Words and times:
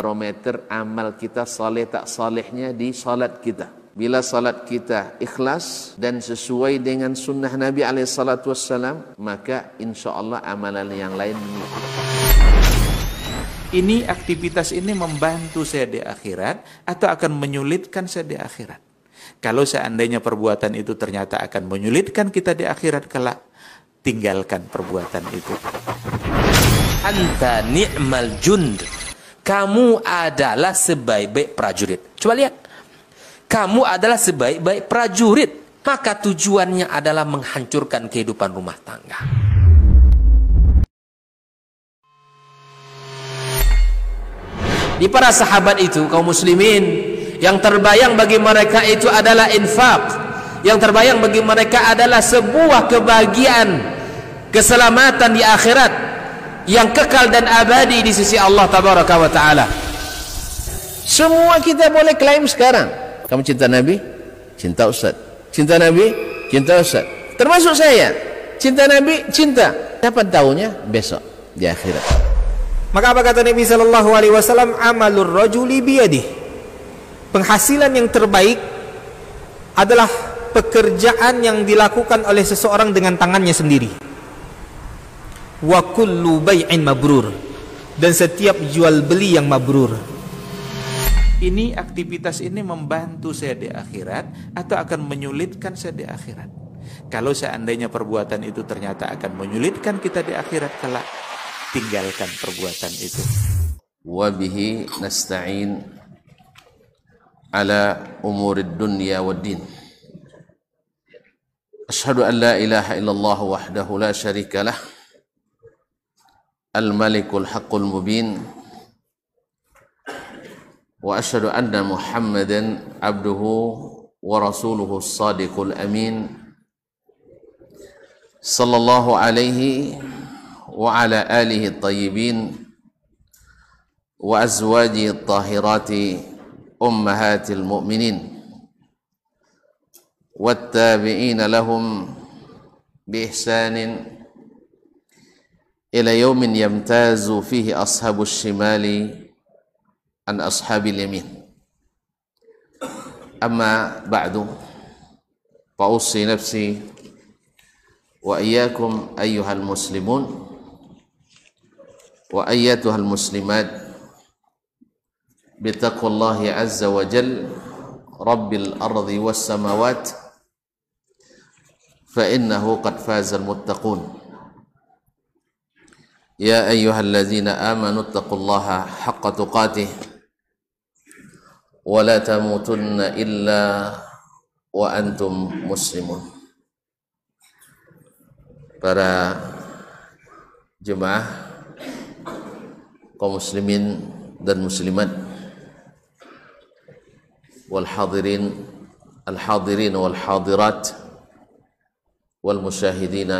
barometer 0.00 0.64
amal 0.72 1.12
kita 1.12 1.44
saleh 1.44 1.84
tak 1.84 2.08
salehnya 2.08 2.72
di 2.72 2.88
salat 2.96 3.44
kita. 3.44 3.68
Bila 3.92 4.24
salat 4.24 4.64
kita 4.64 5.20
ikhlas 5.20 5.92
dan 6.00 6.24
sesuai 6.24 6.80
dengan 6.80 7.12
sunnah 7.12 7.52
Nabi 7.52 7.84
SAW, 8.08 9.20
maka 9.20 9.76
insya 9.76 10.16
Allah 10.16 10.40
amalan 10.40 10.88
yang 10.88 11.12
lain 11.20 11.36
Ini 13.70 14.08
aktivitas 14.08 14.72
ini 14.72 14.96
membantu 14.96 15.68
saya 15.68 15.84
di 15.84 16.00
akhirat 16.00 16.88
atau 16.88 17.06
akan 17.12 17.36
menyulitkan 17.36 18.08
saya 18.08 18.24
di 18.24 18.40
akhirat. 18.40 18.80
Kalau 19.38 19.68
seandainya 19.68 20.24
perbuatan 20.24 20.80
itu 20.80 20.96
ternyata 20.96 21.38
akan 21.44 21.68
menyulitkan 21.68 22.32
kita 22.32 22.56
di 22.56 22.64
akhirat 22.64 23.04
kelak, 23.04 23.44
tinggalkan 24.00 24.64
perbuatan 24.64 25.22
itu. 25.30 25.54
Anta 27.04 27.62
ni'mal 27.68 28.40
jund. 28.42 28.99
Kamu 29.40 30.04
adalah 30.04 30.76
sebaik-baik 30.76 31.56
prajurit. 31.56 32.00
Coba 32.20 32.36
lihat. 32.36 32.54
Kamu 33.50 33.82
adalah 33.82 34.20
sebaik-baik 34.20 34.86
prajurit. 34.86 35.50
Maka 35.80 36.12
tujuannya 36.22 36.86
adalah 36.86 37.24
menghancurkan 37.24 38.06
kehidupan 38.06 38.52
rumah 38.52 38.76
tangga. 38.84 39.18
Di 45.00 45.08
para 45.08 45.32
sahabat 45.32 45.80
itu, 45.80 46.04
kaum 46.12 46.28
muslimin, 46.28 46.84
yang 47.40 47.56
terbayang 47.58 48.20
bagi 48.20 48.36
mereka 48.36 48.84
itu 48.84 49.08
adalah 49.08 49.48
infak. 49.48 50.20
Yang 50.60 50.78
terbayang 50.84 51.24
bagi 51.24 51.40
mereka 51.40 51.88
adalah 51.88 52.20
sebuah 52.20 52.84
kebahagiaan, 52.86 53.68
keselamatan 54.52 55.32
di 55.32 55.40
akhirat 55.40 56.09
yang 56.70 56.94
kekal 56.94 57.26
dan 57.26 57.50
abadi 57.50 58.06
di 58.06 58.14
sisi 58.14 58.38
Allah 58.38 58.70
tabaraka 58.70 59.14
wa 59.18 59.26
taala. 59.26 59.66
Semua 61.02 61.58
kita 61.58 61.90
boleh 61.90 62.14
klaim 62.14 62.46
sekarang. 62.46 62.86
Kamu 63.26 63.42
cinta 63.42 63.66
Nabi? 63.66 63.98
Cinta 64.54 64.86
Ustaz. 64.86 65.18
Cinta 65.50 65.74
Nabi? 65.74 66.14
Cinta 66.46 66.78
Ustaz. 66.78 67.02
Termasuk 67.34 67.74
saya. 67.74 68.14
Cinta 68.62 68.86
Nabi? 68.86 69.26
Cinta. 69.34 69.74
Dapat 69.98 70.30
tahunya 70.30 70.86
besok 70.86 71.18
di 71.58 71.66
akhirat. 71.66 72.06
Maka 72.94 73.06
apa 73.10 73.20
kata 73.26 73.42
Nabi 73.42 73.66
sallallahu 73.66 74.10
alaihi 74.14 74.30
wasallam? 74.30 74.78
Amalur 74.78 75.26
rajuli 75.26 75.82
biyadihi 75.82 76.40
penghasilan 77.30 77.90
yang 77.94 78.10
terbaik 78.10 78.58
adalah 79.78 80.10
pekerjaan 80.50 81.40
yang 81.40 81.62
dilakukan 81.62 82.26
oleh 82.26 82.42
seseorang 82.42 82.90
dengan 82.90 83.14
tangannya 83.14 83.54
sendiri 83.54 84.09
wa 85.64 85.80
kullu 85.92 86.40
bai'in 86.40 86.80
mabrur. 86.84 87.32
Dan 88.00 88.16
setiap 88.16 88.56
jual 88.72 89.04
beli 89.04 89.36
yang 89.36 89.44
mabrur. 89.44 89.92
Ini 91.40 91.72
aktivitas 91.76 92.44
ini 92.44 92.60
membantu 92.60 93.32
saya 93.32 93.56
di 93.56 93.68
akhirat 93.68 94.56
atau 94.56 94.76
akan 94.76 95.08
menyulitkan 95.08 95.72
saya 95.72 95.96
di 95.96 96.04
akhirat? 96.04 96.48
Kalau 97.08 97.32
seandainya 97.32 97.88
perbuatan 97.88 98.44
itu 98.44 98.64
ternyata 98.64 99.08
akan 99.12 99.36
menyulitkan 99.36 100.00
kita 100.00 100.20
di 100.24 100.36
akhirat 100.36 100.72
kelak 100.80 101.04
tinggalkan 101.72 102.28
perbuatan 102.40 102.92
itu. 102.92 103.22
Wabihi 104.04 105.00
nasta'in 105.00 105.80
ala 107.52 108.00
umurid 108.24 108.80
dunya 108.80 109.20
wad 109.20 109.44
din. 109.44 109.60
Ashhadu 111.90 112.22
أن 112.22 112.38
لا 112.38 112.54
إله 112.54 113.02
إلا 113.02 113.10
الله 113.10 113.38
الملك 116.76 117.34
الحق 117.34 117.74
المبين. 117.74 118.38
وأشهد 121.02 121.44
أن 121.44 121.74
محمدا 121.84 122.78
عبده 123.02 123.42
ورسوله 124.22 124.96
الصادق 124.96 125.60
الأمين. 125.60 126.14
صلى 128.40 128.76
الله 128.76 129.18
عليه 129.18 129.60
وعلى 130.68 131.18
آله 131.42 131.66
الطيبين 131.68 132.38
وأزواجه 134.18 135.10
الطاهرات 135.10 135.90
أمهات 136.82 137.50
المؤمنين. 137.50 138.16
والتابعين 140.40 141.46
لهم 141.46 142.14
بإحسان 143.06 143.76
إلى 145.94 146.20
يوم 146.20 146.42
يمتاز 146.44 147.30
فيه 147.30 147.82
أصحاب 147.82 148.22
الشمال 148.22 148.84
عن 150.28 150.40
أصحاب 150.40 150.86
اليمين. 150.86 151.50
أما 153.42 153.98
بعد 154.06 154.46
فأوصي 155.78 156.24
نفسي 156.26 156.82
وإياكم 158.22 159.16
أيها 159.18 159.52
المسلمون 159.52 160.46
وأيتها 162.32 162.96
المسلمات 162.96 163.70
بتقوى 165.60 166.10
الله 166.10 166.50
عز 166.52 166.84
وجل 166.84 167.48
رب 168.20 168.54
الأرض 168.54 169.08
والسماوات 169.08 170.10
فإنه 172.14 172.76
قد 172.76 172.96
فاز 172.98 173.34
المتقون. 173.34 174.19
يا 176.40 176.72
أيها 176.72 177.00
الذين 177.00 177.52
آمنوا 177.52 178.02
اتقوا 178.08 178.38
الله 178.38 178.66
حق 179.04 179.24
تقاته 179.36 179.88
ولا 181.84 182.16
تموتن 182.18 183.00
إلا 183.00 183.60
وأنتم 184.72 185.32
مسلمون. 185.68 186.40
Para 188.80 189.36
jemaah 190.80 191.28
kaum 193.20 193.36
muslimin 193.36 194.00
dan 194.40 194.64
muslimat 194.64 195.12
والحاضرين 197.70 198.66
الحاضرين 199.28 199.94
والحاضرات 199.94 200.84
والمشاهدين 202.42 203.32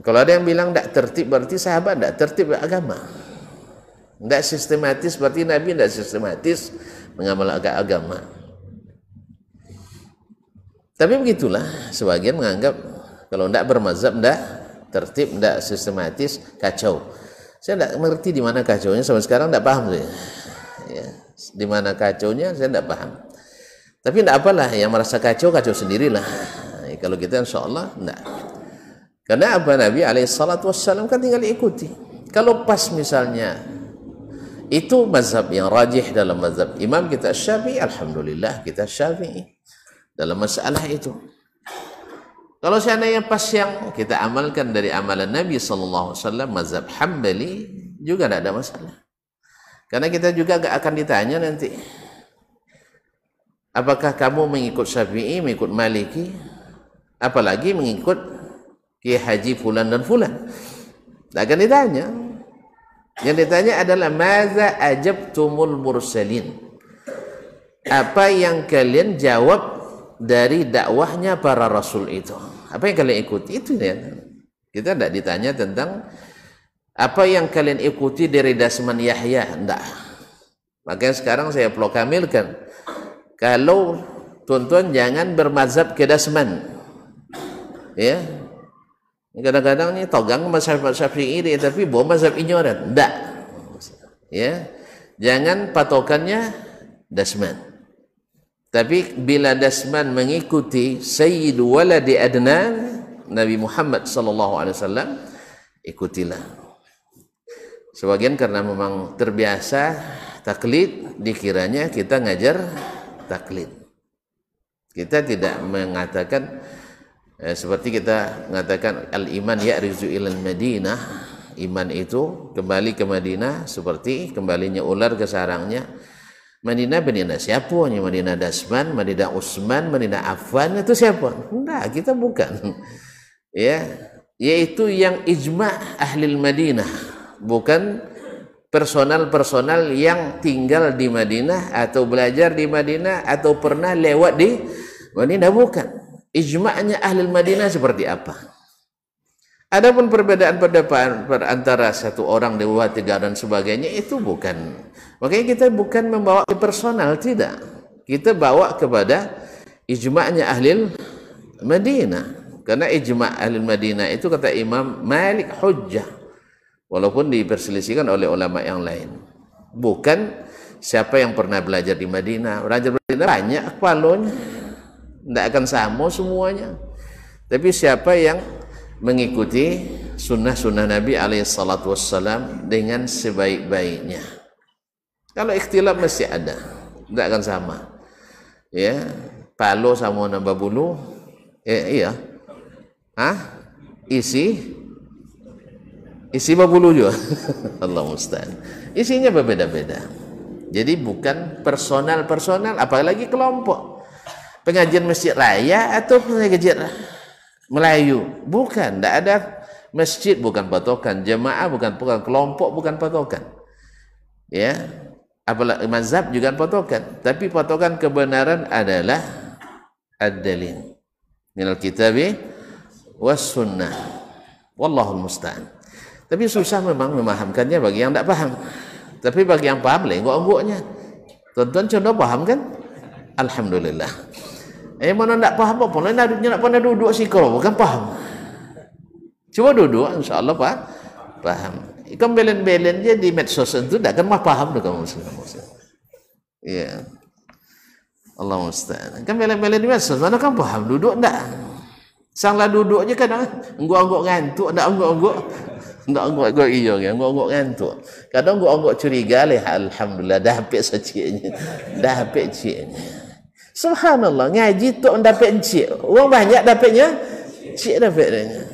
Kalau 0.00 0.18
ada 0.22 0.38
yang 0.38 0.46
bilang 0.46 0.70
tidak 0.70 0.94
tertib 0.94 1.26
berarti 1.30 1.58
sahabat 1.60 1.98
tidak 1.98 2.14
tertib 2.18 2.54
agama. 2.56 2.98
Tidak 4.20 4.42
sistematis 4.42 5.14
berarti 5.16 5.42
Nabi 5.46 5.76
tidak 5.76 5.90
sistematis 5.92 6.74
mengamal 7.14 7.56
agama. 7.56 8.40
Tapi 11.00 11.16
begitulah, 11.16 11.64
sebagian 11.96 12.36
menganggap 12.36 12.76
kalau 13.32 13.48
tidak 13.48 13.64
bermazhab, 13.72 14.20
tidak 14.20 14.38
tertib, 14.92 15.28
tidak 15.40 15.56
sistematis, 15.64 16.44
kacau. 16.60 17.00
Saya 17.60 17.76
tidak 17.76 17.92
mengerti 18.00 18.32
di 18.32 18.40
mana 18.40 18.64
kacaunya, 18.64 19.04
sampai 19.04 19.20
sekarang 19.20 19.52
tidak 19.52 19.64
paham 19.68 19.92
saya. 19.92 20.08
Ya, 20.88 21.06
di 21.52 21.66
mana 21.68 21.92
kacaunya, 21.92 22.56
saya 22.56 22.72
tidak 22.72 22.88
paham. 22.88 23.10
Tapi 24.00 24.16
tidak 24.24 24.40
apalah, 24.40 24.72
yang 24.72 24.88
merasa 24.88 25.20
kacau, 25.20 25.52
kacau 25.52 25.76
sendirilah. 25.76 26.24
Nah, 26.24 26.88
kalau 26.96 27.20
kita 27.20 27.44
insya 27.44 27.60
Allah, 27.68 27.92
tidak. 27.92 28.20
Karena 29.28 29.60
apa 29.60 29.78
Nabi 29.78 30.02
SAW 30.26 31.06
kan 31.06 31.20
tinggal 31.22 31.44
ikuti. 31.46 31.86
Kalau 32.34 32.66
pas 32.66 32.90
misalnya 32.90 33.62
itu 34.70 35.06
mazhab 35.06 35.46
yang 35.54 35.70
rajih 35.70 36.10
dalam 36.10 36.42
mazhab 36.42 36.74
imam 36.82 37.06
kita 37.06 37.30
syafi'i, 37.30 37.78
Alhamdulillah 37.78 38.66
kita 38.66 38.90
syafi'i 38.90 39.46
dalam 40.18 40.34
masalah 40.34 40.82
itu. 40.90 41.14
Kalau 42.60 42.76
seandainya 42.76 43.24
pas 43.24 43.40
yang 43.56 43.88
kita 43.96 44.20
amalkan 44.20 44.76
dari 44.76 44.92
amalan 44.92 45.32
Nabi 45.32 45.56
Sallallahu 45.56 46.12
Alaihi 46.12 46.20
Wasallam 46.20 46.48
mazhab 46.52 46.84
Hambali 46.92 47.52
juga 47.96 48.28
tidak 48.28 48.40
ada 48.44 48.52
masalah. 48.52 48.94
Karena 49.88 50.06
kita 50.12 50.28
juga 50.36 50.60
gak 50.60 50.76
akan 50.76 50.92
ditanya 50.92 51.36
nanti 51.40 51.72
apakah 53.74 54.14
kamu 54.14 54.50
mengikut 54.50 54.86
Syafi'i, 54.86 55.40
mengikut 55.40 55.70
Maliki, 55.70 56.30
apalagi 57.16 57.74
mengikut 57.74 58.18
Kiai 59.00 59.16
Haji 59.16 59.56
Fulan 59.56 59.88
dan 59.88 60.04
Fulan. 60.04 60.50
Tidak 61.30 61.40
akan 61.40 61.58
ditanya. 61.64 62.04
Yang 63.24 63.36
ditanya 63.46 63.72
adalah 63.84 64.10
maza 64.12 64.76
ajabtumul 64.76 65.80
mursalin. 65.80 66.56
Apa 67.88 68.28
yang 68.28 68.68
kalian 68.68 69.16
jawab 69.16 69.80
dari 70.20 70.68
dakwahnya 70.68 71.40
para 71.40 71.68
rasul 71.68 72.08
itu. 72.12 72.49
Apa 72.70 72.86
yang 72.86 72.96
kalian 72.96 73.18
ikuti 73.26 73.58
itu 73.58 73.74
ya. 73.76 73.98
Kita 74.70 74.94
tidak 74.94 75.10
ditanya 75.10 75.50
tentang 75.50 76.06
apa 76.94 77.22
yang 77.26 77.50
kalian 77.50 77.82
ikuti 77.82 78.30
dari 78.30 78.54
Dasman 78.54 79.02
Yahya, 79.02 79.58
enggak. 79.58 79.82
Makanya 80.86 81.14
sekarang 81.18 81.46
saya 81.50 81.70
proklamirkan 81.74 82.54
kalau 83.34 83.98
tuan-tuan 84.46 84.94
jangan 84.94 85.34
bermazhab 85.34 85.98
ke 85.98 86.06
Dasman. 86.06 86.66
Ya. 87.98 88.22
Kadang-kadang 89.30 89.94
ini 89.94 90.10
togang 90.10 90.42
mazhab 90.50 90.82
Syafi'i 90.90 91.40
ini 91.40 91.54
tapi 91.54 91.86
bawa 91.86 92.14
mazhab 92.14 92.34
ignoran. 92.34 92.90
Enggak. 92.94 93.12
Ya. 94.30 94.66
Jangan 95.22 95.70
patokannya 95.70 96.50
Dasman. 97.10 97.69
Tapi 98.70 99.18
bila 99.18 99.58
Dasman 99.58 100.14
mengikuti 100.14 101.02
Sayyid 101.02 101.58
Waladi 101.58 102.14
Adnan 102.14 103.02
Nabi 103.26 103.58
Muhammad 103.58 104.06
sallallahu 104.06 104.62
alaihi 104.62 104.74
wasallam 104.78 105.08
ikutilah. 105.82 106.38
Sebagian 107.90 108.38
karena 108.38 108.62
memang 108.62 109.18
terbiasa 109.18 109.98
taklid 110.46 111.18
dikiranya 111.18 111.90
kita 111.90 112.22
ngajar 112.22 112.62
taklid. 113.26 113.74
Kita 114.94 115.26
tidak 115.26 115.58
mengatakan 115.66 116.62
eh, 117.42 117.58
seperti 117.58 117.98
kita 117.98 118.50
mengatakan 118.54 119.10
al-iman 119.10 119.58
ya'rizu 119.58 120.06
ilal 120.06 120.38
Madinah 120.38 120.98
iman 121.58 121.88
itu 121.90 122.54
kembali 122.54 122.94
ke 122.94 123.02
Madinah 123.02 123.66
seperti 123.66 124.30
kembalinya 124.30 124.82
ular 124.86 125.18
ke 125.18 125.26
sarangnya 125.26 125.86
Madinah 126.60 127.00
Madinah 127.00 127.38
siapa? 127.40 127.88
Madinah 127.88 128.36
Dasman 128.36 128.92
Madinah 128.92 129.32
Usman 129.32 129.88
Madinah 129.88 130.28
Affan 130.28 130.76
itu 130.76 130.92
siapa? 130.92 131.48
Enggak 131.52 132.00
kita 132.00 132.12
bukan. 132.12 132.50
Ya 133.50 133.82
yaitu 134.38 134.86
yang 134.86 135.26
ijma 135.26 135.98
ahli 135.98 136.38
Madinah. 136.38 136.86
Bukan 137.42 137.98
personal-personal 138.70 139.90
yang 139.90 140.38
tinggal 140.38 140.94
di 140.94 141.10
Madinah 141.10 141.74
atau 141.74 142.06
belajar 142.06 142.54
di 142.54 142.70
Madinah 142.70 143.26
atau 143.26 143.58
pernah 143.58 143.90
lewat 143.90 144.38
di 144.38 144.54
Madinah. 145.18 145.50
Bukan. 145.50 145.86
Ijma'nya 146.30 147.02
ahli 147.02 147.26
Madinah 147.26 147.66
seperti 147.66 148.06
apa 148.06 148.49
Adapun 149.70 150.10
perbedaan 150.10 150.58
pendapat 150.58 151.30
antara 151.46 151.94
satu 151.94 152.26
orang 152.26 152.58
dua 152.58 152.90
tiga 152.90 153.22
dan 153.22 153.38
sebagainya 153.38 153.86
itu 153.86 154.18
bukan. 154.18 154.74
Makanya 155.22 155.44
kita 155.54 155.66
bukan 155.70 156.10
membawa 156.10 156.42
ke 156.42 156.58
personal 156.58 157.14
tidak. 157.22 157.54
Kita 158.02 158.34
bawa 158.34 158.74
kepada 158.74 159.30
ijma'nya 159.86 160.50
ahli 160.50 160.90
Madinah. 161.62 162.26
Karena 162.66 162.90
ijma' 162.90 163.38
ahli 163.38 163.62
Madinah 163.62 164.10
itu 164.10 164.26
kata 164.26 164.50
Imam 164.50 165.06
Malik 165.06 165.54
hujjah. 165.62 166.18
Walaupun 166.90 167.30
diperselisihkan 167.30 168.10
oleh 168.10 168.26
ulama 168.26 168.58
yang 168.66 168.82
lain. 168.82 169.22
Bukan 169.70 170.50
siapa 170.82 171.22
yang 171.22 171.38
pernah 171.38 171.62
belajar 171.62 171.94
di 171.94 172.10
Madinah. 172.10 172.66
Belajar 172.66 172.90
di 172.90 172.98
Madinah 172.98 173.26
banyak 173.38 173.62
kepalanya. 173.78 174.34
Tidak 175.30 175.44
akan 175.46 175.64
sama 175.70 176.10
semuanya. 176.10 176.74
Tapi 177.46 177.70
siapa 177.70 178.18
yang 178.18 178.42
mengikuti 179.00 179.80
sunnah-sunnah 180.20 180.84
Nabi 180.84 181.16
Alaihissalam 181.16 182.68
dengan 182.68 183.08
sebaik-baiknya. 183.08 184.20
Kalau 185.32 185.56
ikhtilaf 185.56 185.96
mesti 185.96 186.28
ada, 186.28 186.56
tidak 187.08 187.24
akan 187.32 187.42
sama. 187.42 187.76
Ya, 188.70 189.02
palo 189.56 189.96
sama 189.96 190.30
nambah 190.30 190.54
bulu, 190.54 190.94
eh, 191.64 192.02
iya, 192.02 192.14
ah, 193.16 193.38
isi, 194.06 194.76
isi 196.30 196.52
babulu 196.54 196.94
juga. 196.94 197.16
Allah 197.84 198.04
mustahil. 198.04 198.52
Isinya 198.94 199.32
berbeda-beda. 199.34 200.06
Jadi 200.70 200.94
bukan 201.00 201.66
personal-personal, 201.66 202.78
apalagi 202.78 203.26
kelompok. 203.26 204.06
Pengajian 204.62 205.08
masjid 205.08 205.34
raya 205.34 205.98
atau 205.98 206.22
pengajian 206.22 206.86
Melayu. 207.70 208.42
Bukan, 208.50 208.98
tidak 208.98 209.14
ada 209.22 209.34
masjid 209.94 210.34
bukan 210.34 210.66
patokan, 210.66 211.22
jemaah 211.22 211.70
bukan 211.70 211.94
patokan, 211.94 212.22
kelompok 212.26 212.68
bukan 212.74 212.94
patokan. 212.98 213.42
Ya. 214.50 214.74
Apalagi 215.46 215.86
mazhab 215.90 216.30
juga 216.30 216.54
patokan, 216.54 217.22
tapi 217.26 217.50
patokan 217.50 217.98
kebenaran 217.98 218.70
adalah 218.70 219.18
ad-dalil. 220.14 220.94
Minal 221.58 221.74
kitabi 221.74 222.38
was 223.18 223.50
sunnah. 223.50 223.90
Wallahul 224.78 225.26
musta'an. 225.26 225.66
Tapi 226.30 226.46
susah 226.46 226.78
memang 226.78 227.18
memahamkannya 227.18 227.82
bagi 227.82 227.98
yang 228.06 228.14
tidak 228.14 228.30
paham. 228.30 228.54
Tapi 229.18 229.40
bagi 229.42 229.66
yang 229.66 229.82
paham, 229.82 230.06
lenggok-enggoknya. 230.06 230.78
Tuan-tuan 231.52 231.90
contoh 231.90 232.14
paham 232.14 232.40
kan? 232.46 232.58
Alhamdulillah. 233.34 234.08
Eh 235.00 235.16
mana 235.16 235.32
nak 235.32 235.56
faham 235.56 235.80
apa? 235.80 235.96
Nak 235.96 236.12
nak 236.12 236.26
nak 236.44 236.60
pernah 236.60 236.80
duduk 236.80 237.10
sih 237.16 237.24
kau, 237.24 237.56
bukan 237.56 237.72
faham. 237.72 238.12
Cuba 239.48 239.72
duduk, 239.72 240.20
insya-Allah 240.20 240.54
pak 240.54 240.74
paham. 241.40 241.74
Ikan 242.10 242.36
belen-belen 242.36 243.00
je 243.00 243.16
di 243.16 243.32
medsos 243.32 243.70
itu 243.72 243.96
tak 243.96 244.18
kan 244.18 244.26
mah 244.28 244.42
paham 244.44 244.76
dah 244.76 244.82
kamu 244.82 245.06
muslim. 245.08 245.24
Iya. 246.60 247.06
Allah 248.36 248.56
musta'an. 248.60 249.24
Kan 249.24 249.40
belen-belen 249.40 249.80
di 249.80 249.88
medsos 249.88 250.20
mana 250.20 250.36
kan 250.36 250.52
paham 250.52 250.84
duduk 250.84 251.16
tak? 251.18 251.48
Sanglah 252.30 252.68
duduk 252.70 253.04
je 253.08 253.14
kan 253.16 253.30
enggak-enggak 253.76 254.22
ngantuk, 254.26 254.68
tak 254.72 254.86
enggak-enggak. 254.86 255.38
Tak 256.10 256.24
enggak-enggak 256.34 256.68
iya 256.72 256.94
kan, 256.98 257.12
enggak-enggak 257.18 257.48
ngantuk. 257.52 257.94
Kadang 258.32 258.54
enggak-enggak 258.58 258.94
curiga 259.00 259.40
leh 259.46 259.60
alhamdulillah 259.60 260.38
dah 260.40 260.54
habis 260.60 260.82
seciknya. 260.92 261.50
Dah 262.00 262.24
habis 262.24 262.46
ciknya. 262.54 263.19
Subhanallah, 263.80 264.52
ngaji 264.52 265.00
tu 265.00 265.08
dapat 265.24 265.56
encik. 265.56 266.04
Orang 266.04 266.28
banyak 266.28 266.60
dapatnya, 266.68 267.16
encik 267.72 267.96
dapatnya. 267.96 268.68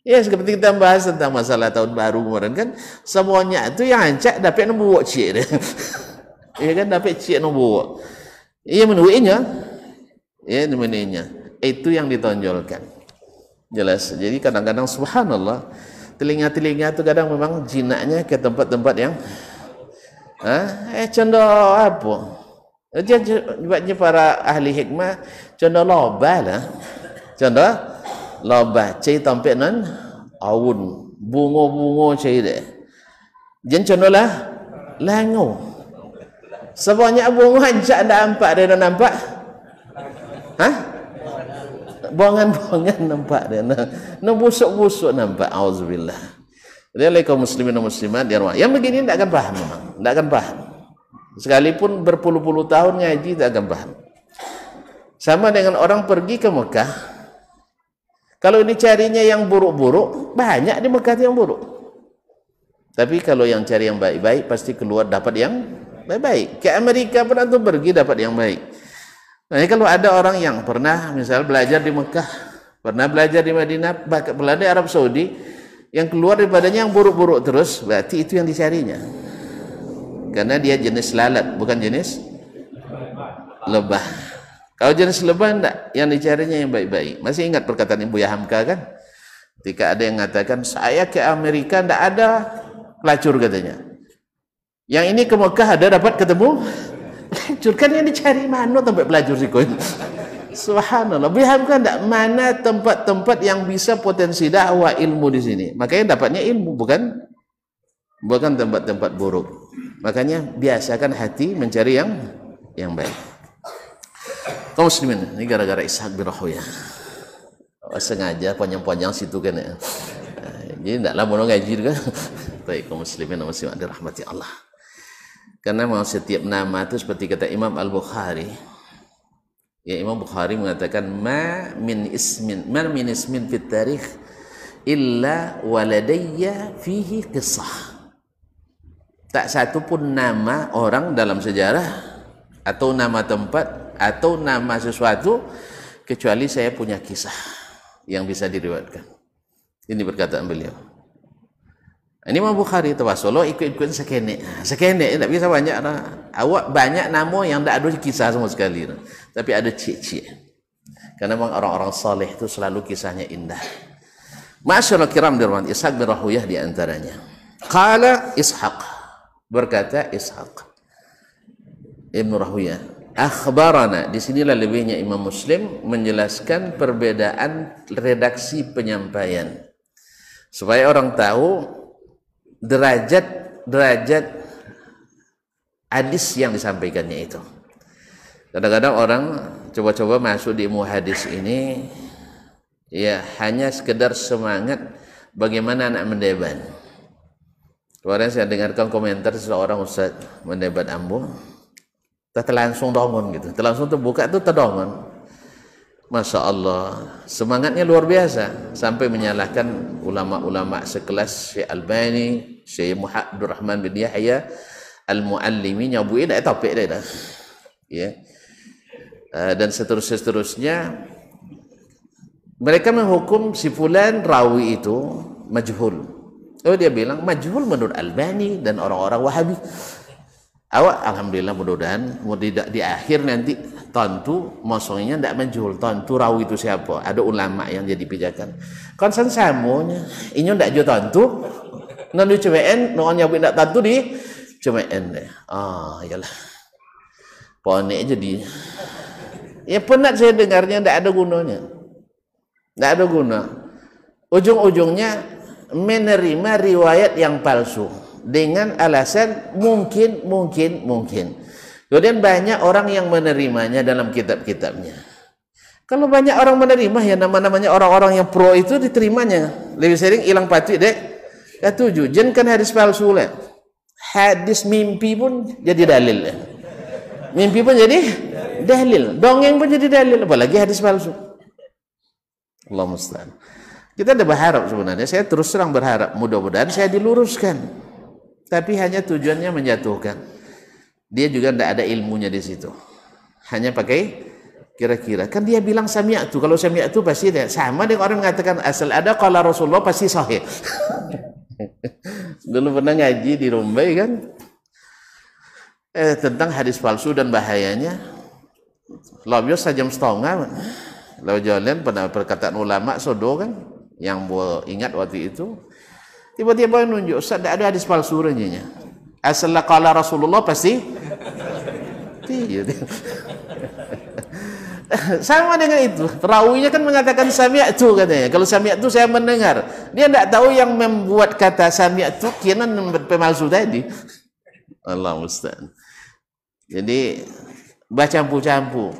Ya, 0.00 0.20
seperti 0.24 0.56
kita 0.56 0.72
bahas 0.76 1.04
tentang 1.04 1.32
masalah 1.32 1.68
tahun 1.68 1.92
baru 1.92 2.24
kemarin 2.24 2.52
kan, 2.56 2.68
semuanya 3.04 3.68
itu 3.68 3.88
yang 3.88 4.00
ancak 4.00 4.40
dapat 4.40 4.72
nombor 4.72 5.04
cik 5.04 5.28
dia. 5.36 5.44
ya 6.64 6.72
kan, 6.76 6.86
dapat 6.96 7.20
cik 7.20 7.44
nombor. 7.44 8.00
Ia 8.64 8.88
menuinya. 8.88 9.44
Ya, 10.48 10.64
menuinya. 10.68 11.28
Itu 11.60 11.92
yang 11.92 12.08
ditonjolkan. 12.08 12.80
Jelas. 13.68 14.12
Jadi 14.16 14.40
kadang-kadang 14.40 14.88
subhanallah, 14.88 15.72
telinga-telinga 16.16 16.96
itu 16.96 17.02
kadang 17.04 17.32
memang 17.32 17.64
jinaknya 17.68 18.24
ke 18.24 18.36
tempat-tempat 18.40 18.94
yang 18.96 19.12
ha? 20.44 20.88
eh 21.00 21.08
contoh 21.10 21.48
apa? 21.74 22.43
Dia 22.94 23.18
sebabnya 23.18 23.94
para 23.98 24.38
ahli 24.46 24.70
hikmah 24.70 25.18
contoh 25.58 25.82
loba 25.82 26.34
lah. 26.46 26.62
Contoh 27.34 27.70
loba 28.46 29.02
cai 29.02 29.18
tampik 29.18 29.58
nan 29.58 29.82
awun 30.38 31.10
bungo-bungo 31.18 32.14
cai 32.14 32.38
dia. 32.38 32.62
Jen 33.66 33.82
contoh 33.82 34.10
lah 34.14 34.30
lango. 35.02 35.58
Sebanyak 36.78 37.34
bungo 37.34 37.58
hancak 37.58 38.06
dah 38.06 38.30
nampak 38.30 38.50
dia 38.54 38.70
dah 38.70 38.78
nampak. 38.78 39.14
Ha? 40.62 40.70
Buangan-buangan 42.14 42.98
nampak 43.10 43.42
dia. 43.50 43.62
Nak 44.22 44.34
busuk-busuk 44.38 45.10
nampak. 45.10 45.50
Auzubillah. 45.50 46.18
Dia 46.94 47.10
kaum 47.26 47.42
muslimin 47.42 47.74
dan 47.74 47.82
muslimat 47.82 48.22
di 48.30 48.38
rumah. 48.38 48.54
Yang 48.54 48.70
begini 48.78 49.02
tidak 49.02 49.18
akan 49.18 49.30
paham 49.34 49.54
memang. 49.58 49.82
Tidak 49.98 50.12
akan 50.14 50.26
paham. 50.30 50.73
Sekalipun 51.34 52.06
berpuluh-puluh 52.06 52.70
tahun 52.70 53.02
ngaji 53.02 53.34
tak 53.34 53.50
akan 53.50 53.64
paham. 53.66 53.90
Sama 55.18 55.50
dengan 55.50 55.74
orang 55.74 56.06
pergi 56.06 56.38
ke 56.38 56.46
Mekah. 56.46 56.90
Kalau 58.38 58.60
ini 58.60 58.76
carinya 58.76 59.24
yang 59.24 59.48
buruk-buruk, 59.50 60.36
banyak 60.36 60.78
di 60.78 60.88
Mekah 60.92 61.16
yang 61.16 61.34
buruk. 61.34 61.64
Tapi 62.94 63.18
kalau 63.18 63.42
yang 63.42 63.66
cari 63.66 63.90
yang 63.90 63.98
baik-baik, 63.98 64.46
pasti 64.46 64.78
keluar 64.78 65.08
dapat 65.10 65.34
yang 65.34 65.52
baik-baik. 66.06 66.62
Ke 66.62 66.78
Amerika 66.78 67.26
pun 67.26 67.40
itu 67.40 67.58
pergi 67.58 67.90
dapat 67.90 68.16
yang 68.20 68.36
baik. 68.36 68.60
Nah, 69.50 69.58
kalau 69.66 69.86
ada 69.88 70.14
orang 70.14 70.38
yang 70.38 70.62
pernah 70.62 71.10
misal 71.16 71.42
belajar 71.42 71.82
di 71.82 71.90
Mekah, 71.90 72.28
pernah 72.78 73.10
belajar 73.10 73.42
di 73.42 73.50
Madinah, 73.50 74.06
bahkan 74.06 74.36
belajar 74.38 74.60
di 74.60 74.68
Arab 74.70 74.86
Saudi, 74.86 75.34
yang 75.90 76.06
keluar 76.06 76.38
daripadanya 76.38 76.86
yang 76.86 76.92
buruk-buruk 76.94 77.42
terus, 77.42 77.82
berarti 77.82 78.22
itu 78.22 78.38
yang 78.38 78.46
dicarinya 78.46 79.24
karena 80.34 80.58
dia 80.58 80.74
jenis 80.74 81.14
lalat 81.14 81.54
bukan 81.54 81.78
jenis 81.78 82.18
lebah. 83.70 84.02
Kalau 84.74 84.90
jenis 84.90 85.22
lebah 85.22 85.48
enggak. 85.54 85.76
Yang 85.94 86.08
dicarinya 86.18 86.56
yang 86.58 86.70
baik-baik. 86.74 87.22
Masih 87.22 87.46
ingat 87.46 87.62
perkataan 87.62 88.02
Ibu 88.02 88.18
Yahamka 88.18 88.58
kan? 88.66 88.78
Ketika 89.62 89.94
ada 89.94 90.02
yang 90.02 90.18
mengatakan 90.18 90.66
saya 90.66 91.06
ke 91.06 91.22
Amerika 91.22 91.80
enggak 91.80 92.02
ada 92.02 92.28
pelacur 92.98 93.38
katanya. 93.38 93.78
Yang 94.90 95.04
ini 95.16 95.22
ke 95.24 95.34
Mekah 95.38 95.68
ada 95.78 95.86
dapat 95.96 96.18
ketemu 96.18 96.66
pelacur. 97.30 97.72
Kan 97.78 97.90
yang 97.94 98.04
dicari 98.04 98.44
mana 98.50 98.82
tempat 98.82 99.06
pelacur 99.06 99.38
sih 99.38 99.48
Subhanallah. 100.66 101.30
Bihamka 101.30 101.78
enggak. 101.78 101.98
Mana 102.10 102.58
tempat-tempat 102.58 103.38
yang 103.38 103.70
bisa 103.70 103.94
potensi 104.02 104.50
dakwah 104.50 104.98
ilmu 104.98 105.30
di 105.30 105.40
sini? 105.40 105.66
Makanya 105.78 106.18
dapatnya 106.18 106.42
ilmu 106.42 106.74
bukan 106.74 107.14
bukan 108.26 108.58
tempat-tempat 108.58 109.14
buruk 109.14 109.63
makanya 110.04 110.44
biasakan 110.44 111.16
hati 111.16 111.56
mencari 111.56 111.96
yang 111.96 112.12
yang 112.76 112.92
baik. 112.92 113.16
Kaum 114.76 114.92
muslimin 114.92 115.38
ini 115.38 115.48
gara-gara 115.48 115.80
Ishak 115.80 116.12
bin 116.12 116.28
Rahuya. 116.28 116.60
Oh, 117.88 117.96
sengaja 117.96 118.52
panjang-panjang 118.52 119.16
situ 119.16 119.40
kan 119.40 119.56
ya. 119.56 119.72
Jadi 120.84 121.00
tidak 121.00 121.14
lama 121.16 121.48
ngaji 121.48 121.72
kan. 121.80 121.96
Baik 122.68 122.92
kaum 122.92 123.00
muslimin 123.00 123.40
dan 123.40 123.48
muslimat 123.48 123.76
dirahmati 123.80 124.26
Allah. 124.28 124.50
Karena 125.64 125.88
mau 125.88 126.04
setiap 126.04 126.44
nama 126.44 126.84
itu 126.84 127.00
seperti 127.00 127.24
kata 127.24 127.48
Imam 127.48 127.72
Al-Bukhari. 127.72 128.52
Ya 129.86 129.96
Imam 129.96 130.20
Bukhari 130.20 130.60
mengatakan 130.60 131.08
ma 131.08 131.72
min 131.76 132.08
ismin 132.12 132.68
ma 132.68 132.84
min 132.88 133.08
ismin 133.08 133.48
fit 133.48 133.68
tarikh 133.68 134.04
illa 134.84 135.60
waladayya 135.64 136.76
fihi 136.80 137.24
qissah 137.28 137.93
tak 139.34 139.50
satu 139.50 139.82
pun 139.82 140.14
nama 140.14 140.70
orang 140.78 141.10
dalam 141.10 141.42
sejarah 141.42 141.82
atau 142.62 142.94
nama 142.94 143.26
tempat 143.26 143.98
atau 143.98 144.38
nama 144.38 144.78
sesuatu 144.78 145.42
kecuali 146.06 146.46
saya 146.46 146.70
punya 146.70 147.02
kisah 147.02 147.34
yang 148.06 148.30
bisa 148.30 148.46
diriwayatkan. 148.46 149.02
Ini 149.90 150.06
perkataan 150.06 150.46
beliau. 150.46 150.70
Ini 152.24 152.40
Imam 152.40 152.54
Bukhari 152.56 152.94
Solo 153.18 153.42
ikut-ikut 153.42 153.90
sekenek. 153.90 154.64
Sekenek 154.64 155.18
tak 155.18 155.28
bisa 155.28 155.50
banyak 155.50 155.76
lah. 155.82 156.30
Awak 156.32 156.72
banyak 156.72 157.06
nama 157.10 157.38
yang 157.44 157.60
tak 157.66 157.82
ada 157.82 157.90
kisah 157.98 158.32
semua 158.32 158.48
sekali. 158.48 158.86
Tapi 159.34 159.50
ada 159.50 159.68
cik-cik. 159.68 160.24
Karena 161.20 161.36
memang 161.36 161.52
orang-orang 161.52 161.92
saleh 161.92 162.30
itu 162.32 162.48
selalu 162.48 162.86
kisahnya 162.86 163.28
indah. 163.28 163.60
Masyaallah 164.64 165.10
kiram 165.12 165.36
dirwan 165.36 165.68
Ishaq 165.68 166.00
bin 166.00 166.08
Rahuyah 166.08 166.48
di 166.48 166.56
antaranya. 166.56 167.12
Qala 167.68 168.32
Ishaq 168.40 168.93
berkata 169.54 170.10
Ishaq 170.10 170.66
Ibn 172.10 172.32
Rahuyah 172.34 172.94
akhbarana 173.14 174.10
di 174.10 174.18
sinilah 174.18 174.58
lebihnya 174.58 174.98
Imam 174.98 175.22
Muslim 175.22 175.86
menjelaskan 175.86 176.74
perbedaan 176.74 177.86
redaksi 177.94 178.66
penyampaian. 178.74 179.70
Supaya 180.50 180.90
orang 180.90 181.14
tahu 181.14 181.66
derajat 182.58 183.26
derajat 183.66 184.24
hadis 185.90 186.24
yang 186.34 186.54
disampaikannya 186.54 187.18
itu. 187.26 187.40
Kadang-kadang 188.54 188.94
orang 188.94 189.22
coba-coba 189.74 190.22
masuk 190.22 190.54
di 190.54 190.70
ilmu 190.70 190.86
hadis 190.86 191.26
ini 191.26 191.90
ya 192.86 193.18
hanya 193.42 193.66
sekedar 193.74 194.14
semangat 194.14 194.94
bagaimana 195.34 195.90
anak 195.90 196.06
mendebat 196.06 196.62
kemarin 198.04 198.28
saya 198.28 198.44
dengarkan 198.44 198.92
komentar 198.92 199.32
seseorang 199.32 199.80
Ustaz 199.80 200.12
mendebat 200.44 200.92
ambo 200.92 201.24
tak 202.34 202.50
langsung 202.50 202.92
dongon 202.92 203.32
gitu. 203.32 203.54
Langsung 203.62 203.86
terbuka 203.88 204.26
itu 204.26 204.42
terdongon 204.42 205.06
Masya 206.12 206.40
Allah 206.44 206.84
semangatnya 207.24 207.86
luar 207.86 208.04
biasa. 208.04 208.74
Sampai 208.76 209.08
menyalahkan 209.08 209.64
ulama-ulama 210.04 210.84
sekelas 210.84 211.56
Syekh 211.56 211.66
Albani 211.70 212.60
Syekh 212.68 212.98
Muhammad 212.98 213.40
Rahman 213.40 213.78
bin 213.80 213.96
Yahya 213.96 214.44
Al-Muallimi 215.08 215.96
nyabuin 215.96 216.28
dah 216.28 216.44
topik 216.44 216.76
dah. 216.76 217.00
Ya. 217.88 218.18
Uh, 219.34 219.54
dan 219.58 219.74
seterusnya 219.74 220.16
seterusnya 220.18 220.76
mereka 222.62 222.94
menghukum 222.94 223.50
si 223.50 223.66
fulan 223.66 224.22
rawi 224.22 224.78
itu 224.78 224.94
majhul 225.50 226.13
oh 226.64 226.76
dia 226.76 226.88
bilang 226.88 227.20
majhul 227.22 227.68
menurut 227.68 227.92
Albani 227.96 228.60
dan 228.64 228.80
orang-orang 228.80 229.20
Wahabi. 229.20 229.56
Awak 230.74 230.96
alhamdulillah 231.06 231.54
mudah-mudahan 231.54 232.02
tidak 232.42 232.66
di 232.74 232.82
akhir 232.82 233.22
nanti 233.22 233.54
tentu 233.94 234.58
maksudnya 234.66 235.14
tidak 235.14 235.38
menjual 235.38 235.78
tentu 235.78 236.18
rawi 236.18 236.42
itu 236.42 236.58
siapa? 236.58 236.98
Ada 237.06 237.22
ulama 237.22 237.70
yang 237.70 237.86
jadi 237.86 238.02
pijakan. 238.02 238.58
Konsen 238.98 239.30
samunya. 239.30 240.02
Ini 240.34 240.50
tidak 240.58 240.70
jual 240.74 240.86
tentu 240.88 241.22
nanti 242.10 242.34
CBN 242.42 242.98
non 242.98 243.14
yang 243.14 243.30
tidak 243.30 243.54
tentu 243.54 243.78
di 243.78 243.96
deh 244.64 245.28
ah 245.52 246.00
iyalah. 246.02 246.32
Pone 247.62 247.96
jadi 248.02 248.40
ya 249.68 249.78
pernah 249.78 250.10
saya 250.16 250.34
dengarnya 250.34 250.82
tidak 250.82 250.96
ada 251.04 251.10
gunanya. 251.14 251.58
Tidak 252.74 252.90
ada 252.98 253.04
guna. 253.06 253.40
Ujung-ujungnya 254.34 255.33
menerima 255.74 256.50
riwayat 256.62 257.18
yang 257.18 257.42
palsu 257.42 257.90
dengan 258.22 258.78
alasan 258.78 259.58
mungkin 259.58 260.22
mungkin 260.24 260.86
mungkin 260.86 261.44
Kemudian 261.94 262.18
banyak 262.18 262.58
orang 262.64 262.90
yang 262.90 263.06
menerimanya 263.06 263.86
dalam 263.86 264.10
kitab-kitabnya. 264.10 264.98
Kalau 265.86 266.10
banyak 266.10 266.34
orang 266.34 266.58
menerima 266.58 266.98
ya 267.06 267.14
nama-namanya 267.14 267.70
orang-orang 267.70 268.18
yang 268.18 268.26
pro 268.34 268.50
itu 268.50 268.82
diterimanya. 268.82 269.76
Lebih 269.78 269.94
sering 269.94 270.26
hilang 270.26 270.50
pati 270.50 270.74
dek. 270.74 270.96
Ketujuh, 271.62 272.10
jen 272.10 272.34
kan 272.34 272.50
hadis 272.50 272.74
palsu 272.74 273.14
lah. 273.14 273.30
Hadis 274.10 274.66
mimpi 274.66 275.14
pun 275.14 275.46
jadi 275.62 275.94
dalil. 275.94 276.34
Mimpi 277.30 277.60
pun 277.62 277.78
jadi 277.78 277.98
dalil. 278.66 279.22
Dongeng 279.22 279.54
pun 279.60 279.70
jadi 279.70 279.86
dalil. 279.86 280.26
Apalagi 280.26 280.58
hadis 280.58 280.82
palsu. 280.82 281.14
Allah 282.74 282.86
mustahil. 282.90 283.30
Kita 283.94 284.10
ada 284.10 284.26
berharap 284.26 284.66
sebenarnya. 284.66 285.06
Saya 285.06 285.22
terus 285.22 285.54
terang 285.54 285.70
berharap. 285.70 286.18
Mudah-mudahan 286.18 286.66
saya 286.66 286.90
diluruskan. 286.90 287.56
Tapi 288.50 288.74
hanya 288.74 289.06
tujuannya 289.06 289.54
menjatuhkan. 289.54 290.18
Dia 291.06 291.30
juga 291.30 291.54
tidak 291.54 291.78
ada 291.78 291.84
ilmunya 291.86 292.26
di 292.26 292.42
situ. 292.42 292.74
Hanya 293.54 293.70
pakai 293.70 294.26
kira-kira. 294.74 295.30
Kan 295.30 295.46
dia 295.46 295.62
bilang 295.62 295.86
sami'atu 295.86 296.42
kalau 296.42 296.58
sami'atu 296.58 297.06
pasti 297.06 297.30
dia 297.30 297.46
sama 297.46 297.86
dengan 297.86 298.10
orang 298.10 298.18
mengatakan 298.26 298.58
asal 298.66 298.90
ada 298.90 299.14
kalau 299.14 299.46
Rasulullah 299.46 299.86
pasti 299.86 300.10
sahih. 300.10 300.42
Dulu 302.52 302.82
pernah 302.82 302.98
ngaji 302.98 303.32
di 303.38 303.46
Rumbai 303.46 303.88
kan? 303.94 304.10
Eh, 305.94 306.18
tentang 306.18 306.50
hadis 306.50 306.82
palsu 306.82 307.14
dan 307.14 307.30
bahayanya. 307.30 307.94
Lalu 309.22 309.54
sajam 309.54 309.86
setengah. 309.86 310.50
Lalu 311.22 311.40
jalan 311.46 311.86
pada 311.86 312.10
perkataan 312.10 312.58
ulama 312.58 312.98
sodo 312.98 313.38
kan 313.38 313.73
yang 313.98 314.26
ingat 314.66 314.90
waktu 314.94 315.30
itu 315.30 315.54
tiba-tiba 316.34 316.82
nunjuk 316.82 317.22
Ustaz 317.22 317.38
ada 317.42 317.70
hadis 317.70 317.86
palsu 317.86 318.18
renyanya 318.18 318.66
asal 319.24 319.56
kala 319.64 319.96
Rasulullah 319.96 320.44
pasti. 320.44 320.76
Iya 322.28 322.64
sama 325.24 325.56
dengan 325.56 325.80
itu. 325.80 326.04
Perawinya 326.20 326.68
kan 326.68 326.84
mengatakan 326.84 327.28
sami'atu 327.32 327.96
katanya. 327.96 328.28
Kalau 328.28 328.44
sami'atu 328.44 328.86
saya 328.92 329.08
mendengar. 329.08 329.64
Dia 329.96 330.08
tidak 330.08 330.28
tahu 330.28 330.52
yang 330.52 330.76
membuat 330.76 331.40
kata 331.40 331.72
sami'atu 331.72 332.28
kira 332.44 332.68
pemalsu 333.08 333.48
tadi. 333.48 333.84
Allah 334.84 335.16
musta'an 335.16 335.72
jadi 336.68 337.24
baca 337.88 338.20
campu-campu. 338.20 338.92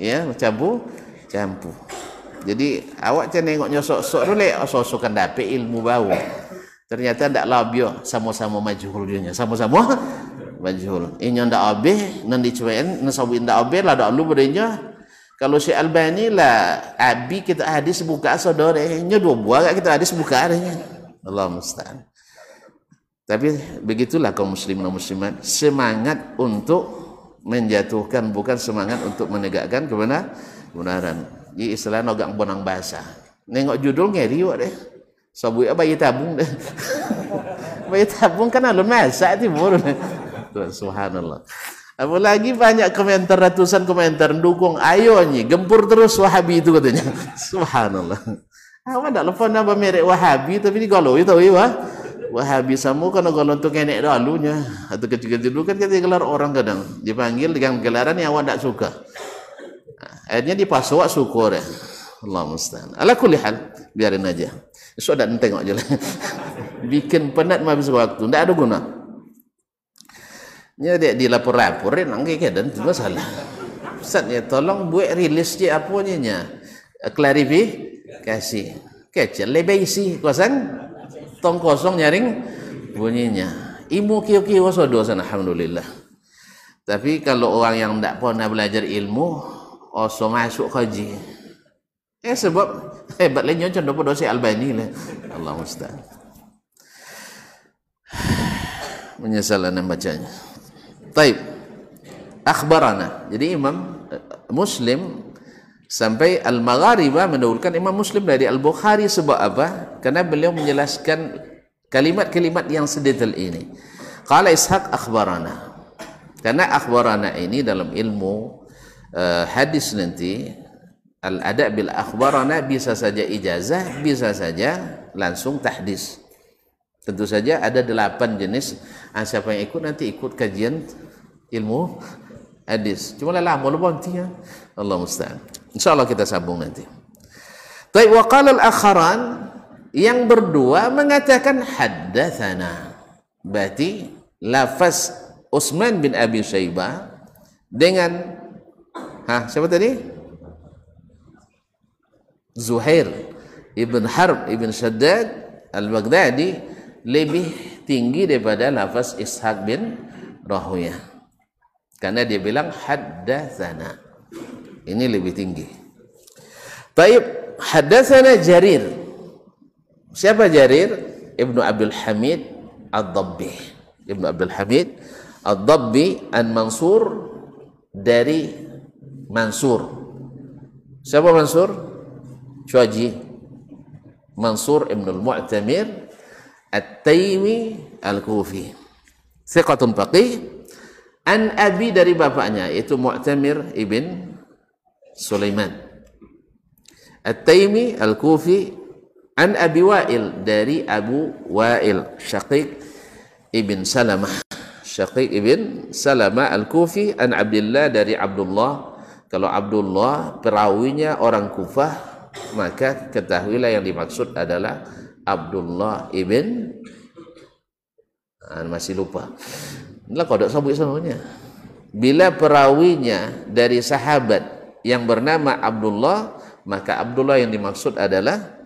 Ya 0.00 0.24
campu-campu 0.36 1.68
jadi 2.42 2.82
awak 2.98 3.30
jangan 3.30 3.54
nengok 3.54 3.70
nyosok-sok 3.70 4.22
dulu 4.26 4.46
sosok 4.66 5.06
dapat 5.10 5.46
ilmu 5.46 5.78
bau. 5.82 6.10
Ternyata 6.90 7.30
tidak 7.30 7.46
labio 7.48 8.04
sama-sama 8.04 8.60
majhul 8.60 9.06
dia 9.08 9.32
sama-sama 9.32 9.96
majhul. 10.58 11.16
Ini 11.22 11.46
ndak 11.48 11.62
abe 11.62 11.94
nan 12.26 12.42
dicuain 12.42 13.00
nan 13.00 13.14
sawi 13.14 13.40
ndak 13.40 13.56
abe 13.56 13.78
lah 13.80 13.94
dak 13.96 14.10
lu 14.12 14.26
berenya 14.26 14.92
kalau 15.38 15.56
si 15.56 15.72
Albani 15.72 16.28
lah 16.28 16.94
abi 16.98 17.46
kita 17.46 17.64
hadis 17.64 18.02
buka 18.02 18.36
saudara. 18.36 18.82
Nya 19.00 19.16
dua 19.22 19.38
buah 19.38 19.72
kita 19.72 19.96
hadis 19.96 20.10
buka 20.12 20.50
adanya 20.50 20.76
Allah 21.22 21.46
musta'an. 21.48 22.02
Tapi 23.22 23.54
begitulah 23.80 24.34
kaum 24.34 24.52
muslimin 24.52 24.90
muslimat 24.90 25.40
semangat 25.46 26.34
untuk 26.36 27.00
menjatuhkan 27.46 28.34
bukan 28.34 28.58
semangat 28.58 28.98
untuk 29.06 29.30
menegakkan 29.30 29.86
kebenaran 29.86 31.41
di 31.52 31.76
istilah 31.76 32.00
nogak 32.00 32.32
bonang 32.34 32.64
bahasa 32.64 33.04
nengok 33.46 33.78
judul 33.80 34.12
ngeri 34.12 34.40
deh 34.40 34.72
Sabu 35.32 35.64
apa 35.64 35.80
bayi 35.80 35.96
tabung 35.96 36.36
deh. 36.36 36.44
bayi 37.90 38.04
tabung 38.04 38.52
kan 38.52 38.68
alun 38.68 38.84
masak 38.84 39.40
timur. 39.40 39.80
Subhanallah. 40.76 41.40
Apalagi 41.96 42.52
banyak 42.52 42.92
komentar 42.92 43.40
ratusan 43.40 43.88
komentar 43.88 44.36
dukung 44.36 44.76
ayo 44.76 45.24
ni 45.24 45.48
gempur 45.48 45.88
terus 45.88 46.20
Wahabi 46.20 46.60
itu 46.60 46.76
katanya. 46.76 47.08
Subhanallah. 47.48 48.20
Awak 48.84 49.08
tak 49.08 49.24
lepas 49.24 49.48
nama 49.48 49.72
merek 49.72 50.04
Wahabi 50.04 50.60
tapi 50.60 50.84
ni 50.84 50.86
kalau 50.90 51.16
itu 51.16 51.32
ya 51.32 51.80
Wahabi 52.28 52.76
sama 52.76 53.08
kan 53.08 53.24
kalau 53.24 53.56
untuk 53.56 53.72
nenek 53.72 54.04
dahulunya 54.04 54.60
atau 54.92 55.04
kecil-kecil 55.08 55.48
dulu 55.48 55.68
kan 55.68 55.80
kita 55.80 56.00
gelar 56.00 56.20
orang 56.20 56.52
kadang 56.52 56.80
dipanggil 57.00 57.56
dengan 57.56 57.80
gelaran 57.80 58.20
yang 58.20 58.36
awak 58.36 58.52
tak 58.52 58.60
suka. 58.60 58.88
Akhirnya 60.26 60.54
dipasok 60.58 61.06
syukur 61.08 61.54
ya. 61.54 61.62
Allah 62.22 62.42
mustahil. 62.46 62.94
Ala 62.94 63.18
kulli 63.18 63.38
hal 63.38 63.74
biarin 63.92 64.22
aja. 64.22 64.50
Esok 64.94 65.18
dah 65.18 65.26
tengok 65.26 65.62
je 65.66 65.72
lah. 65.74 65.86
Bikin 66.92 67.34
penat 67.34 67.62
habis 67.66 67.90
waktu. 67.90 68.22
Tak 68.30 68.40
ada 68.46 68.52
guna. 68.54 68.78
Nya 70.78 70.98
dia 70.98 71.14
dilapor-laporin 71.14 72.10
nangke 72.10 72.38
ke 72.38 72.50
dan 72.50 72.70
tu 72.70 72.82
masalah. 72.82 73.22
Ustaz 74.02 74.26
ya 74.26 74.42
tolong 74.42 74.90
buat 74.90 75.14
rilis 75.14 75.58
je 75.58 75.70
apa 75.70 75.94
ni 76.02 76.30
nya. 76.30 76.46
Klarifikasi. 77.02 78.62
Kecil 79.12 79.48
lebih 79.50 79.84
isi 79.84 80.18
kosong. 80.22 80.80
Tong 81.42 81.58
kosong 81.58 81.98
nyaring 81.98 82.26
bunyinya. 82.94 83.78
Ilmu 83.90 84.24
kio-kio 84.24 84.70
wasodo 84.70 85.02
sana 85.02 85.26
alhamdulillah. 85.26 85.84
Tapi 86.82 87.22
kalau 87.22 87.62
orang 87.62 87.76
yang 87.78 87.92
tak 88.02 88.18
pernah 88.18 88.50
belajar 88.50 88.82
ilmu, 88.82 89.26
oso 89.92 90.26
masuk 90.32 90.72
kaji. 90.72 91.12
Eh 92.22 92.32
sebab 92.38 92.66
hebat 93.20 93.44
lainnya 93.44 93.68
contoh 93.68 93.92
pada 93.92 94.16
si 94.16 94.24
Albani 94.24 94.72
lah. 94.72 94.88
Allah 95.36 95.52
musta'an. 95.58 96.00
Menyesal 99.20 99.68
anda 99.68 99.84
bacanya. 99.84 100.30
Taib. 101.12 101.36
Akhbarana. 102.42 103.30
Jadi 103.30 103.54
Imam 103.54 104.02
eh, 104.10 104.22
Muslim 104.50 105.30
sampai 105.86 106.42
Al-Maghariba 106.42 107.30
mendahulukan 107.30 107.70
Imam 107.70 107.94
Muslim 107.94 108.26
dari 108.26 108.50
Al-Bukhari 108.50 109.06
sebab 109.06 109.38
apa? 109.38 109.98
Karena 110.02 110.26
beliau 110.26 110.50
menjelaskan 110.50 111.52
kalimat-kalimat 111.92 112.64
yang 112.72 112.88
sedetail 112.88 113.36
ini 113.36 113.68
qala 114.24 114.48
ishaq 114.48 114.88
akhbarana 114.88 115.76
karena 116.40 116.72
akhbarana 116.72 117.36
ini 117.36 117.60
dalam 117.60 117.92
ilmu 117.92 118.61
uh, 119.12 119.44
hadis 119.48 119.94
nanti 119.94 120.52
al 121.22 121.38
ada 121.40 121.70
bil 121.70 121.88
akhbarana 121.88 122.60
bisa 122.66 122.98
saja 122.98 123.22
ijazah 123.22 124.02
bisa 124.02 124.34
saja 124.34 125.02
langsung 125.14 125.62
tahdis. 125.62 126.18
Tentu 127.02 127.26
saja 127.26 127.58
ada 127.58 127.82
delapan 127.82 128.38
jenis. 128.38 128.78
Ah, 129.10 129.26
siapa 129.26 129.50
yang 129.54 129.66
ikut 129.66 129.80
nanti 129.82 130.04
ikut 130.06 130.38
kajian 130.38 130.86
ilmu 131.50 131.98
hadis. 132.62 133.18
Cuma 133.18 133.34
lama 133.34 133.66
lupa 133.66 133.90
nanti 133.90 134.14
ya. 134.14 134.30
Allah 134.78 134.96
musta'an. 135.02 135.38
Insyaallah 135.74 136.06
kita 136.06 136.22
sambung 136.22 136.62
nanti. 136.62 136.86
Tapi 137.92 138.06
waqala 138.06 138.54
al-akharan 138.56 139.50
yang 139.92 140.30
berdua 140.30 140.88
mengatakan 140.88 141.60
haddatsana. 141.60 142.96
Berarti 143.42 144.08
lafaz 144.40 145.12
Utsman 145.52 146.00
bin 146.00 146.16
Abi 146.16 146.40
Syaibah 146.40 147.12
dengan 147.68 148.41
ha 149.32 149.38
siapa 149.48 149.64
tadi? 149.72 149.96
Zuhair 152.52 153.08
ibn 153.72 154.04
Harb 154.04 154.52
ibn 154.52 154.68
Shaddad 154.68 155.32
al-Baghdadi 155.72 156.60
lebih 157.08 157.80
tinggi 157.88 158.28
daripada 158.28 158.68
lafaz 158.68 159.16
Ishaq 159.16 159.64
bin 159.64 159.96
Rahuyah. 160.44 161.00
Karena 161.96 162.28
dia 162.28 162.36
bilang 162.36 162.68
haddatsana. 162.68 163.96
Ini 164.84 165.04
lebih 165.08 165.32
tinggi. 165.32 165.64
Taib 166.92 167.56
haddatsana 167.56 168.36
Jarir 168.42 168.84
Siapa 170.12 170.52
Jarir? 170.52 171.08
Ibnu 171.40 171.64
Abdul 171.64 171.94
Hamid 172.04 172.44
Ad-Dabbi. 172.92 173.52
Ibnu 174.04 174.28
Abdul 174.28 174.52
Hamid 174.52 175.00
Ad-Dabbi 175.40 176.28
An 176.36 176.52
Mansur 176.52 177.32
dari 177.96 178.71
Mansur. 179.32 179.80
Siapa 181.00 181.32
Mansur? 181.32 181.72
Cuaji. 182.68 183.16
Mansur 184.36 184.92
Ibnu 184.92 185.08
Al-Mu'tamir 185.08 185.88
At-Taimi 186.68 187.80
Al-Kufi. 188.04 188.76
Thiqatun 189.48 189.96
faqih 189.96 190.40
an 191.24 191.52
abi 191.56 191.92
dari 191.92 192.12
bapaknya 192.12 192.68
itu 192.68 193.00
Mu'tamir 193.00 193.72
ibn 193.72 194.36
Sulaiman. 195.16 195.80
At-Taimi 197.24 197.96
Al-Kufi 197.96 198.84
An 199.32 199.56
Abi 199.56 199.80
Wa'il 199.80 200.44
dari 200.44 200.84
Abu 200.84 201.32
Wa'il 201.48 202.04
Syaqiq 202.20 202.68
ibn 203.56 203.88
Salamah 203.88 204.44
Syaqiq 204.84 205.32
ibn 205.32 205.88
Salamah 205.88 206.52
Al-Kufi 206.52 207.16
An 207.16 207.32
Abdullah 207.32 207.88
dari 207.88 208.12
Abdullah 208.12 208.91
kalau 209.32 209.48
Abdullah 209.48 210.44
perawinya 210.44 211.16
orang 211.24 211.48
Kufah 211.48 212.12
maka 212.52 213.08
ketahuilah 213.08 213.80
yang 213.80 213.84
dimaksud 213.84 214.36
adalah 214.36 214.84
Abdullah 215.24 216.12
ibn 216.12 216.76
ah, 218.44 218.64
masih 218.68 219.00
lupa 219.00 219.32
Inilah 220.12 220.28
kodok 220.28 220.52
sabuk 220.52 220.76
semuanya 220.76 221.16
bila 221.92 222.28
perawinya 222.32 223.48
dari 223.48 223.80
sahabat 223.80 224.76
yang 224.84 225.08
bernama 225.08 225.56
Abdullah 225.56 226.36
maka 226.68 227.00
Abdullah 227.00 227.42
yang 227.42 227.50
dimaksud 227.50 227.98
adalah 227.98 228.62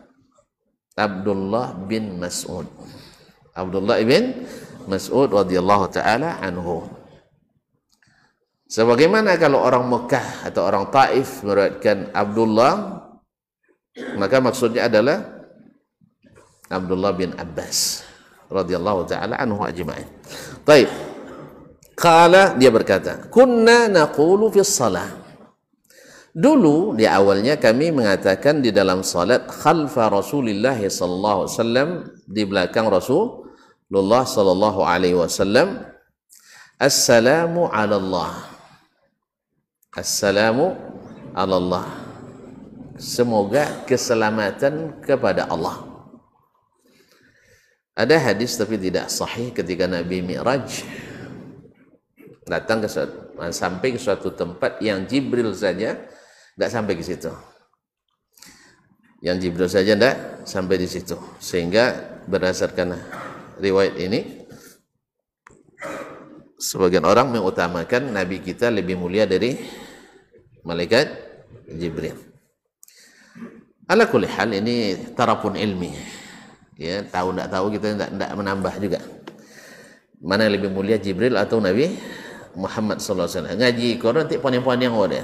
Abdullah 0.96 1.76
bin 1.76 2.16
Mas'ud. 2.16 2.64
Abdullah 3.52 4.00
bin 4.00 4.48
Mas'ud 4.88 5.28
radhiyallahu 5.28 5.92
taala 5.92 6.40
anhu. 6.40 6.88
Sebagaimana 8.66 9.38
kalau 9.38 9.62
orang 9.62 9.86
Mekah 9.86 10.50
atau 10.50 10.66
orang 10.66 10.90
Taif 10.90 11.46
meriwayatkan 11.46 12.10
Abdullah 12.10 13.06
maka 14.18 14.42
maksudnya 14.42 14.90
adalah 14.90 15.22
Abdullah 16.66 17.14
bin 17.14 17.30
Abbas 17.38 18.02
radhiyallahu 18.50 19.06
taala 19.06 19.38
anhu 19.38 19.62
ajma'in. 19.62 20.06
Baik. 20.66 20.90
Dia 22.60 22.68
berkata, 22.68 23.30
"Kunna 23.32 23.88
naqulu 23.88 24.52
fi 24.52 24.60
shalah." 24.60 25.24
Dulu 26.36 26.92
di 26.92 27.08
awalnya 27.08 27.56
kami 27.56 27.88
mengatakan 27.96 28.60
di 28.60 28.68
dalam 28.68 29.00
salat 29.00 29.48
khalfa 29.48 30.12
Rasulullah 30.12 30.76
sallallahu 30.76 31.48
alaihi 31.48 31.52
wasallam 31.56 31.88
di 32.28 32.42
belakang 32.44 32.92
Rasulullah 32.92 34.28
sallallahu 34.28 34.84
alaihi 34.84 35.16
wasallam 35.16 35.80
Assalamu 36.76 37.72
ala 37.72 37.96
Allah 37.96 38.55
Assalamu 39.96 40.76
ala 41.32 41.56
Allah 41.56 41.88
Semoga 43.00 43.82
keselamatan 43.88 45.00
kepada 45.00 45.48
Allah 45.48 45.80
Ada 47.96 48.20
hadis 48.20 48.60
tapi 48.60 48.76
tidak 48.76 49.08
sahih 49.08 49.56
ketika 49.56 49.88
Nabi 49.88 50.20
Mi'raj 50.20 50.84
datang 52.46 52.78
ke 52.78 52.88
sampai 53.50 53.88
ke 53.90 53.98
suatu 53.98 54.30
tempat 54.32 54.78
yang 54.78 55.02
Jibril 55.04 55.50
saja 55.52 55.98
tidak 56.56 56.70
sampai 56.72 56.94
ke 56.96 57.04
situ. 57.04 57.28
Yang 59.20 59.36
Jibril 59.44 59.68
saja 59.68 59.92
tidak 59.92 60.16
sampai 60.46 60.76
di 60.78 60.88
situ. 60.88 61.18
Sehingga 61.42 62.16
berdasarkan 62.24 62.96
riwayat 63.60 63.98
ini, 64.00 64.46
sebagian 66.56 67.04
orang 67.04 67.34
mengutamakan 67.34 68.14
Nabi 68.14 68.40
kita 68.40 68.70
lebih 68.72 68.96
mulia 68.96 69.26
dari 69.28 69.52
malaikat 70.66 71.06
Jibril. 71.70 72.18
Ala 73.86 74.10
kulli 74.10 74.26
hal 74.26 74.50
ini 74.50 74.98
tarapun 75.14 75.54
ilmi. 75.54 75.94
Ya, 76.74 77.06
tahu 77.06 77.32
tidak 77.32 77.48
tahu 77.54 77.66
kita 77.70 77.86
tidak 77.94 78.10
tidak 78.18 78.30
menambah 78.34 78.74
juga. 78.82 79.00
Mana 80.18 80.50
yang 80.50 80.58
lebih 80.58 80.74
mulia 80.74 80.98
Jibril 80.98 81.38
atau 81.38 81.62
Nabi 81.62 81.94
Muhammad 82.58 82.98
sallallahu 82.98 83.30
alaihi 83.30 83.38
wasallam. 83.38 83.58
Ngaji 83.62 83.88
Quran 84.02 84.16
nanti 84.26 84.36
poin-poin 84.42 84.80
yang 84.82 84.98
ada. 84.98 85.22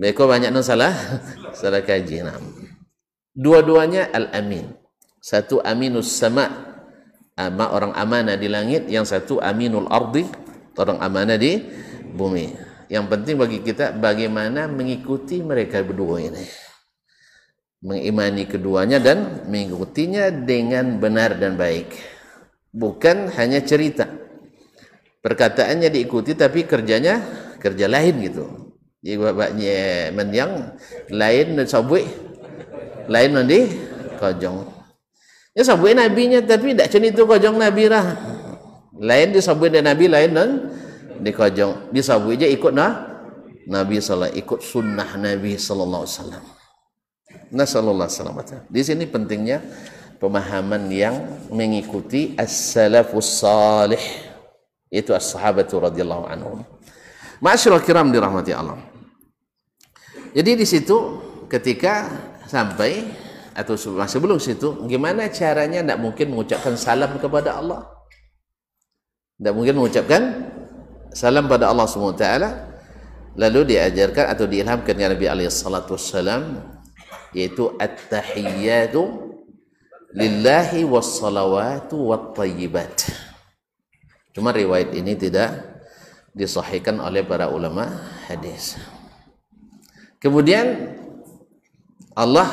Mereka 0.00 0.24
banyak 0.24 0.48
non 0.48 0.64
salah 0.64 0.96
salah 1.60 1.84
kaji. 1.84 2.24
Nah. 2.24 2.40
Dua-duanya 3.36 4.08
al-amin. 4.08 4.72
Satu 5.20 5.60
aminus 5.60 6.16
sama 6.16 6.48
ama 7.36 7.76
orang 7.76 7.92
amanah 7.92 8.40
di 8.40 8.48
langit, 8.48 8.88
yang 8.88 9.04
satu 9.04 9.36
aminul 9.36 9.84
ardi 9.92 10.24
orang 10.80 10.96
amanah 10.96 11.36
di 11.36 11.60
bumi. 12.16 12.69
Yang 12.90 13.06
penting 13.06 13.36
bagi 13.38 13.58
kita 13.62 13.94
bagaimana 13.94 14.66
mengikuti 14.66 15.38
mereka 15.40 15.80
berdua 15.86 16.26
ini. 16.26 16.44
Mengimani 17.80 18.44
keduanya 18.44 18.98
dan 18.98 19.46
mengikutinya 19.46 20.28
dengan 20.28 20.98
benar 20.98 21.38
dan 21.38 21.54
baik. 21.54 21.94
Bukan 22.74 23.30
hanya 23.38 23.62
cerita. 23.62 24.10
Perkataannya 25.22 25.88
diikuti 25.88 26.34
tapi 26.34 26.66
kerjanya 26.66 27.22
kerja 27.60 27.86
lain 27.86 28.14
gitu 28.24 28.70
jadi 29.00 29.16
bapaknya 29.16 29.78
menyang 30.12 30.76
lain 31.08 31.56
sabui 31.64 32.04
lain 33.08 33.30
nanti 33.32 33.64
kojong 34.20 34.68
ya 35.56 35.62
sabui 35.64 35.96
nabinya 35.96 36.44
tapi 36.44 36.76
tidak 36.76 36.92
macam 36.92 37.02
itu 37.08 37.22
kojong 37.24 37.56
nabi 37.56 37.84
lah 37.88 38.04
lain 39.00 39.32
di 39.32 39.40
sabui 39.40 39.72
dan 39.72 39.88
nabi 39.88 40.04
lain 40.08 40.30
dan 40.36 40.50
di 41.20 41.30
kojong 41.30 41.92
di 41.92 42.00
sabui 42.00 42.40
je 42.40 42.48
ikut 42.48 42.72
nah. 42.72 43.08
Nabi 43.70 44.02
sallallahu 44.02 44.34
ikut 44.34 44.60
sunnah 44.66 45.14
nabi 45.14 45.54
sallallahu 45.54 46.02
alaihi 46.02 46.16
wasallam. 46.18 46.44
Nah 47.54 47.66
sallallahu 47.68 48.08
alaihi 48.10 48.66
di 48.66 48.80
sini 48.82 49.04
pentingnya 49.06 49.62
pemahaman 50.18 50.90
yang 50.90 51.16
mengikuti 51.54 52.34
as-salafus 52.34 53.40
salih. 53.40 54.00
Itu 54.90 55.14
as-sahabatu 55.14 55.86
radhiyallahu 55.86 56.24
anhum. 56.26 56.66
Masyaallah 57.38 57.84
kiram 57.86 58.10
dirahmati 58.10 58.50
Allah. 58.50 58.82
Jadi 60.34 60.60
di 60.60 60.66
situ 60.66 61.22
ketika 61.46 62.10
sampai 62.50 63.06
atau 63.54 63.78
sebelum 63.78 64.38
situ, 64.42 64.86
gimana 64.90 65.30
caranya? 65.30 65.82
Tidak 65.82 65.98
mungkin 65.98 66.34
mengucapkan 66.34 66.74
salam 66.74 67.18
kepada 67.22 67.58
Allah? 67.58 67.86
Tidak 69.38 69.54
mungkin 69.54 69.78
mengucapkan 69.78 70.22
salam 71.10 71.50
pada 71.50 71.70
Allah 71.70 71.86
SWT 71.86 72.26
lalu 73.38 73.74
diajarkan 73.74 74.34
atau 74.34 74.44
diilhamkan 74.46 74.94
oleh 74.94 75.08
Nabi 75.14 75.26
alaihi 75.26 75.52
salatu 75.52 75.94
wassalam 75.94 76.62
yaitu 77.30 77.70
at-tahiyyatu 77.78 79.30
lillahi 80.14 80.82
was-salawatu 80.82 82.10
wat-tayyibat. 82.10 83.06
Cuma 84.34 84.50
riwayat 84.50 84.94
ini 84.94 85.14
tidak 85.14 85.82
disahihkan 86.34 86.98
oleh 87.02 87.22
para 87.26 87.50
ulama 87.50 87.86
hadis. 88.26 88.78
Kemudian 90.22 90.94
Allah 92.14 92.50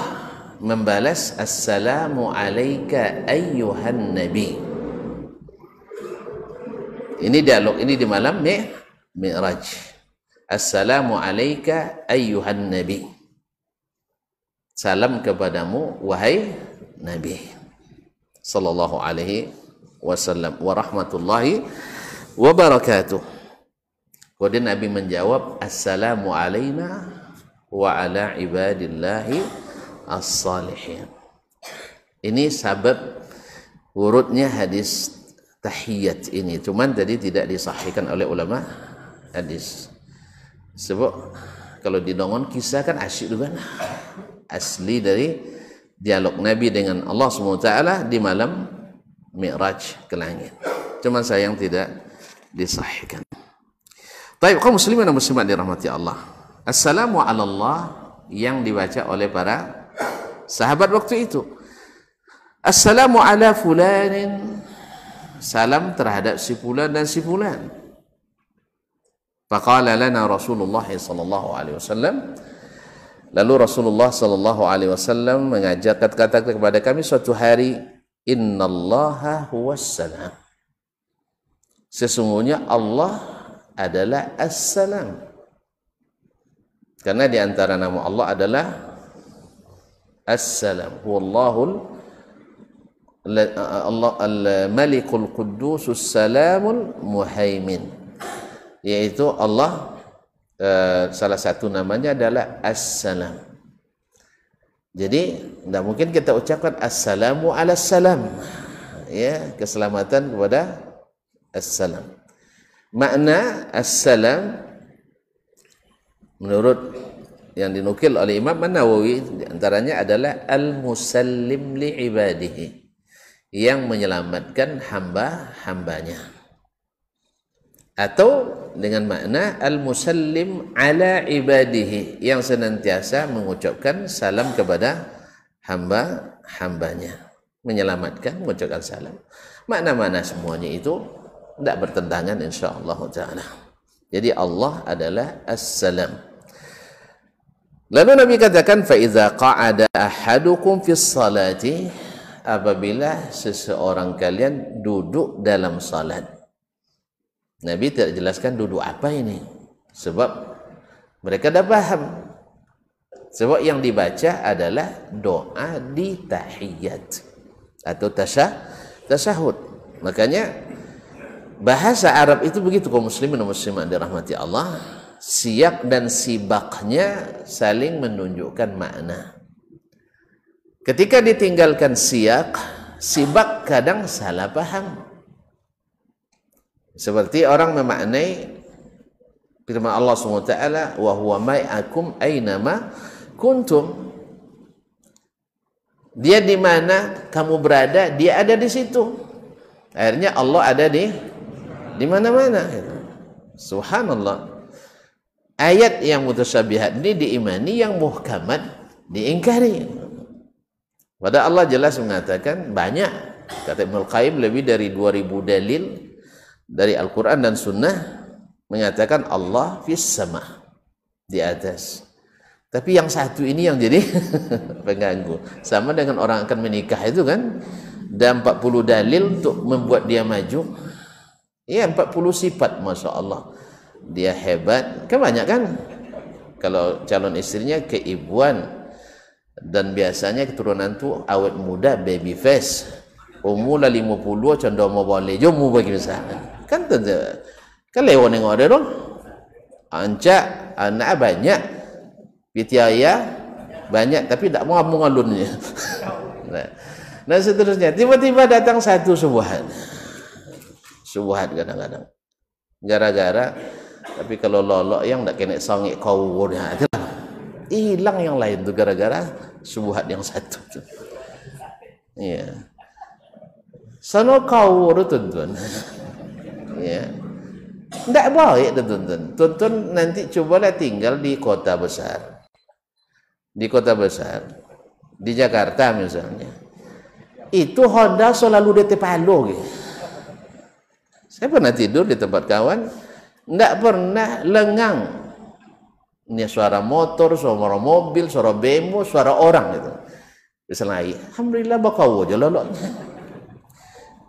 membalas 0.57 1.37
assalamu 1.37 2.33
alayka 2.33 3.25
ayyuhan 3.29 4.13
nabi 4.13 4.57
ini 7.21 7.41
dialog 7.41 7.81
ini 7.81 7.97
di 7.97 8.05
malam 8.05 8.41
mi 8.41 8.61
mi'raj. 9.17 9.65
Assalamu 10.47 11.19
alayka 11.19 12.07
ayyuhan 12.07 12.71
nabi. 12.71 13.03
Salam 14.77 15.25
kepadamu 15.25 15.99
wahai 16.05 16.53
nabi. 17.01 17.41
Sallallahu 18.39 19.01
alaihi 19.01 19.51
wasallam. 19.99 20.61
Wa 20.61 20.77
rahmatullahi 20.77 21.65
wa 22.37 22.51
barakatuh 22.53 23.19
kemudian 24.37 24.69
nabi 24.69 24.85
menjawab 24.85 25.57
assalamu 25.57 26.29
alayna 26.29 27.09
wa 27.73 27.89
ala 27.97 28.37
ibadillahi 28.37 29.41
as-salihin. 30.05 31.09
Ini 32.21 32.53
sabab 32.53 33.17
urutnya 33.97 34.45
hadis 34.45 35.16
tahiyat 35.61 36.29
ini. 36.33 36.61
Cuman 36.61 36.93
tadi 36.93 37.17
tidak 37.17 37.49
disahihkan 37.49 38.09
oleh 38.11 38.25
ulama 38.25 38.61
hadis. 39.33 39.89
Sebab 40.77 41.33
kalau 41.81 41.99
didongon 42.01 42.49
kisah 42.49 42.85
kan 42.85 43.01
asyik 43.01 43.33
juga 43.33 43.49
asli 44.47 45.01
dari 45.01 45.37
dialog 45.97 46.37
Nabi 46.37 46.69
dengan 46.69 47.05
Allah 47.09 47.29
SWT 47.33 47.69
di 48.05 48.17
malam 48.21 48.69
Mi'raj 49.33 50.09
ke 50.09 50.15
langit. 50.17 50.53
Cuman 51.01 51.21
sayang 51.21 51.57
tidak 51.57 51.89
disahihkan. 52.53 53.21
Baik, 54.37 54.61
kaum 54.61 54.77
muslimin 54.77 55.05
dan 55.05 55.17
muslimat 55.17 55.45
dirahmati 55.49 55.89
Allah. 55.89 56.17
Assalamu 56.61 57.21
ala 57.21 57.41
Allah 57.41 57.79
yang 58.29 58.61
dibaca 58.61 59.09
oleh 59.09 59.29
para 59.29 59.89
sahabat 60.45 60.89
waktu 60.93 61.25
itu. 61.25 61.41
Assalamu 62.61 63.21
ala 63.21 63.53
fulanin 63.57 64.56
salam 65.39 65.93
terhadap 65.97 66.41
si 66.41 66.57
fulan 66.57 66.91
dan 66.91 67.05
si 67.05 67.23
fulan. 67.23 67.69
Faqala 69.47 69.95
lana 69.95 70.27
Rasulullah 70.27 70.83
sallallahu 70.83 71.47
alaihi 71.55 71.79
wasallam 71.79 72.35
Lalu 73.35 73.53
Rasulullah 73.67 74.07
sallallahu 74.07 74.63
alaihi 74.63 74.91
wasallam 74.91 75.51
mengajak 75.51 75.99
kata-kata 75.99 76.47
kepada 76.47 76.79
kami 76.79 77.03
suatu 77.03 77.35
hari 77.35 77.75
innallaha 78.23 79.51
huwas 79.51 79.83
salam. 79.83 80.31
Sesungguhnya 81.91 82.63
Allah 82.67 83.19
adalah 83.75 84.31
as-salam. 84.39 85.19
Karena 87.03 87.27
di 87.27 87.37
antara 87.39 87.75
nama 87.75 88.07
Allah 88.07 88.25
adalah 88.31 88.65
as-salam. 90.23 91.03
Huwallahul 91.03 91.96
Allah 93.27 94.11
al-Malikul 94.23 95.27
Quddusus 95.35 95.99
Salamul 95.99 96.95
Muhaimin. 97.03 97.91
Yaitu 98.79 99.27
Allah 99.35 99.99
uh, 100.55 101.11
salah 101.11 101.35
satu 101.35 101.67
namanya 101.67 102.15
adalah 102.15 102.63
As-Salam. 102.63 103.35
Jadi 104.95 105.43
tidak 105.43 105.83
mungkin 105.83 106.09
kita 106.15 106.31
ucapkan 106.33 106.79
Assalamu 106.79 107.51
ala 107.51 107.75
salam. 107.75 108.31
Ya 109.11 109.51
keselamatan 109.59 110.31
kepada 110.31 110.79
As-Salam. 111.51 112.07
Makna 112.95 113.67
As-Salam 113.75 114.55
menurut 116.39 116.95
yang 117.59 117.75
dinukil 117.75 118.15
oleh 118.15 118.39
Imam 118.39 118.55
Nawawi 118.55 119.43
antaranya 119.49 120.05
adalah 120.05 120.45
al-musallim 120.45 121.73
li 121.73 121.89
ibadihi 122.05 122.86
yang 123.51 123.87
menyelamatkan 123.87 124.83
hamba-hambanya. 124.83 126.19
Atau 127.97 128.53
dengan 128.77 129.09
makna 129.09 129.57
al-musallim 129.57 130.77
ala 130.77 131.25
ibadihi 131.25 132.21
yang 132.21 132.45
senantiasa 132.45 133.25
mengucapkan 133.25 134.05
salam 134.05 134.53
kepada 134.53 135.09
hamba-hambanya. 135.65 137.33
Menyelamatkan 137.65 138.37
mengucapkan 138.37 138.85
salam. 138.85 139.17
Makna-makna 139.65 140.21
semuanya 140.21 140.69
itu 140.69 141.01
tidak 141.57 141.89
bertentangan 141.89 142.37
insyaallah 142.37 142.99
taala. 143.09 143.45
Jadi 144.13 144.29
Allah 144.31 144.85
adalah 144.87 145.27
as-salam. 145.43 146.15
Lalu 147.91 148.11
Nabi 148.13 148.35
katakan 148.39 148.85
iza 148.95 149.33
qa'ada 149.35 149.87
ahadukum 149.91 150.79
fi 150.85 150.91
salati 150.95 152.06
apabila 152.47 153.27
seseorang 153.27 154.15
kalian 154.15 154.79
duduk 154.79 155.43
dalam 155.43 155.83
salat. 155.83 156.23
Nabi 157.67 157.91
tidak 157.91 158.15
jelaskan 158.15 158.55
duduk 158.55 158.79
apa 158.79 159.11
ini. 159.11 159.43
Sebab 159.91 160.29
mereka 161.27 161.51
dah 161.51 161.65
paham. 161.67 162.01
Sebab 163.35 163.59
yang 163.59 163.83
dibaca 163.83 164.41
adalah 164.41 165.11
doa 165.11 165.77
di 165.91 166.15
tahiyat 166.23 167.21
atau 167.83 168.07
tasyah, 168.07 168.49
tasyahud. 169.11 169.57
Makanya 170.01 170.47
bahasa 171.59 172.15
Arab 172.15 172.47
itu 172.47 172.63
begitu 172.63 172.87
kaum 172.87 173.11
muslimin 173.11 173.37
dan 173.37 173.49
muslimat 173.49 173.85
dirahmati 173.85 174.33
Allah. 174.33 174.79
Siap 175.17 175.89
dan 175.89 176.13
sibaknya 176.13 177.41
saling 177.43 177.97
menunjukkan 177.97 178.69
makna. 178.77 179.36
Ketika 180.87 181.19
ditinggalkan 181.19 181.99
siak, 181.99 182.55
sibak 182.95 183.67
kadang 183.67 184.07
salah 184.07 184.47
paham. 184.47 185.03
Seperti 186.95 187.43
orang 187.43 187.75
memaknai 187.75 188.55
firman 189.67 189.91
Allah 189.91 190.15
SWT, 190.15 190.55
wa 190.95 191.11
huwa 191.11 191.43
mai'akum 191.43 192.15
aynama 192.23 192.95
kuntum. 193.35 194.15
Dia 196.15 196.39
di 196.39 196.55
mana 196.55 197.27
kamu 197.35 197.59
berada, 197.59 198.07
dia 198.15 198.39
ada 198.39 198.55
di 198.55 198.71
situ. 198.71 199.11
Akhirnya 199.91 200.39
Allah 200.39 200.71
ada 200.71 200.87
di 200.87 201.11
di 201.99 202.05
mana-mana. 202.07 202.63
Subhanallah. 203.59 204.55
Ayat 205.59 205.99
yang 205.99 206.23
mutasyabihat 206.23 207.03
ini 207.03 207.11
diimani, 207.11 207.83
yang 207.83 207.99
muhkamat 207.99 208.63
diingkari. 209.11 209.96
Pada 211.17 211.49
Allah 211.49 211.65
jelas 211.65 211.97
mengatakan 211.97 212.77
banyak 212.77 213.09
kata 213.65 213.89
Ibnu 213.89 214.05
Qayyim 214.05 214.37
lebih 214.37 214.61
dari 214.61 214.93
2000 214.93 215.25
dalil 215.41 215.83
dari 216.69 216.93
Al-Qur'an 216.93 217.41
dan 217.41 217.57
Sunnah 217.57 217.95
mengatakan 218.69 219.25
Allah 219.25 219.81
fis 219.81 220.03
sama 220.03 220.67
di 221.25 221.41
atas. 221.41 222.05
Tapi 222.67 222.99
yang 222.99 223.09
satu 223.09 223.41
ini 223.41 223.65
yang 223.65 223.81
jadi 223.81 223.97
pengganggu. 224.85 225.63
Sama 225.65 225.95
dengan 225.97 226.21
orang 226.21 226.45
akan 226.45 226.59
menikah 226.61 226.99
itu 227.07 227.25
kan 227.25 227.63
dan 228.11 228.45
40 228.45 228.85
dalil 228.85 229.39
untuk 229.39 229.57
membuat 229.65 230.05
dia 230.05 230.21
maju. 230.21 230.77
Ya 231.65 231.87
40 231.89 232.13
sifat 232.29 232.77
Masya 232.83 233.09
Allah. 233.09 233.57
Dia 234.05 234.37
hebat. 234.37 235.09
Kan 235.09 235.23
banyak 235.23 235.45
kan? 235.49 235.61
Kalau 236.61 237.07
calon 237.09 237.33
istrinya 237.39 237.81
keibuan, 237.81 238.76
dan 239.61 239.97
biasanya 239.97 240.45
keturunan 240.45 240.97
tu 240.97 241.25
awet 241.25 241.53
muda 241.57 241.97
baby 241.97 242.37
face. 242.37 242.85
Umur 243.45 243.85
lah 243.85 243.91
50 243.93 244.61
condong 244.65 244.91
mau 244.91 245.05
boleh 245.05 245.37
jom 245.37 245.55
mu 245.55 245.69
bagi 245.69 245.93
misalnya 245.93 246.57
kan 246.67 246.83
tentu 246.85 247.15
kan 247.95 248.03
lewat 248.03 248.29
nengok 248.29 248.53
ada 248.59 248.65
dong 248.75 248.85
ancak 249.87 250.43
anak 250.75 251.15
banyak 251.15 251.59
pitiaya 252.51 253.23
banyak 253.87 254.27
tapi 254.27 254.51
tak 254.51 254.67
mau 254.67 254.83
mengalunnya 254.83 255.47
nah, 256.51 256.67
dan 257.23 257.39
seterusnya 257.39 257.95
tiba-tiba 257.95 258.43
datang 258.51 258.83
satu 258.83 259.15
subuhan 259.15 259.63
subuhan 261.07 261.47
kadang-kadang. 261.55 262.05
Gara-gara 262.83 263.55
tapi 264.07 264.35
kalau 264.37 264.61
lolok 264.61 265.07
yang 265.07 265.23
tak 265.23 265.39
kena 265.39 265.57
sangit 265.57 265.97
kau 265.97 266.45
nah, 266.51 266.75
hilang 267.71 268.17
yang 268.21 268.37
lain 268.37 268.61
tu 268.61 268.71
gara-gara 268.75 269.23
subuhat 269.67 270.07
yang 270.07 270.23
satu 270.23 270.63
tu. 270.71 270.79
Ya. 272.15 272.47
Sana 273.99 274.39
kau 274.47 274.95
tu 274.95 275.03
tuan-tuan. 275.03 275.51
Ya. 276.79 277.11
Tak 277.91 278.27
baik 278.31 278.79
tuan-tuan. 278.79 279.21
Tuan-tuan 279.35 279.73
nanti 279.91 280.31
cubalah 280.31 280.71
tinggal 280.71 281.19
di 281.19 281.35
kota 281.35 281.75
besar. 281.75 282.47
Di 283.51 283.67
kota 283.67 283.91
besar. 283.99 284.47
Di 285.19 285.35
Jakarta 285.35 285.91
misalnya. 285.91 286.47
Itu 287.51 287.83
Honda 287.91 288.31
selalu 288.31 288.83
di 288.83 288.83
Tepalo. 288.87 289.51
Saya 291.27 291.47
pernah 291.51 291.75
tidur 291.75 292.07
di 292.07 292.15
tempat 292.15 292.47
kawan. 292.47 292.87
Tak 293.47 293.73
pernah 293.79 294.43
lengang 294.43 295.26
ini 296.27 296.43
suara 296.51 296.83
motor, 296.83 297.39
suara 297.39 297.79
mobil, 297.79 298.27
suara 298.27 298.51
bemo, 298.51 299.07
suara 299.07 299.31
orang 299.31 299.67
itu. 299.79 299.91
Misalnya 300.67 300.99
air. 300.99 301.17
Alhamdulillah 301.31 301.79
bakau 301.79 302.27
aja 302.27 302.35
lolok. 302.35 302.67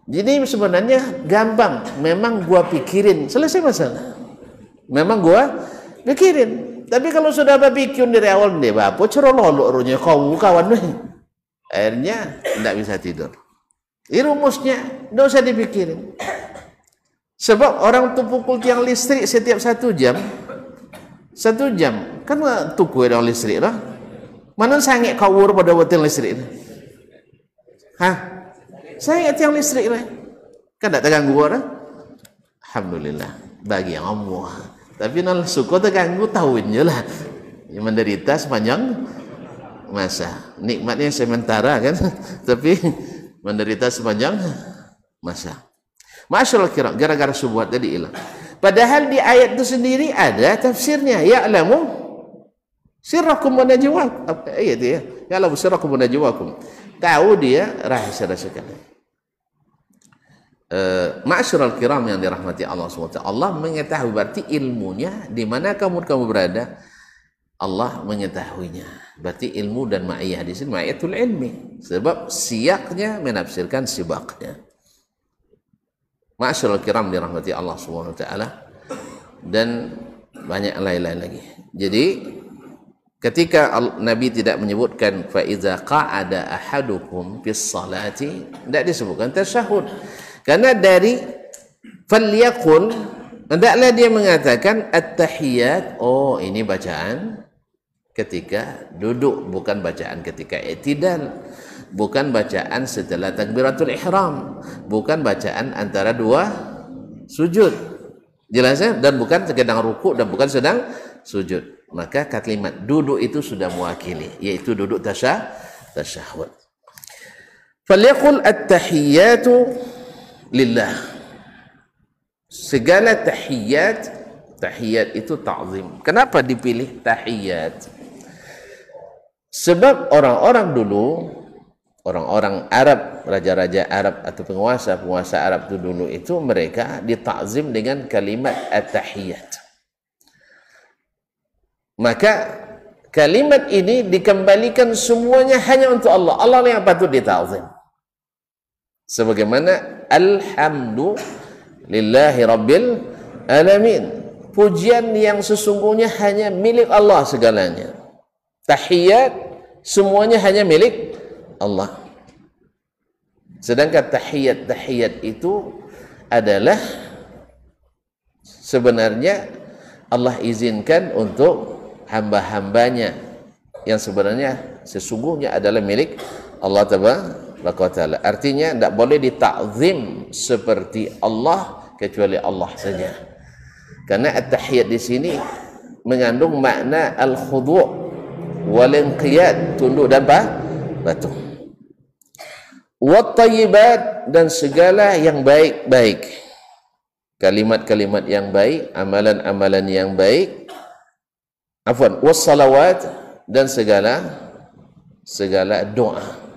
Jadi 0.07 0.39
sebenarnya 0.47 1.27
gampang. 1.27 1.99
Memang 1.99 2.47
gua 2.47 2.63
pikirin. 2.71 3.27
Selesai 3.27 3.59
masalah. 3.59 4.15
Memang 4.87 5.19
gua 5.19 5.67
pikirin. 6.07 6.87
Tapi 6.89 7.13
kalau 7.13 7.29
sudah 7.35 7.61
berpikir 7.61 8.07
dari 8.09 8.31
awal 8.33 8.57
nih, 8.57 8.73
bapak 8.73 9.11
cerololok 9.13 9.69
runya 9.75 9.99
kau 10.01 10.33
kawan 10.39 10.73
nih. 10.73 10.85
Akhirnya 11.69 12.41
tidak 12.41 12.75
bisa 12.81 12.95
tidur. 12.97 13.31
Ini 14.09 14.25
rumusnya, 14.25 14.81
tidak 15.13 15.25
usah 15.29 15.43
dipikirin. 15.45 16.17
Sebab 17.37 17.85
orang 17.85 18.17
tu 18.17 18.25
pukul 18.25 18.57
tiang 18.57 18.81
listrik 18.81 19.29
setiap 19.29 19.61
satu 19.61 19.93
jam, 19.93 20.17
satu 21.39 21.71
jam, 21.79 22.27
kan 22.27 22.43
tuku 22.75 23.07
ada 23.07 23.23
listrik 23.23 23.63
lah. 23.63 23.79
Mana 24.59 24.83
sangat 24.83 25.15
kawur 25.15 25.55
pada 25.55 25.71
tiang 25.87 26.03
listrik? 26.03 26.35
Hah? 28.03 28.43
Saya 28.99 29.31
tiang 29.31 29.55
listrik 29.55 29.87
lah. 29.87 30.03
Kan 30.83 30.91
tak 30.91 31.07
terganggu 31.07 31.39
orang? 31.39 31.63
Alhamdulillah. 32.67 33.31
Bagi 33.63 33.95
yang 33.95 34.19
Allah. 34.19 34.75
Tapi 34.99 35.23
nal 35.23 35.47
suku 35.47 35.79
terganggu 35.79 36.27
tahuin 36.27 36.75
je 36.75 36.83
lah. 36.83 37.07
Yang 37.71 37.85
menderita 37.87 38.35
sepanjang 38.35 39.07
masa. 39.95 40.59
Nikmatnya 40.59 41.15
sementara 41.15 41.79
kan. 41.79 41.95
Tapi 42.51 42.83
menderita 43.47 43.87
sepanjang 43.95 44.43
masa. 45.23 45.55
Masyaallah 46.27 46.75
kira 46.75 46.91
gara-gara 46.99 47.31
subuhat 47.31 47.71
tadi 47.71 47.95
hilang. 47.95 48.13
Padahal 48.59 49.07
di 49.07 49.19
ayat 49.23 49.55
itu 49.55 49.65
sendiri 49.65 50.11
ada 50.11 50.59
tafsirnya. 50.59 51.23
Ya'lamu 51.23 51.79
sirrakum 52.99 53.55
wa 53.55 53.65
najwakum. 53.65 54.27
Apa 54.27 54.59
ayat 54.59 54.77
itu 54.83 54.87
ya? 54.99 55.01
Ya'lamu 55.31 55.55
sirrakum 55.55 55.89
wa 55.95 55.99
najwakum. 55.99 56.49
Tahu 56.99 57.29
dia 57.39 57.71
rahasia-rahasia 57.87 58.51
kalian. 58.51 58.83
Uh, 60.69 61.25
Ma'asyiral 61.25 61.81
kiram 61.81 62.05
yang 62.05 62.21
dirahmati 62.21 62.61
Allah 62.61 62.93
SWT 62.93 63.25
Allah 63.25 63.57
mengetahui 63.57 64.13
berarti 64.13 64.53
ilmunya 64.53 65.25
di 65.33 65.49
mana 65.49 65.73
kamu 65.73 66.05
kamu 66.05 66.29
berada 66.29 66.77
Allah 67.57 68.05
mengetahuinya 68.05 68.85
berarti 69.17 69.57
ilmu 69.57 69.89
dan 69.89 70.05
ma'iyah 70.05 70.45
di 70.45 70.53
sini 70.53 70.69
ma'iyatul 70.69 71.17
ilmi 71.17 71.81
sebab 71.81 72.29
siaknya 72.29 73.17
menafsirkan 73.17 73.89
sibaknya 73.89 74.61
Ma'asyiral 76.39 76.79
kiram 76.79 77.11
dirahmati 77.11 77.51
Allah 77.51 77.75
SWT 77.75 78.23
dan 79.43 79.91
banyak 80.39 80.79
lain-lain 80.79 81.19
lagi. 81.19 81.43
Jadi 81.75 82.05
ketika 83.19 83.75
Nabi 83.99 84.31
tidak 84.31 84.63
menyebutkan 84.63 85.27
fa 85.27 85.43
iza 85.43 85.83
qa'ada 85.83 86.47
ahadukum 86.47 87.43
fis 87.43 87.59
salati 87.59 88.47
tidak 88.71 88.87
disebutkan 88.87 89.35
tasyahud. 89.35 89.91
Karena 90.47 90.79
dari 90.79 91.19
falyakul 92.07 92.95
hendaklah 93.51 93.91
dia 93.91 94.09
mengatakan 94.09 94.95
at-tahiyat 94.95 95.99
oh 95.99 96.39
ini 96.39 96.63
bacaan 96.63 97.43
ketika 98.15 98.89
duduk 98.95 99.47
bukan 99.51 99.83
bacaan 99.83 100.23
ketika 100.23 100.59
i'tidal 100.59 101.35
bukan 101.93 102.33
bacaan 102.35 102.85
setelah 102.85 103.33
takbiratul 103.33 103.93
ihram. 103.93 104.61
Bukan 104.89 105.21
bacaan 105.21 105.73
antara 105.77 106.17
dua 106.17 106.49
sujud. 107.29 107.73
Jelas 108.49 108.81
ya? 108.81 108.97
Dan 108.97 109.21
bukan 109.21 109.45
sedang 109.45 109.81
ruku 109.85 110.17
dan 110.17 110.27
bukan 110.33 110.49
sedang 110.49 110.89
sujud. 111.25 111.89
Maka 111.93 112.29
kalimat 112.29 112.85
duduk 112.85 113.21
itu 113.21 113.41
sudah 113.41 113.73
mewakili 113.73 114.29
yaitu 114.41 114.77
duduk 114.77 115.01
tasyah 115.01 115.53
tasyahud. 115.97 116.53
Falyaqul 117.89 118.45
at-tahiyatu 118.45 119.55
lillah. 120.53 120.93
Segala 122.49 123.17
tahiyat 123.25 124.09
tahiyat 124.61 125.17
itu 125.17 125.37
ta'zim. 125.41 126.01
Kenapa 126.05 126.45
dipilih 126.45 127.01
tahiyat 127.01 127.89
sebab 129.49 130.13
orang-orang 130.13 130.77
dulu 130.77 131.07
orang-orang 132.07 132.71
Arab 132.71 133.27
raja-raja 133.27 133.87
Arab 133.91 134.23
atau 134.23 134.43
penguasa-penguasa 134.47 135.43
Arab 135.43 135.67
itu 135.71 135.77
dulu 135.81 136.07
itu 136.07 136.39
mereka 136.39 137.03
ditakzim 137.03 137.75
dengan 137.75 138.07
kalimat 138.07 138.55
at-tahiyat. 138.71 139.59
Maka 141.99 142.33
kalimat 143.11 143.67
ini 143.75 144.07
dikembalikan 144.07 144.95
semuanya 144.95 145.59
hanya 145.67 145.91
untuk 145.91 146.15
Allah. 146.15 146.39
Allah 146.39 146.63
yang 146.67 146.87
patut 146.87 147.11
ditakzim 147.11 147.67
sebagaimana 149.09 150.05
alhamdulillahi 150.13 152.45
rabbil 152.45 153.01
alamin. 153.49 154.13
Pujian 154.53 155.15
yang 155.15 155.41
sesungguhnya 155.41 156.09
hanya 156.19 156.51
milik 156.51 156.91
Allah 156.91 157.23
segalanya. 157.23 157.95
Tahiyat 158.67 159.31
semuanya 159.87 160.43
hanya 160.43 160.67
milik 160.67 161.15
Allah 161.59 161.99
sedangkan 163.59 164.07
tahiyat-tahiyat 164.11 165.27
itu 165.27 165.83
adalah 166.31 166.79
sebenarnya 168.45 169.51
Allah 170.09 170.41
izinkan 170.41 171.13
untuk 171.13 171.77
hamba-hambanya 172.09 173.13
yang 173.85 174.01
sebenarnya 174.01 174.81
sesungguhnya 174.85 175.53
adalah 175.53 175.85
milik 175.85 176.17
Allah 176.61 176.85
Taala 176.89 177.15
Taala. 177.65 178.17
Artinya 178.23 178.73
tidak 178.73 178.93
boleh 178.95 179.19
ditakzim 179.19 180.31
seperti 180.31 181.11
Allah 181.21 181.91
kecuali 181.99 182.39
Allah 182.39 182.71
saja. 182.79 183.11
Karena 184.09 184.33
at-tahiyat 184.33 184.89
di 184.89 185.01
sini 185.01 185.33
mengandung 186.07 186.57
makna 186.63 187.13
al-khudu' 187.19 187.89
wal 188.71 188.95
inqiyad, 188.95 189.77
tunduk 189.77 190.09
dan 190.09 190.25
patuh. 191.05 191.48
Wat 192.99 193.39
tayyibat 193.39 194.27
dan 194.27 194.51
segala 194.51 195.15
yang 195.15 195.47
baik-baik. 195.47 196.27
Kalimat-kalimat 197.39 198.27
yang 198.27 198.51
baik, 198.51 198.91
amalan-amalan 198.91 199.87
yang 199.87 200.19
baik. 200.19 200.67
Afwan, 201.87 202.19
was 202.19 202.43
salawat 202.43 203.07
dan 203.47 203.71
segala 203.71 204.27
segala 205.23 205.87
doa 205.87 206.49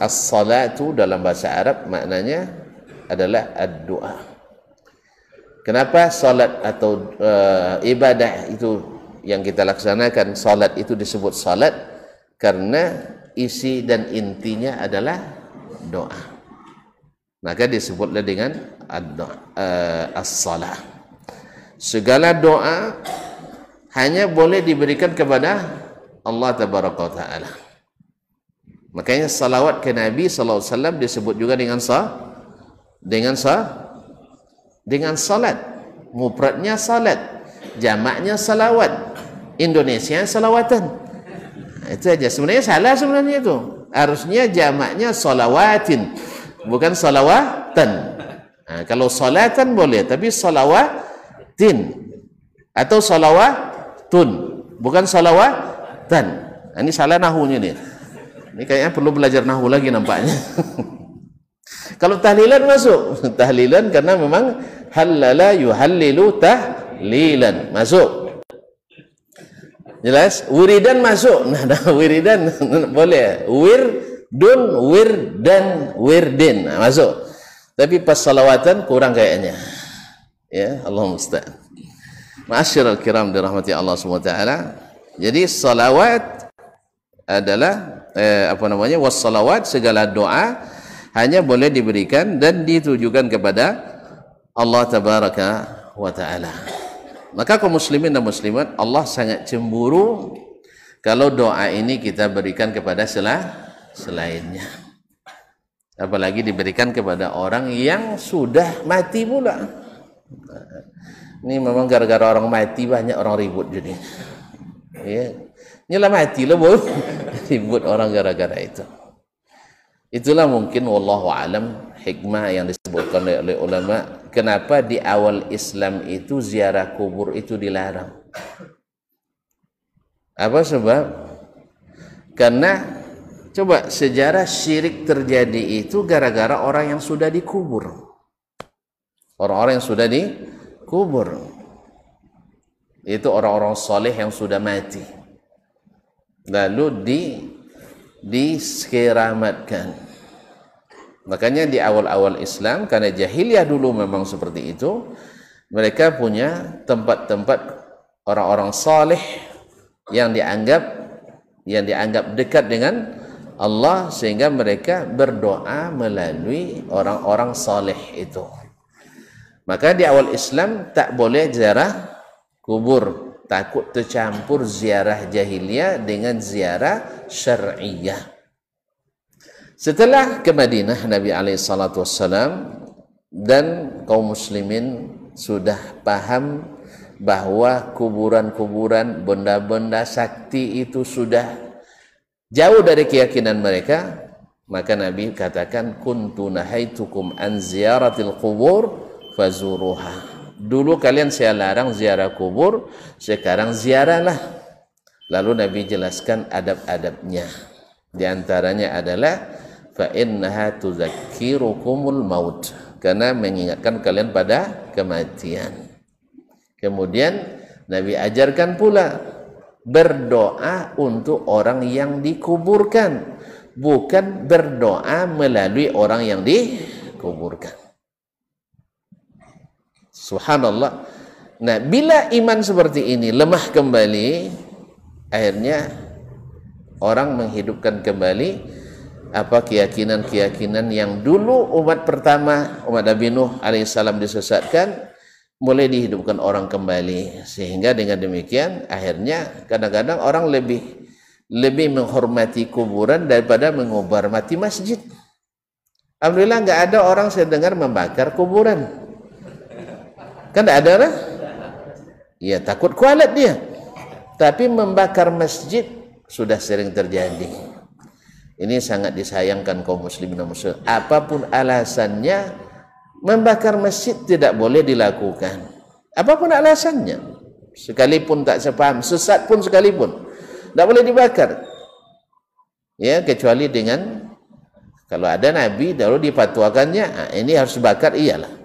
As-salatu 0.00 0.96
dalam 0.96 1.20
bahasa 1.20 1.52
Arab 1.52 1.86
maknanya 1.86 2.48
adalah 3.06 3.54
ad-doa. 3.54 4.16
Kenapa 5.62 6.08
salat 6.08 6.58
atau 6.64 7.14
uh, 7.20 7.78
ibadah 7.84 8.48
itu 8.48 8.80
yang 9.22 9.44
kita 9.44 9.62
laksanakan 9.62 10.32
salat 10.34 10.72
itu 10.80 10.96
disebut 10.96 11.36
salat 11.36 11.76
karena 12.40 12.96
isi 13.38 13.82
dan 13.84 14.08
intinya 14.10 14.80
adalah 14.80 15.18
doa. 15.90 16.40
Maka 17.40 17.64
disebutlah 17.64 18.20
dengan 18.20 18.52
uh, 18.90 20.04
as-salah. 20.12 20.76
Segala 21.80 22.36
doa 22.36 23.00
hanya 23.96 24.28
boleh 24.28 24.60
diberikan 24.60 25.16
kepada 25.16 25.64
Allah 26.20 26.50
Tabaraka 26.52 27.06
Taala. 27.16 27.50
Makanya 28.92 29.30
salawat 29.30 29.80
ke 29.80 29.94
Nabi 29.94 30.28
wasallam 30.28 30.98
disebut 31.00 31.38
juga 31.38 31.56
dengan 31.56 31.80
sa 31.80 32.28
dengan 33.00 33.38
sa 33.38 33.88
dengan 34.84 35.16
salat. 35.16 35.56
Mufradnya 36.10 36.74
salat, 36.74 37.46
jamaknya 37.78 38.34
salawat. 38.34 39.14
Indonesia 39.56 40.24
salawatan. 40.26 41.09
Itu 41.90 42.06
aja. 42.06 42.28
Sebenarnya 42.30 42.62
salah 42.62 42.94
sebenarnya 42.94 43.42
itu. 43.42 43.56
Harusnya 43.90 44.46
jamaknya 44.46 45.10
salawatin, 45.10 46.14
bukan 46.70 46.94
salawatan. 46.94 47.90
Nah, 48.70 48.86
kalau 48.86 49.10
salatan 49.10 49.74
boleh, 49.74 50.06
tapi 50.06 50.30
salawatin 50.30 51.90
atau 52.70 53.02
salawatun, 53.02 54.28
bukan 54.78 55.10
salawatan. 55.10 56.26
Nah, 56.70 56.78
ini 56.78 56.94
salah 56.94 57.18
nahunya 57.18 57.58
nih. 57.58 57.74
Ini 58.54 58.62
kayaknya 58.62 58.90
perlu 58.94 59.10
belajar 59.10 59.42
nahu 59.42 59.66
lagi 59.66 59.90
nampaknya. 59.90 60.34
Kalau 62.02 62.18
tahlilan 62.18 62.66
masuk. 62.66 63.34
Tahlilan 63.40 63.90
karena 63.90 64.14
memang 64.18 64.58
halala 64.94 65.54
yuhallilu 65.54 66.38
tahlilan. 66.38 67.74
Masuk. 67.74 68.19
Jelas? 70.00 70.48
Wiridan 70.48 71.04
masuk. 71.04 71.48
Nah, 71.70 71.84
wiridan 71.92 72.48
boleh. 72.96 73.44
Wir 73.48 73.80
dun 74.32 74.60
wir 74.88 75.10
dan 75.40 75.94
wirdin. 75.96 76.68
Nah, 76.68 76.80
masuk. 76.80 77.28
Tapi 77.76 78.00
pas 78.04 78.16
salawatan 78.16 78.84
kurang 78.84 79.16
kayaknya. 79.16 79.56
Ya, 80.50 80.82
Allah 80.84 81.04
musta'an. 81.06 81.56
Ma'asyiral 82.50 82.98
kiram 82.98 83.30
dirahmati 83.30 83.70
Allah 83.70 83.94
SWT. 83.94 84.32
Jadi 85.22 85.46
salawat 85.46 86.50
adalah 87.30 88.06
eh, 88.18 88.50
apa 88.50 88.64
namanya 88.66 88.98
wassalawat 88.98 89.70
segala 89.70 90.02
doa 90.08 90.58
hanya 91.14 91.42
boleh 91.46 91.70
diberikan 91.70 92.42
dan 92.42 92.66
ditujukan 92.66 93.30
kepada 93.30 93.78
Allah 94.54 94.82
tabaraka 94.90 95.48
wa 95.94 96.10
taala 96.10 96.79
maka 97.36 97.60
kaum 97.60 97.74
muslimin 97.74 98.10
dan 98.10 98.24
muslimat 98.24 98.74
Allah 98.74 99.04
sangat 99.06 99.46
cemburu 99.46 100.34
kalau 101.00 101.32
doa 101.32 101.68
ini 101.72 101.96
kita 101.96 102.28
berikan 102.28 102.74
kepada 102.74 103.08
selah 103.08 103.72
selainnya. 103.96 104.66
Apalagi 106.00 106.40
diberikan 106.40 106.92
kepada 106.96 107.36
orang 107.36 107.68
yang 107.72 108.16
sudah 108.16 108.84
mati 108.88 109.24
pula. 109.28 109.68
Ini 111.40 111.56
memang 111.56 111.88
gara-gara 111.88 112.36
orang 112.36 112.48
mati 112.48 112.84
banyak 112.84 113.16
orang 113.16 113.36
ribut 113.40 113.72
jadi 113.72 113.96
ya 115.04 115.32
nyala 115.88 116.08
mati 116.12 116.44
lah 116.46 116.58
ribut 117.50 117.82
orang 117.88 118.12
gara-gara 118.12 118.56
itu 118.60 118.84
itulah 120.10 120.46
mungkin 120.50 120.86
wallahu 120.86 121.30
alam 121.30 121.94
hikmah 122.02 122.50
yang 122.50 122.66
disebutkan 122.66 123.22
oleh 123.22 123.56
ulama 123.56 124.26
kenapa 124.34 124.82
di 124.82 124.98
awal 124.98 125.46
Islam 125.54 126.06
itu 126.06 126.42
ziarah 126.42 126.98
kubur 126.98 127.34
itu 127.34 127.54
dilarang 127.54 128.14
apa 130.34 130.60
sebab 130.66 131.02
karena 132.34 133.00
Coba 133.50 133.90
sejarah 133.90 134.46
syirik 134.46 135.02
terjadi 135.02 135.82
itu 135.82 136.06
gara-gara 136.06 136.62
orang 136.62 136.94
yang 136.94 137.02
sudah 137.02 137.26
dikubur. 137.26 138.14
Orang-orang 139.34 139.82
yang 139.82 139.86
sudah 139.86 140.06
dikubur. 140.06 141.50
Itu 143.02 143.34
orang-orang 143.34 143.74
soleh 143.74 144.14
yang 144.14 144.30
sudah 144.30 144.62
mati. 144.62 145.02
Lalu 146.46 146.86
di 147.02 147.20
diskeramatkan. 148.24 149.96
Makanya 151.28 151.68
di 151.68 151.78
awal-awal 151.78 152.40
Islam 152.40 152.88
karena 152.88 153.12
jahiliyah 153.12 153.68
dulu 153.68 153.92
memang 153.92 154.24
seperti 154.24 154.72
itu, 154.72 155.12
mereka 155.70 156.16
punya 156.16 156.82
tempat-tempat 156.88 157.60
orang-orang 158.26 158.74
soleh 158.74 159.20
yang 160.10 160.34
dianggap 160.34 160.82
yang 161.68 161.86
dianggap 161.86 162.34
dekat 162.34 162.66
dengan 162.66 163.20
Allah 163.60 164.08
sehingga 164.08 164.48
mereka 164.48 165.04
berdoa 165.04 165.92
melalui 165.92 166.82
orang-orang 166.88 167.52
saleh 167.52 168.16
itu. 168.16 168.42
Maka 169.68 169.94
di 169.94 170.02
awal 170.02 170.32
Islam 170.34 170.90
tak 170.90 171.14
boleh 171.14 171.52
ziarah 171.52 172.18
kubur, 172.64 173.29
takut 173.50 173.90
tercampur 173.90 174.62
ziarah 174.62 175.26
jahiliyah 175.26 175.98
dengan 176.06 176.38
ziarah 176.38 177.26
syar'iyah. 177.26 178.30
Setelah 179.74 180.38
ke 180.46 180.54
Madinah 180.54 181.10
Nabi 181.10 181.34
alaihi 181.34 181.58
salatu 181.58 182.06
dan 183.26 183.66
kaum 184.06 184.30
muslimin 184.30 185.10
sudah 185.34 185.98
paham 186.06 186.62
bahwa 187.18 187.90
kuburan-kuburan 187.98 189.26
benda-benda 189.26 190.06
sakti 190.06 190.84
itu 190.86 191.02
sudah 191.02 191.74
jauh 192.48 192.86
dari 192.86 193.04
keyakinan 193.04 193.58
mereka 193.58 194.30
maka 194.70 194.94
Nabi 194.94 195.34
katakan 195.34 195.98
kuntu 195.98 196.46
nahaitukum 196.46 197.34
an 197.34 197.58
ziyaratil 197.58 198.38
qubur 198.38 199.10
fazuruha 199.34 200.29
dulu 200.60 201.00
kalian 201.00 201.32
saya 201.32 201.56
larang 201.56 201.96
ziarah 201.96 202.36
kubur 202.36 202.92
sekarang 203.16 203.72
ziarahlah. 203.72 204.36
Lalu 205.30 205.64
Nabi 205.64 205.80
jelaskan 205.86 206.50
adab-adabnya. 206.50 207.46
Di 208.10 208.26
antaranya 208.26 208.98
adalah 208.98 209.46
fa 209.94 210.10
innaha 210.12 210.74
tuzakkirukumul 210.76 212.20
maut. 212.26 212.74
Karena 213.00 213.32
mengingatkan 213.32 214.04
kalian 214.04 214.34
pada 214.34 214.90
kematian. 214.92 215.72
Kemudian 216.76 217.62
Nabi 217.88 218.12
ajarkan 218.18 218.76
pula 218.76 219.16
berdoa 219.86 220.98
untuk 221.00 221.46
orang 221.48 221.86
yang 221.86 222.20
dikuburkan. 222.20 223.40
Bukan 223.78 224.50
berdoa 224.50 225.24
melalui 225.30 225.88
orang 225.94 226.26
yang 226.26 226.42
dikuburkan 226.44 227.79
subhanallah. 230.30 231.10
Nah 231.60 231.76
bila 231.82 232.30
iman 232.30 232.62
seperti 232.62 233.18
ini 233.18 233.34
lemah 233.34 233.74
kembali 233.74 234.28
akhirnya 235.28 235.90
orang 237.02 237.34
menghidupkan 237.34 238.06
kembali 238.06 238.78
apa 239.30 239.62
keyakinan-keyakinan 239.62 240.90
yang 240.90 241.22
dulu 241.22 241.74
umat 241.82 242.06
pertama 242.06 242.82
umat 242.86 243.06
Nabi 243.06 243.30
Nuh 243.30 243.58
alaihissalam 243.62 244.18
disesatkan 244.18 245.10
mulai 245.60 245.86
dihidupkan 245.90 246.40
orang 246.40 246.66
kembali. 246.66 247.44
Sehingga 247.44 247.92
dengan 247.92 248.18
demikian 248.22 248.88
akhirnya 248.88 249.66
kadang-kadang 249.68 250.18
orang 250.22 250.48
lebih 250.48 250.80
lebih 251.50 251.90
menghormati 251.90 252.70
kuburan 252.70 253.26
daripada 253.26 253.74
mengubar 253.74 254.30
mati 254.30 254.54
masjid. 254.54 254.96
Alhamdulillah 256.22 256.58
nggak 256.62 256.80
ada 256.90 256.98
orang 257.04 257.28
saya 257.28 257.48
dengar 257.48 257.74
membakar 257.74 258.32
kuburan 258.38 259.09
kan 260.50 260.62
tidak 260.66 260.78
ada 260.82 260.92
lah 261.06 261.12
ya 262.40 262.58
takut 262.64 262.96
kualat 262.96 263.30
dia. 263.36 263.54
Tapi 264.40 264.72
membakar 264.72 265.28
masjid 265.28 265.84
sudah 266.24 266.56
sering 266.56 266.96
terjadi. 266.96 267.44
Ini 268.56 268.76
sangat 268.80 269.12
disayangkan 269.12 269.84
kaum 269.84 270.08
muslimin 270.08 270.40
dan 270.40 270.48
muslim. 270.48 270.80
Apa 270.88 271.28
pun 271.28 271.44
alasannya 271.52 272.56
membakar 273.20 273.76
masjid 273.76 274.16
tidak 274.24 274.56
boleh 274.56 274.80
dilakukan. 274.80 275.60
Apa 276.16 276.40
pun 276.40 276.48
alasannya. 276.48 277.20
Sekalipun 277.76 278.48
tak 278.48 278.64
sepaham 278.64 279.04
sesat 279.04 279.44
pun 279.44 279.60
sekalipun. 279.60 280.24
Tidak 280.72 280.86
boleh 280.88 281.04
dibakar. 281.04 281.60
Ya 282.96 283.20
kecuali 283.20 283.68
dengan 283.68 284.28
kalau 285.08 285.28
ada 285.28 285.52
nabi 285.52 285.92
lalu 285.92 286.32
dipatuakannya. 286.32 287.36
Ini 287.36 287.52
harus 287.60 287.76
dibakar 287.76 288.16
iyalah 288.16 288.59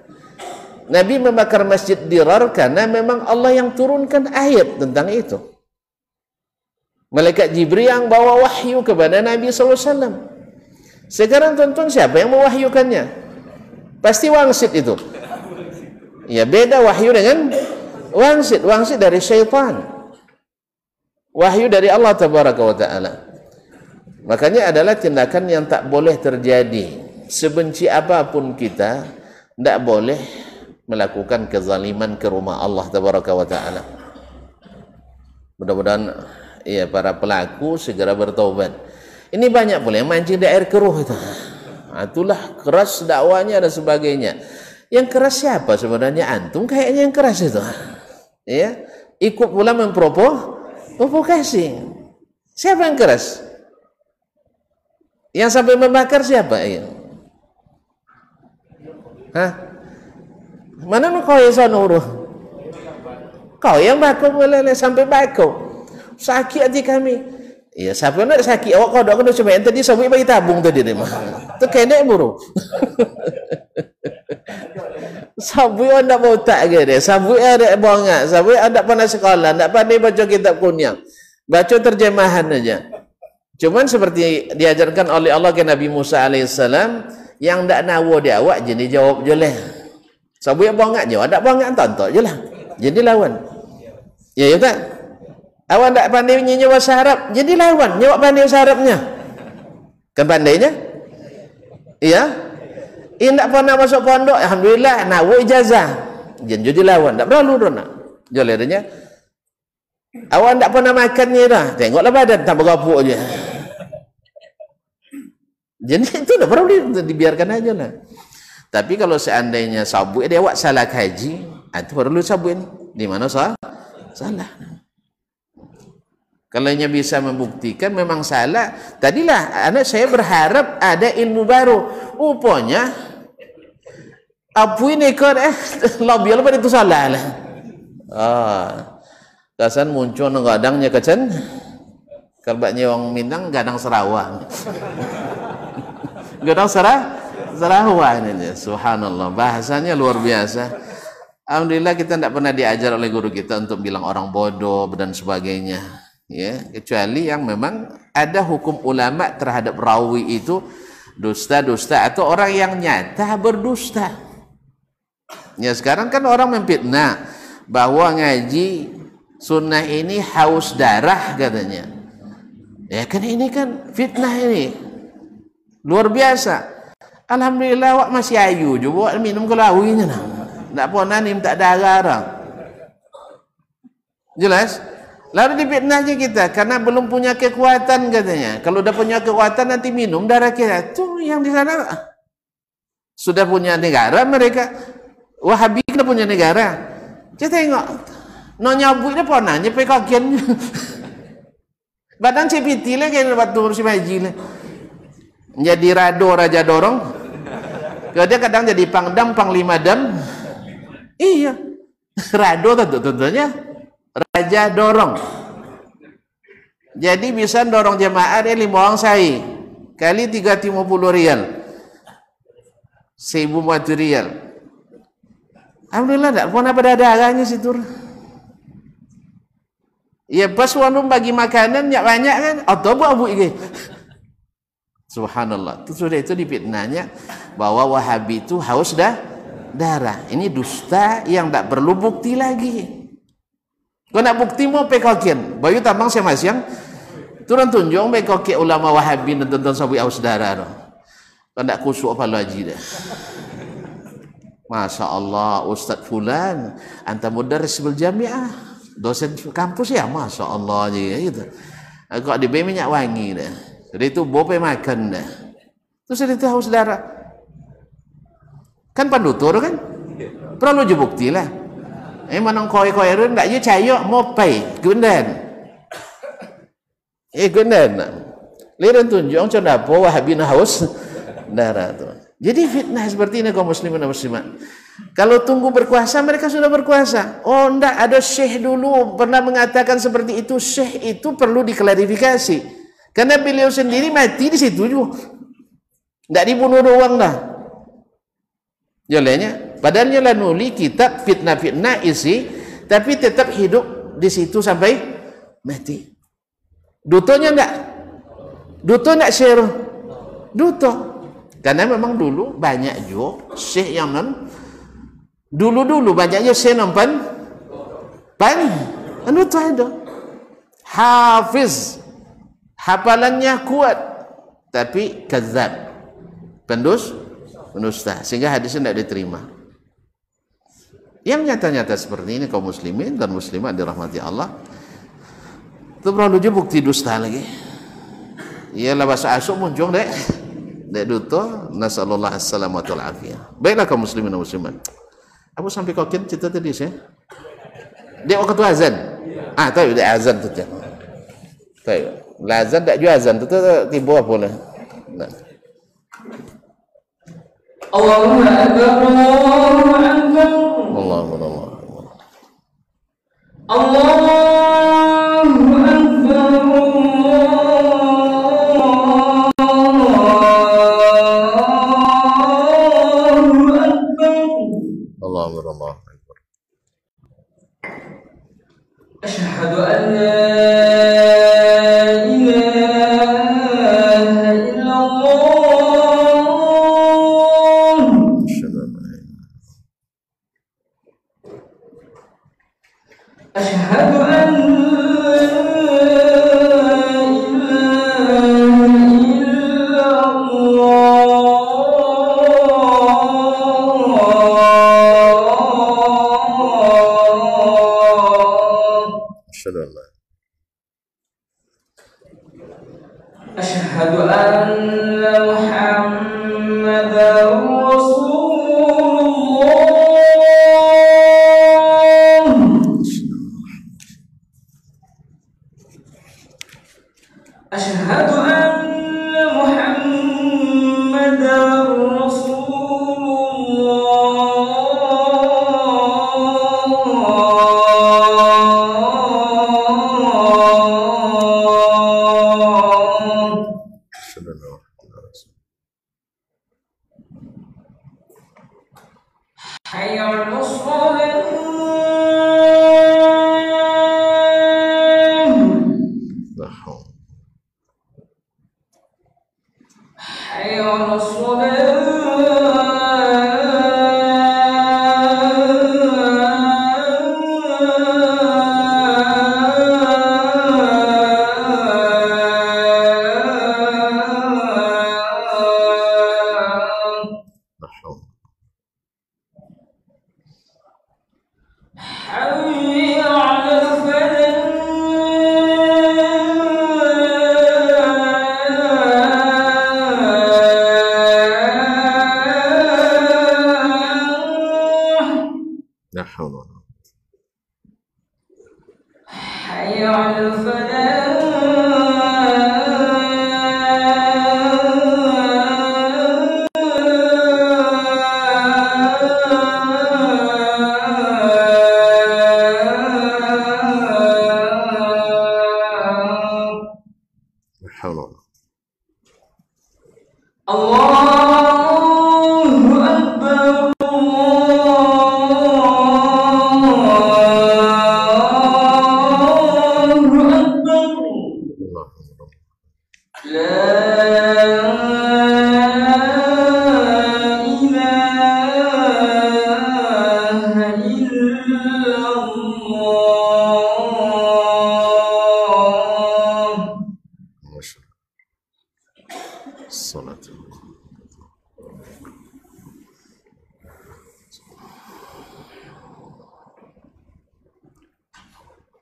nabi 0.90 1.18
membakar 1.18 1.66
masjid 1.66 1.98
dirar 1.98 2.46
karena 2.54 2.86
memang 2.86 3.26
Allah 3.26 3.54
yang 3.58 3.74
turunkan 3.74 4.30
ayat 4.34 4.78
tentang 4.78 5.10
itu 5.10 5.38
malaikat 7.10 7.54
jibril 7.54 7.90
yang 7.90 8.06
bawa 8.10 8.44
wahyu 8.46 8.82
kepada 8.86 9.22
nabi 9.22 9.50
SAW 9.50 10.34
sekarang 11.06 11.54
tuan-tuan 11.54 11.90
siapa 11.90 12.18
yang 12.18 12.34
mewahyukannya 12.34 13.26
Pasti 14.06 14.30
wangsit 14.30 14.70
itu. 14.78 14.94
Ya 16.30 16.46
beda 16.46 16.78
wahyu 16.86 17.10
dengan 17.10 17.50
wangsit. 18.14 18.62
Wangsit 18.62 19.02
dari 19.02 19.18
syaitan. 19.18 19.82
Wahyu 21.34 21.66
dari 21.74 21.90
Allah 21.90 22.14
tabaraka 22.14 22.62
wa 22.62 22.76
taala. 22.78 23.14
Makanya 24.30 24.70
adalah 24.70 24.94
tindakan 24.94 25.50
yang 25.50 25.66
tak 25.66 25.90
boleh 25.90 26.22
terjadi. 26.22 27.02
Sebenci 27.26 27.90
apa 27.90 28.22
pun 28.30 28.54
kita, 28.54 29.10
tidak 29.58 29.78
boleh 29.82 30.22
melakukan 30.86 31.50
kezaliman 31.50 32.18
ke 32.18 32.30
rumah 32.30 32.62
Allah 32.62 32.86
tabaraka 32.90 33.32
wa 33.34 33.46
taala. 33.46 33.82
Mudah-mudahan 35.58 36.14
ya 36.66 36.86
para 36.90 37.16
pelaku 37.18 37.78
segera 37.78 38.14
bertobat. 38.14 38.74
Ini 39.34 39.50
banyak 39.50 39.82
boleh 39.82 40.06
mancing 40.06 40.38
di 40.38 40.48
air 40.48 40.70
keruh 40.70 40.96
itu. 41.02 41.16
Ha, 41.96 42.06
itulah 42.12 42.60
keras 42.60 43.08
dakwanya 43.08 43.64
dan 43.64 43.72
sebagainya. 43.72 44.32
Yang 44.94 45.08
keras 45.12 45.36
siapa 45.42 45.74
sebenarnya 45.80 46.30
antum? 46.30 46.70
Kayaknya 46.70 47.02
yang 47.10 47.16
keras 47.16 47.42
itu. 47.42 47.62
Ya, 48.46 48.86
ikut 49.18 49.50
pula 49.50 49.74
mempropo 49.74 50.60
provokasi. 51.02 51.74
Siapa 52.54 52.88
yang 52.88 52.96
keras? 52.96 53.42
Yang 55.36 55.52
sampai 55.52 55.76
membakar 55.76 56.24
siapa? 56.24 56.56
Ya. 56.64 56.88
Hah? 59.36 59.65
Mana 60.86 61.10
kau 61.26 61.42
yang 61.42 61.50
sanuru? 61.50 61.98
Kau 63.58 63.82
yang 63.82 63.98
bakar 63.98 64.30
boleh 64.30 64.62
sampai 64.78 65.10
bakar. 65.10 65.50
Sakit 66.22 66.70
hati 66.70 66.86
kami. 66.86 67.36
Iya, 67.76 67.92
siapa 67.92 68.24
nak 68.24 68.40
sakit 68.40 68.72
awak 68.72 68.90
kau 68.94 69.04
dak 69.04 69.16
kena 69.20 69.32
cuma 69.36 69.52
tadi 69.60 69.84
sabui 69.84 70.08
bagi 70.08 70.24
tabung 70.24 70.64
tadi 70.64 70.80
dia 70.80 70.96
mah. 70.96 71.12
Tu 71.60 71.68
kene 71.68 72.08
buru. 72.08 72.40
sabui 75.52 75.92
anda 75.92 76.16
mau 76.16 76.40
tak 76.40 76.72
ke 76.72 76.88
dia? 76.88 77.04
Sabui 77.04 77.36
ada 77.36 77.76
bongat, 77.76 78.32
sabui 78.32 78.56
ada 78.56 78.80
pernah 78.80 79.04
sekolah, 79.04 79.52
ndak 79.60 79.76
pandai 79.76 80.00
baca 80.00 80.24
kitab 80.24 80.56
kunyang. 80.64 81.04
Baca 81.44 81.76
terjemahan 81.76 82.48
aja. 82.48 82.80
Cuman 83.60 83.92
seperti 83.92 84.56
diajarkan 84.56 85.12
oleh 85.12 85.36
Allah 85.36 85.52
ke 85.52 85.68
Nabi 85.68 85.92
Musa 85.92 86.24
alaihissalam 86.24 87.12
yang 87.44 87.68
ndak 87.68 87.84
nawo 87.84 88.24
dia 88.24 88.40
awak 88.40 88.64
jadi 88.64 89.00
jawab 89.00 89.28
je 89.28 89.36
lah. 90.46 90.54
Sabui 90.54 90.70
bongat 90.70 91.10
je, 91.10 91.18
ada 91.18 91.42
bongat 91.42 91.74
tonton 91.74 92.14
je 92.14 92.22
lah. 92.22 92.38
Jadi 92.78 93.02
lawan. 93.02 93.34
Ya 94.38 94.54
ya 94.54 94.58
tak? 94.62 94.76
Awak 95.66 95.98
tak 95.98 96.06
pandai 96.14 96.46
nyanyi 96.46 96.70
bahasa 96.70 97.02
Arab, 97.02 97.34
jadi 97.34 97.58
lawan. 97.58 97.98
Nyawa 97.98 98.16
pandai 98.22 98.46
bahasa 98.46 98.62
Arabnya. 98.62 98.98
Kan 100.14 100.26
pandainya? 100.30 100.70
Iya? 101.98 102.24
Ini 103.18 103.34
tak 103.34 103.50
pernah 103.50 103.74
masuk 103.74 104.06
pondok, 104.06 104.38
Alhamdulillah, 104.38 105.10
nak 105.10 105.26
buat 105.26 105.42
ijazah. 105.42 105.88
Jadi 106.46 106.82
lawan, 106.86 107.18
tak 107.18 107.26
perlu 107.26 107.58
dah 107.58 107.72
nak. 107.82 107.88
Jual 108.30 108.46
adanya. 108.46 108.86
Awak 110.30 110.52
tak 110.62 110.70
pernah 110.70 110.94
makan 110.94 111.28
ni 111.34 111.44
dah. 111.50 111.66
Tengoklah 111.74 112.12
badan, 112.14 112.40
tak 112.46 112.56
berapa 112.56 112.94
je. 113.02 113.18
Jadi 115.86 116.06
itu 116.22 116.34
tak 116.38 116.50
perlu 116.50 116.94
dibiarkan 116.94 117.48
aja 117.58 117.72
lah. 117.74 117.92
Tapi 118.70 118.94
kalau 119.00 119.16
seandainya 119.16 119.88
sabuk 119.88 120.28
dia 120.28 120.42
awak 120.42 120.60
salah 120.60 120.84
kaji, 120.84 121.44
itu 121.76 121.92
perlu 121.92 122.20
sabuk 122.20 122.56
ni. 122.56 122.66
Di 122.96 123.06
mana 123.08 123.28
salah? 123.28 123.60
Salah. 124.16 124.48
Kalau 126.48 126.72
nya 126.72 126.88
bisa 126.88 127.20
membuktikan 127.20 127.92
memang 127.92 128.24
salah. 128.24 128.72
Tadilah 128.96 129.68
anak 129.68 129.84
saya 129.84 130.08
berharap 130.08 130.80
ada 130.80 131.12
ilmu 131.12 131.44
baru. 131.44 131.78
Rupanya 132.16 132.96
apa 134.56 134.80
ini 134.88 135.12
kau 135.12 135.36
eh 135.36 135.52
lobby 136.08 136.32
apa 136.32 136.56
itu 136.56 136.72
salah 136.72 137.12
lah. 137.12 137.26
Ah. 138.08 138.72
Kasan 139.56 139.92
muncul 139.92 140.32
nang 140.32 140.48
gadangnya 140.48 140.88
kecen. 140.88 141.32
Kalbaknya 142.40 142.88
orang 142.92 143.12
Minang 143.12 143.44
gadang 143.52 143.76
Sarawak. 143.76 144.48
gadang 146.48 146.72
Sarawak 146.72 147.25
Sarawak 147.56 148.14
ini. 148.28 148.52
Subhanallah. 148.54 149.32
Bahasanya 149.32 149.96
luar 149.96 150.20
biasa. 150.20 150.76
Alhamdulillah 151.46 151.94
kita 151.94 152.18
tidak 152.18 152.34
pernah 152.34 152.52
diajar 152.52 152.98
oleh 152.98 153.10
guru 153.14 153.30
kita 153.30 153.62
untuk 153.62 153.86
bilang 153.86 154.02
orang 154.02 154.34
bodoh 154.34 154.90
dan 154.98 155.14
sebagainya 155.14 156.06
ya 156.26 156.58
kecuali 156.74 157.30
yang 157.30 157.46
memang 157.46 157.86
ada 158.10 158.42
hukum 158.42 158.82
ulama 158.82 159.30
terhadap 159.38 159.78
rawi 159.78 160.42
itu 160.42 160.62
dusta-dusta 161.16 162.02
atau 162.02 162.26
orang 162.26 162.52
yang 162.52 162.74
nyata 162.82 163.38
berdusta 163.38 164.10
ya 165.62 165.72
sekarang 165.78 166.10
kan 166.10 166.26
orang 166.26 166.50
memfitnah 166.58 167.30
bahwa 167.70 168.10
ngaji 168.18 168.90
sunnah 169.38 169.86
ini 169.86 170.18
haus 170.18 170.74
darah 170.74 171.38
katanya 171.38 171.86
ya 172.90 173.06
kan 173.06 173.22
ini 173.22 173.48
kan 173.54 173.94
fitnah 173.94 174.34
ini 174.34 174.74
luar 175.86 176.10
biasa 176.10 176.75
Alhamdulillah 177.26 178.06
wak 178.06 178.10
masih 178.14 178.38
ayu 178.38 178.78
juga 178.78 179.18
minum 179.18 179.50
kelawinya 179.50 180.06
nah. 180.06 180.22
Tak 180.76 180.88
pernah 180.92 181.18
ni 181.24 181.32
tak 181.42 181.56
darah 181.58 182.22
Jelas? 184.36 184.84
Lalu 185.32 185.64
dipitnahnya 185.64 186.16
kita 186.16 186.52
karena 186.52 186.80
belum 186.80 187.12
punya 187.12 187.36
kekuatan 187.36 188.12
katanya. 188.12 188.60
Kalau 188.64 188.80
udah 188.80 188.96
punya 188.96 189.20
kekuatan 189.20 189.68
nanti 189.68 189.92
minum 189.92 190.28
darah 190.28 190.52
kita. 190.52 190.96
Tuh 190.96 191.20
yang 191.24 191.44
di 191.44 191.52
sana 191.52 191.88
sudah 193.16 193.48
punya 193.48 193.80
negara 193.80 194.24
mereka. 194.28 194.72
Wahabi 195.40 195.84
kita 195.84 196.04
punya 196.04 196.24
negara. 196.28 196.76
Kita 197.36 197.52
tengok. 197.52 198.16
Nonya 198.64 198.96
bu 198.96 199.12
ini 199.12 199.24
pernah 199.28 199.56
nyepe. 199.60 199.84
Badan 202.16 202.48
CPT 202.48 202.96
lah 202.96 203.12
kayak 203.12 203.36
lebat 203.36 203.52
turun 203.52 203.76
si 203.76 203.84
haji 203.84 204.24
lah. 204.24 204.34
Jadi 205.56 205.88
rado 205.96 206.36
raja 206.36 206.62
dorong. 206.68 206.98
Dia 208.16 208.40
kadang 208.40 208.68
jadi 208.68 208.84
pangdam, 208.88 209.36
panglima 209.36 209.80
dam. 209.80 210.16
Iya. 211.16 211.56
Rado 212.32 212.76
tentu 212.80 213.00
tentunya 213.00 213.52
raja 214.12 214.72
dorong. 214.72 215.20
Jadi 216.96 217.36
bisa 217.36 217.68
dorong 217.68 218.00
jemaah 218.00 218.40
dia 218.40 218.56
lima 218.56 218.88
orang 218.88 218.96
saya 218.96 219.44
kali 220.00 220.32
tiga 220.32 220.56
puluh 220.60 221.12
rial. 221.12 221.68
Seribu 223.20 223.64
batu 223.64 223.96
rial. 223.96 224.32
Alhamdulillah 225.92 226.32
tak 226.36 226.48
pernah 226.52 226.72
pada 226.76 226.92
dagangnya 226.96 227.44
situ. 227.48 227.80
Ya 230.32 230.52
pas 230.52 230.72
wanum 230.76 231.08
bagi 231.08 231.36
makanan 231.36 231.92
yang 231.92 232.04
banyak 232.04 232.36
kan. 232.36 232.56
Atau 232.64 232.96
buat 232.96 233.12
abu 233.16 233.28
ini 233.28 233.52
Subhanallah 235.16 235.88
itu 235.88 235.96
sudah 235.96 236.20
itu 236.20 236.36
dipitnanya 236.36 237.08
bahwa 237.56 237.96
wahabi 237.96 238.44
itu 238.44 238.60
haus 238.60 238.92
dah 238.92 239.16
darah 239.72 240.20
ini 240.28 240.52
dusta 240.52 241.24
yang 241.24 241.48
tak 241.48 241.72
perlu 241.72 241.96
bukti 241.96 242.36
lagi 242.36 243.08
kau 244.12 244.20
nak 244.20 244.36
bukti 244.40 244.68
mau 244.68 244.88
pekokin. 244.88 245.60
Bayu 245.64 245.80
tambang 245.80 246.12
saya 246.12 246.24
mas 246.24 246.44
yang 246.44 246.64
turun 247.48 247.72
tunjuk 247.72 248.04
pekokin 248.12 248.60
ulama 248.60 248.92
wahabi 248.92 249.40
dan 249.40 249.48
tonton 249.48 249.76
sabi 249.76 250.04
aus 250.04 250.20
saudara. 250.20 250.68
Kau 251.56 251.64
nak 251.64 251.80
kusuk 251.80 252.12
apa 252.12 252.28
lagi 252.28 252.68
dah. 252.68 252.82
Masya 254.66 255.06
Allah 255.06 255.62
Ustaz 255.70 256.02
Fulan 256.10 256.74
Anta 257.06 257.30
mudaris 257.30 257.78
bil 257.86 257.94
jamiah 257.94 258.50
Dosen 258.98 259.38
kampus 259.54 259.94
ya 259.94 260.10
Masya 260.10 260.42
Allah 260.42 260.90
je 260.90 261.30
gitu. 261.30 261.44
Aku 262.10 262.34
ada 262.34 262.42
minyak 262.50 262.90
wangi 262.90 263.38
dah 263.38 263.75
Jadi 263.96 264.12
itu 264.12 264.28
bope 264.28 264.60
makan 264.60 265.16
dah. 265.16 265.28
Terus 266.04 266.20
itu 266.28 266.46
haus 266.52 266.68
darah 266.68 267.00
Kan 268.92 269.08
pandutur 269.08 269.56
kan? 269.64 269.80
Perlu 270.60 270.84
je 270.84 271.00
bukti 271.00 271.32
lah. 271.32 271.48
Eh 272.28 272.44
manang 272.44 272.68
koi 272.68 272.92
koi 272.92 273.16
run 273.16 273.40
tak 273.40 273.48
je 273.56 273.64
cayok 273.64 274.04
mo 274.04 274.36
pai 274.36 274.68
gundan. 274.84 275.40
Eh 277.32 277.48
gundan. 277.48 278.04
Liran 278.76 279.08
tunjuk 279.08 279.40
macam 279.40 279.64
apa 279.64 279.94
wahabin 279.96 280.44
haus? 280.44 280.84
Darah 281.56 281.96
tu. 281.96 282.08
Jadi 282.36 282.68
fitnah 282.68 283.08
seperti 283.08 283.40
ini 283.40 283.56
kaum 283.56 283.72
muslimin 283.72 283.96
dan 283.96 284.12
muslimat. 284.12 284.44
Kalau 285.16 285.40
tunggu 285.48 285.72
berkuasa 285.72 286.20
mereka 286.20 286.52
sudah 286.52 286.68
berkuasa. 286.68 287.40
Oh 287.48 287.72
ndak 287.72 287.96
ada 287.96 288.20
syekh 288.20 288.60
dulu 288.60 289.16
pernah 289.16 289.40
mengatakan 289.40 289.96
seperti 290.04 290.44
itu. 290.44 290.60
Syekh 290.60 291.00
itu 291.04 291.36
perlu 291.40 291.64
diklarifikasi 291.64 292.85
karena 293.16 293.40
beliau 293.40 293.72
sendiri 293.72 294.12
mati 294.12 294.52
di 294.52 294.60
situ 294.60 294.84
juga 294.86 295.16
ndak 296.28 296.46
dibunuh 296.46 296.84
doang 296.84 297.16
dah 297.16 297.56
Jalannya, 299.06 299.78
Padahal 299.86 300.10
dia 300.10 300.34
nuli 300.34 300.74
kitab 300.74 301.22
fitnah-fitnah 301.22 302.02
isi 302.02 302.50
tapi 302.90 303.14
tetap 303.22 303.54
hidup 303.54 304.18
di 304.18 304.30
situ 304.34 304.58
sampai 304.58 304.98
mati. 305.62 306.10
Dutonya 307.06 307.54
enggak? 307.54 307.72
Duto 308.82 309.14
enggak 309.14 309.30
share? 309.30 309.62
Duto. 310.58 311.22
Karena 311.62 311.86
memang 311.86 312.18
dulu 312.18 312.58
banyak 312.58 313.10
juga 313.10 313.54
syekh 313.54 313.94
yang 313.94 314.10
non 314.10 314.50
dulu-dulu 315.54 316.18
banyaknya 316.18 316.54
syekh 316.54 316.78
nampan 316.78 317.22
pan 318.38 318.70
anu 319.26 319.46
tu 319.50 319.58
ada 319.58 319.88
hafiz 320.86 322.02
hafalannya 322.86 323.66
kuat 323.66 323.98
tapi 324.70 325.26
kazab 325.26 325.74
pendus 326.70 327.10
pendusta 327.74 328.22
sehingga 328.22 328.54
hadisnya 328.54 328.86
tidak 328.86 328.98
diterima. 329.06 329.42
Yang 331.26 331.42
nyata-nyata 331.50 331.98
seperti 331.98 332.38
ini 332.38 332.46
kaum 332.46 332.70
muslimin 332.70 333.18
dan 333.18 333.34
muslimat 333.34 333.74
dirahmati 333.74 334.22
Allah 334.22 334.62
itu 335.98 336.14
perlu 336.14 336.38
juga 336.38 336.62
bukti 336.62 336.86
dusta 336.86 337.18
lagi. 337.18 337.42
Ialah 338.78 339.06
bahasa 339.10 339.34
asuk 339.34 339.58
muncul 339.58 339.90
dek. 339.90 340.06
Dek 340.86 341.06
duto 341.10 341.74
nasallallahu 341.74 342.38
assalamualaikum 342.38 343.02
afiyah. 343.02 343.42
Baiklah 343.58 343.90
kaum 343.90 344.06
muslimin 344.06 344.30
dan 344.30 344.38
muslimat. 344.38 344.78
Aku 345.58 345.66
sampai 345.72 345.98
kokin 345.98 346.30
cerita 346.30 346.54
tadi 346.54 346.70
saya 346.70 346.94
dia 348.26 348.38
waktu 348.38 348.62
azan? 348.62 348.94
Ah 349.58 349.74
tahu 349.74 349.98
dia 349.98 350.14
azan 350.14 350.42
tu 350.44 350.50
dia 350.54 350.68
tahu 351.86 352.25
là 352.40 352.64
tak 352.64 352.80
đại 352.86 352.98
azan 352.98 353.20
dần 353.20 353.40
tu, 353.40 353.46
tu 353.46 353.92
tiba 353.92 354.06
bố 354.06 354.16
học 354.16 354.26
Nah. 355.08 355.28
Allahu 357.92 358.44
Akbar, 358.44 358.90
Allahu 359.08 359.94
Akbar. 359.94 360.50
Allahu 360.96 361.34
Akbar. 361.36 362.06
Allahu 363.68 364.00
Akbar. 365.80 366.36
Allahu 379.66 380.85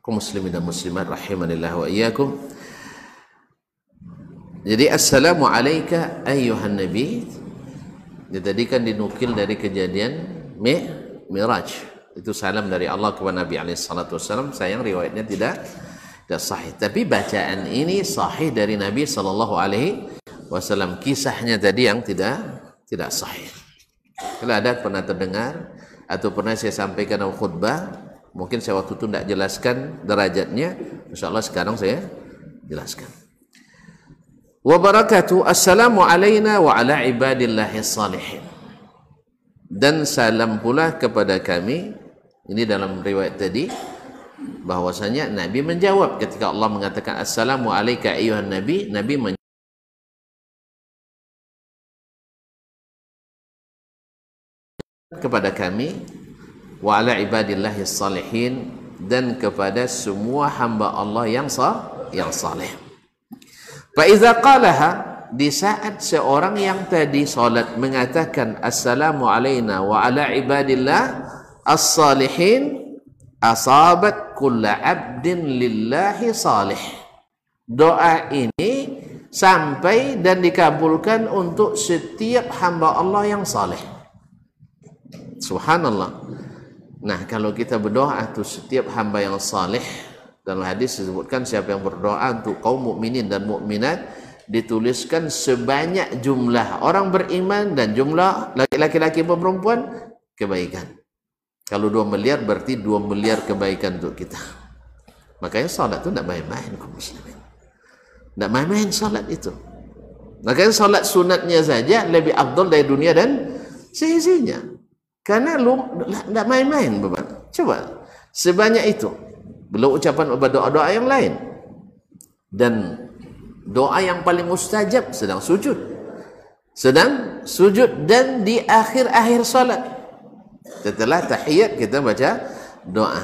kaum 0.04 0.20
muslimin 0.20 0.52
dan 0.52 0.68
muslimat 0.68 1.08
rahimanillah 1.08 1.72
wa 1.80 1.88
iyyakum. 1.88 2.36
Jadi 4.68 4.92
assalamu 4.92 5.48
alayka 5.48 6.28
ayyuhan 6.28 6.76
nabi. 6.76 7.24
Dia 8.28 8.44
tadi 8.44 8.68
kan 8.68 8.84
dinukil 8.84 9.32
dari 9.32 9.56
kejadian 9.56 10.28
Mi 10.60 10.84
Miraj. 11.32 11.72
Itu 12.20 12.36
salam 12.36 12.68
dari 12.68 12.86
Allah 12.86 13.16
kepada 13.16 13.42
Nabi 13.42 13.58
alaihi 13.58 13.80
salatu 13.80 14.20
wasallam 14.20 14.52
sayang 14.52 14.84
riwayatnya 14.84 15.24
tidak 15.24 15.64
tidak 16.28 16.42
sahih. 16.42 16.74
Tapi 16.76 17.08
bacaan 17.08 17.70
ini 17.72 18.04
sahih 18.04 18.52
dari 18.52 18.76
Nabi 18.76 19.08
sallallahu 19.08 19.56
alaihi 19.56 20.04
wasallam 20.52 21.00
kisahnya 21.00 21.56
tadi 21.56 21.88
yang 21.88 22.04
tidak 22.04 22.42
tidak 22.90 23.10
sahih. 23.14 23.50
Kalau 24.42 24.54
ada 24.54 24.78
pernah 24.78 25.02
terdengar 25.06 25.74
atau 26.06 26.30
pernah 26.34 26.54
saya 26.58 26.74
sampaikan 26.76 27.22
dalam 27.24 27.34
khutbah 27.38 28.13
mungkin 28.34 28.60
saya 28.60 28.82
waktu 28.82 28.98
itu 28.98 29.06
tidak 29.08 29.26
jelaskan 29.30 29.76
derajatnya. 30.04 30.76
Insyaallah 31.14 31.46
sekarang 31.46 31.78
saya 31.78 32.02
jelaskan. 32.66 33.08
Wa 34.66 34.78
barakatuh. 34.82 35.46
Assalamu 35.46 36.02
alaina 36.02 36.58
wa 36.60 36.74
ala 36.74 37.06
ibadillahi 37.06 37.80
salihin. 37.86 38.44
Dan 39.70 40.06
salam 40.10 40.60
pula 40.60 40.98
kepada 40.98 41.40
kami. 41.40 41.94
Ini 42.44 42.68
dalam 42.68 43.00
riwayat 43.00 43.40
tadi 43.40 43.72
bahwasanya 44.68 45.32
Nabi 45.32 45.64
menjawab 45.64 46.20
ketika 46.20 46.52
Allah 46.52 46.68
mengatakan 46.68 47.16
assalamu 47.24 47.72
alayka 47.72 48.12
ayyuhan 48.12 48.52
nabi. 48.52 48.92
Nabi 48.92 49.16
men 49.16 49.36
kepada 55.24 55.56
kami 55.56 56.04
wa 56.84 57.00
ala 57.00 57.16
ibadillahi 57.16 57.88
salihin 57.88 58.68
dan 59.00 59.40
kepada 59.40 59.88
semua 59.88 60.52
hamba 60.52 60.92
Allah 60.92 61.32
yang 61.32 61.48
sah 61.48 62.12
yang 62.12 62.36
saleh. 62.36 62.68
Fa 63.96 64.04
qalaha 64.44 64.92
di 65.32 65.48
saat 65.50 66.04
seorang 66.04 66.60
yang 66.60 66.86
tadi 66.92 67.24
salat 67.26 67.80
mengatakan 67.80 68.60
assalamu 68.62 69.26
alaina 69.32 69.82
wa 69.82 70.04
ala 70.04 70.30
ibadillah 70.30 71.26
as-salihin 71.66 73.00
asabat 73.40 74.36
abdin 74.38 75.40
lillahi 75.58 76.36
salih. 76.36 76.80
Doa 77.64 78.28
ini 78.30 79.00
sampai 79.32 80.20
dan 80.20 80.44
dikabulkan 80.44 81.32
untuk 81.32 81.80
setiap 81.80 82.52
hamba 82.60 83.00
Allah 83.00 83.24
yang 83.26 83.44
saleh. 83.48 83.80
Subhanallah. 85.40 86.12
Nah, 87.04 87.28
kalau 87.28 87.52
kita 87.52 87.76
berdoa 87.84 88.16
untuk 88.32 88.48
setiap 88.48 88.88
hamba 88.96 89.20
yang 89.20 89.36
saleh 89.36 89.84
dalam 90.48 90.64
hadis 90.64 91.04
disebutkan 91.04 91.44
siapa 91.44 91.76
yang 91.76 91.84
berdoa 91.84 92.40
untuk 92.40 92.64
kaum 92.64 92.80
mukminin 92.80 93.28
dan 93.28 93.44
mukminat 93.44 94.08
dituliskan 94.48 95.28
sebanyak 95.28 96.24
jumlah 96.24 96.84
orang 96.84 97.12
beriman 97.12 97.76
dan 97.76 97.92
jumlah 97.92 98.56
laki-laki 98.56 99.24
dan 99.24 99.40
perempuan 99.40 99.80
kebaikan. 100.36 101.00
Kalau 101.64 101.88
dua 101.88 102.04
miliar 102.04 102.44
berarti 102.44 102.80
dua 102.80 103.00
miliar 103.00 103.44
kebaikan 103.48 104.00
untuk 104.00 104.20
kita. 104.20 104.40
Makanya 105.40 105.68
salat 105.68 106.04
itu 106.04 106.12
tidak 106.12 106.28
main-main 106.28 106.72
kaum 106.80 106.92
muslimin. 106.92 107.36
Tidak 108.36 108.50
main-main 108.52 108.92
salat 108.96 109.28
itu. 109.28 109.52
Makanya 110.44 110.72
salat 110.76 111.04
sunatnya 111.08 111.60
saja 111.64 112.08
lebih 112.08 112.36
afdal 112.36 112.68
dari 112.68 112.84
dunia 112.84 113.16
dan 113.16 113.60
seisinya. 113.96 114.73
Karena 115.24 115.56
lu 115.56 115.80
tidak 116.04 116.46
main-main 116.52 117.00
beban. 117.00 117.24
Coba 117.50 118.04
sebanyak 118.36 118.92
itu. 118.92 119.08
Belum 119.72 119.96
ucapan 119.96 120.36
doa-doa 120.36 120.92
yang 120.92 121.08
lain. 121.08 121.40
Dan 122.52 123.00
doa 123.66 124.04
yang 124.04 124.22
paling 124.22 124.46
mustajab 124.46 125.16
sedang 125.16 125.40
sujud. 125.40 125.80
Sedang 126.76 127.42
sujud 127.48 128.04
dan 128.04 128.44
di 128.44 128.60
akhir-akhir 128.62 129.42
salat. 129.48 129.82
Setelah 130.84 131.24
tahiyat 131.24 131.80
kita 131.80 132.04
baca 132.04 132.44
doa. 132.84 133.24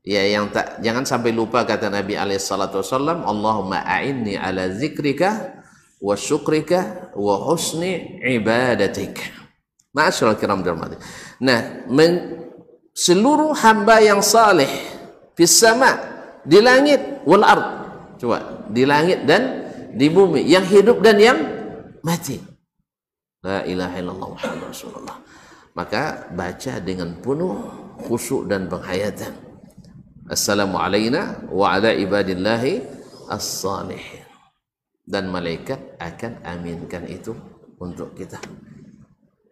Ya 0.00 0.24
yang 0.24 0.48
tak 0.48 0.80
jangan 0.80 1.04
sampai 1.04 1.36
lupa 1.36 1.68
kata 1.68 1.92
Nabi 1.92 2.16
alaihi 2.16 2.40
salatu 2.40 2.80
wasallam, 2.80 3.20
Allahumma 3.28 3.84
a'inni 3.84 4.32
ala 4.40 4.72
zikrika 4.72 5.60
wa 6.00 6.16
syukrika 6.16 7.12
wa 7.12 7.36
husni 7.44 8.16
ibadatika. 8.24 9.39
Ma'asyiral 9.90 10.38
kiram 10.38 10.62
dirahmati. 10.62 10.96
Nah, 11.42 11.86
men, 11.90 12.38
seluruh 12.94 13.54
hamba 13.58 13.98
yang 13.98 14.22
saleh 14.22 14.70
fis 15.34 15.50
sama 15.50 15.98
di 16.46 16.62
langit 16.62 17.26
wal 17.26 17.42
ard. 17.42 17.66
Coba 18.20 18.68
di 18.70 18.86
langit 18.86 19.26
dan 19.26 19.72
di 19.90 20.06
bumi 20.06 20.46
yang 20.46 20.62
hidup 20.62 21.02
dan 21.02 21.16
yang 21.18 21.38
mati. 22.06 22.38
La 23.42 23.64
ilaha 23.66 23.96
illallah 23.98 24.28
muhammad 24.36 24.60
rasulullah. 24.68 25.16
Maka 25.74 26.28
baca 26.34 26.78
dengan 26.82 27.16
penuh 27.18 27.56
khusyuk 28.04 28.46
dan 28.46 28.68
penghayatan. 28.70 29.32
Assalamu 30.30 30.78
alaina 30.78 31.42
wa 31.50 31.74
ala 31.74 31.90
ibadillahi 31.90 32.84
as-salihin. 33.26 34.22
Dan 35.02 35.32
malaikat 35.34 35.98
akan 35.98 36.46
aminkan 36.46 37.02
itu 37.10 37.34
untuk 37.82 38.14
kita 38.14 38.38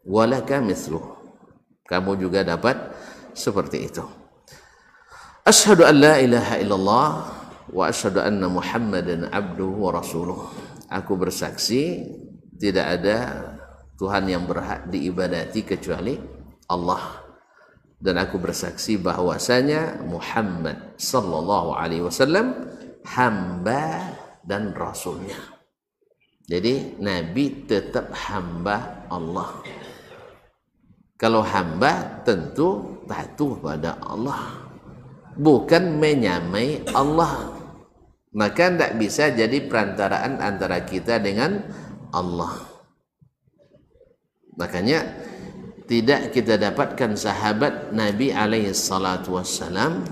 walaka 0.09 0.64
misluh 0.64 1.18
kamu 1.88 2.20
juga 2.20 2.44
dapat 2.44 2.76
seperti 3.32 3.88
itu. 3.88 4.04
Asyhadu 5.48 5.88
an 5.88 5.96
la 5.96 6.14
ilaha 6.20 6.54
illallah 6.61 7.09
wa 7.72 7.84
asyhadu 7.88 8.20
anna 8.20 8.52
muhammadan 8.52 9.32
abduhu 9.32 9.88
wa 9.88 9.96
rasuluh. 9.96 10.52
Aku 10.92 11.16
bersaksi 11.16 12.04
tidak 12.61 13.00
ada 13.00 13.16
Tuhan 13.96 14.28
yang 14.28 14.44
berhak 14.44 14.92
diibadati 14.92 15.64
kecuali 15.64 16.20
Allah. 16.68 17.24
Dan 17.98 18.20
aku 18.20 18.38
bersaksi 18.38 19.00
bahwasanya 19.00 20.04
Muhammad 20.06 20.94
sallallahu 21.00 21.74
alaihi 21.74 22.04
wasallam 22.04 22.68
hamba 23.09 24.12
dan 24.44 24.76
rasulnya. 24.76 25.40
Jadi 26.46 27.00
nabi 27.00 27.66
tetap 27.66 28.12
hamba 28.14 29.09
Allah 29.11 29.64
kalau 31.19 31.43
hamba 31.43 32.23
tentu 32.23 33.03
patuh 33.11 33.59
pada 33.59 33.99
Allah. 33.99 34.71
Bukan 35.35 35.99
menyamai 35.99 36.87
Allah. 36.95 37.59
Maka 38.31 38.71
tidak 38.71 38.93
bisa 39.03 39.35
jadi 39.35 39.66
perantaraan 39.66 40.39
antara 40.39 40.87
kita 40.87 41.19
dengan 41.19 41.66
Allah. 42.14 42.62
Makanya 44.55 45.03
tidak 45.91 46.31
kita 46.31 46.55
dapatkan 46.55 47.19
sahabat 47.19 47.91
Nabi 47.91 48.31
alaihi 48.31 48.77
salatu 48.77 49.41
wassalam 49.41 50.05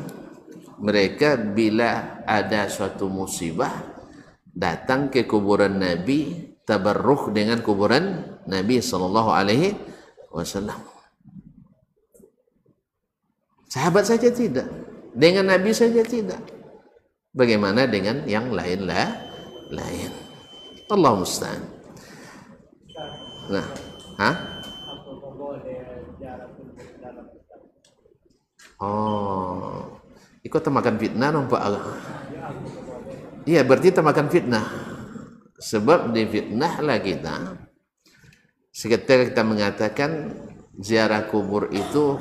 mereka 0.81 1.37
bila 1.37 2.25
ada 2.25 2.67
suatu 2.67 3.13
musibah 3.13 3.73
datang 4.49 5.13
ke 5.13 5.29
kuburan 5.29 5.77
Nabi 5.77 6.49
tabarruk 6.65 7.37
dengan 7.37 7.61
kuburan 7.61 8.25
Nabi 8.49 8.81
sallallahu 8.81 9.31
alaihi 9.37 9.77
wasallam 10.33 10.95
sahabat 13.71 14.07
saja 14.07 14.31
tidak. 14.31 14.67
Dengan 15.17 15.49
Nabi 15.49 15.73
saja 15.73 16.05
tidak. 16.05 16.41
Bagaimana 17.37 17.85
dengan 17.85 18.25
yang 18.25 18.53
lain 18.53 18.89
lah? 18.89 19.09
Lain. 19.73 20.12
Allah 20.87 21.12
musta'an. 21.19 21.62
Nah 23.47 23.67
ha 24.17 24.31
oh 28.81 30.01
ikut 30.41 30.62
temakan 30.62 30.97
fitnah 30.97 31.31
nampak 31.33 31.61
iya 33.47 33.62
berarti 33.62 33.95
temakan 33.95 34.29
fitnah. 34.29 34.67
Sebab 35.57 36.12
di 36.12 36.29
fitnah 36.29 36.85
lah 36.85 37.01
kita. 37.01 37.57
Seketika 38.69 39.25
kita 39.33 39.41
mengatakan 39.41 40.37
ziarah 40.77 41.25
kubur 41.33 41.73
itu 41.73 42.21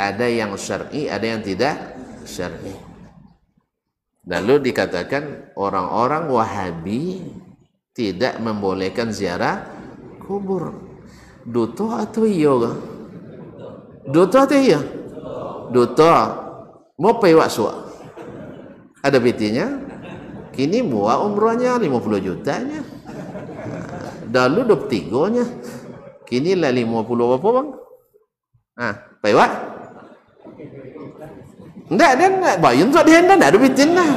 ada 0.00 0.24
yang 0.24 0.56
syar'i 0.56 1.12
ada 1.12 1.26
yang 1.28 1.44
tidak 1.44 1.76
syar'i. 2.24 2.72
Lalu 4.24 4.72
dikatakan 4.72 5.52
orang-orang 5.60 6.32
wahabi 6.32 7.20
tidak 7.92 8.40
membolehkan 8.40 9.12
ziarah 9.12 9.68
kubur. 10.24 10.72
Duto 11.44 11.92
atau 11.92 12.24
ke? 12.24 12.72
duto 14.08 14.36
atau 14.40 14.56
iya? 14.56 14.80
Duto. 15.68 16.08
Mau 17.00 17.16
pay 17.16 17.32
waksu 17.36 17.64
ada 19.00 19.16
betinya? 19.16 19.88
Kini 20.52 20.84
buat 20.84 21.24
umrohnya 21.24 21.80
50 21.80 22.20
jutanya. 22.20 22.80
Dulu 24.30 24.60
23 24.86 25.34
nya 25.34 25.44
kini 26.28 26.54
lah 26.54 26.70
50 26.70 27.34
apa 27.34 27.48
bang? 27.50 27.68
Ah 28.78 28.94
pay 29.18 29.34
wak 31.90 31.98
enggak 31.98 32.12
dan 32.14 32.30
enggak 32.38 32.56
bayar 32.62 32.86
untuk 32.86 33.02
dia 33.02 33.58
bitin 33.58 33.90
lah 33.98 34.12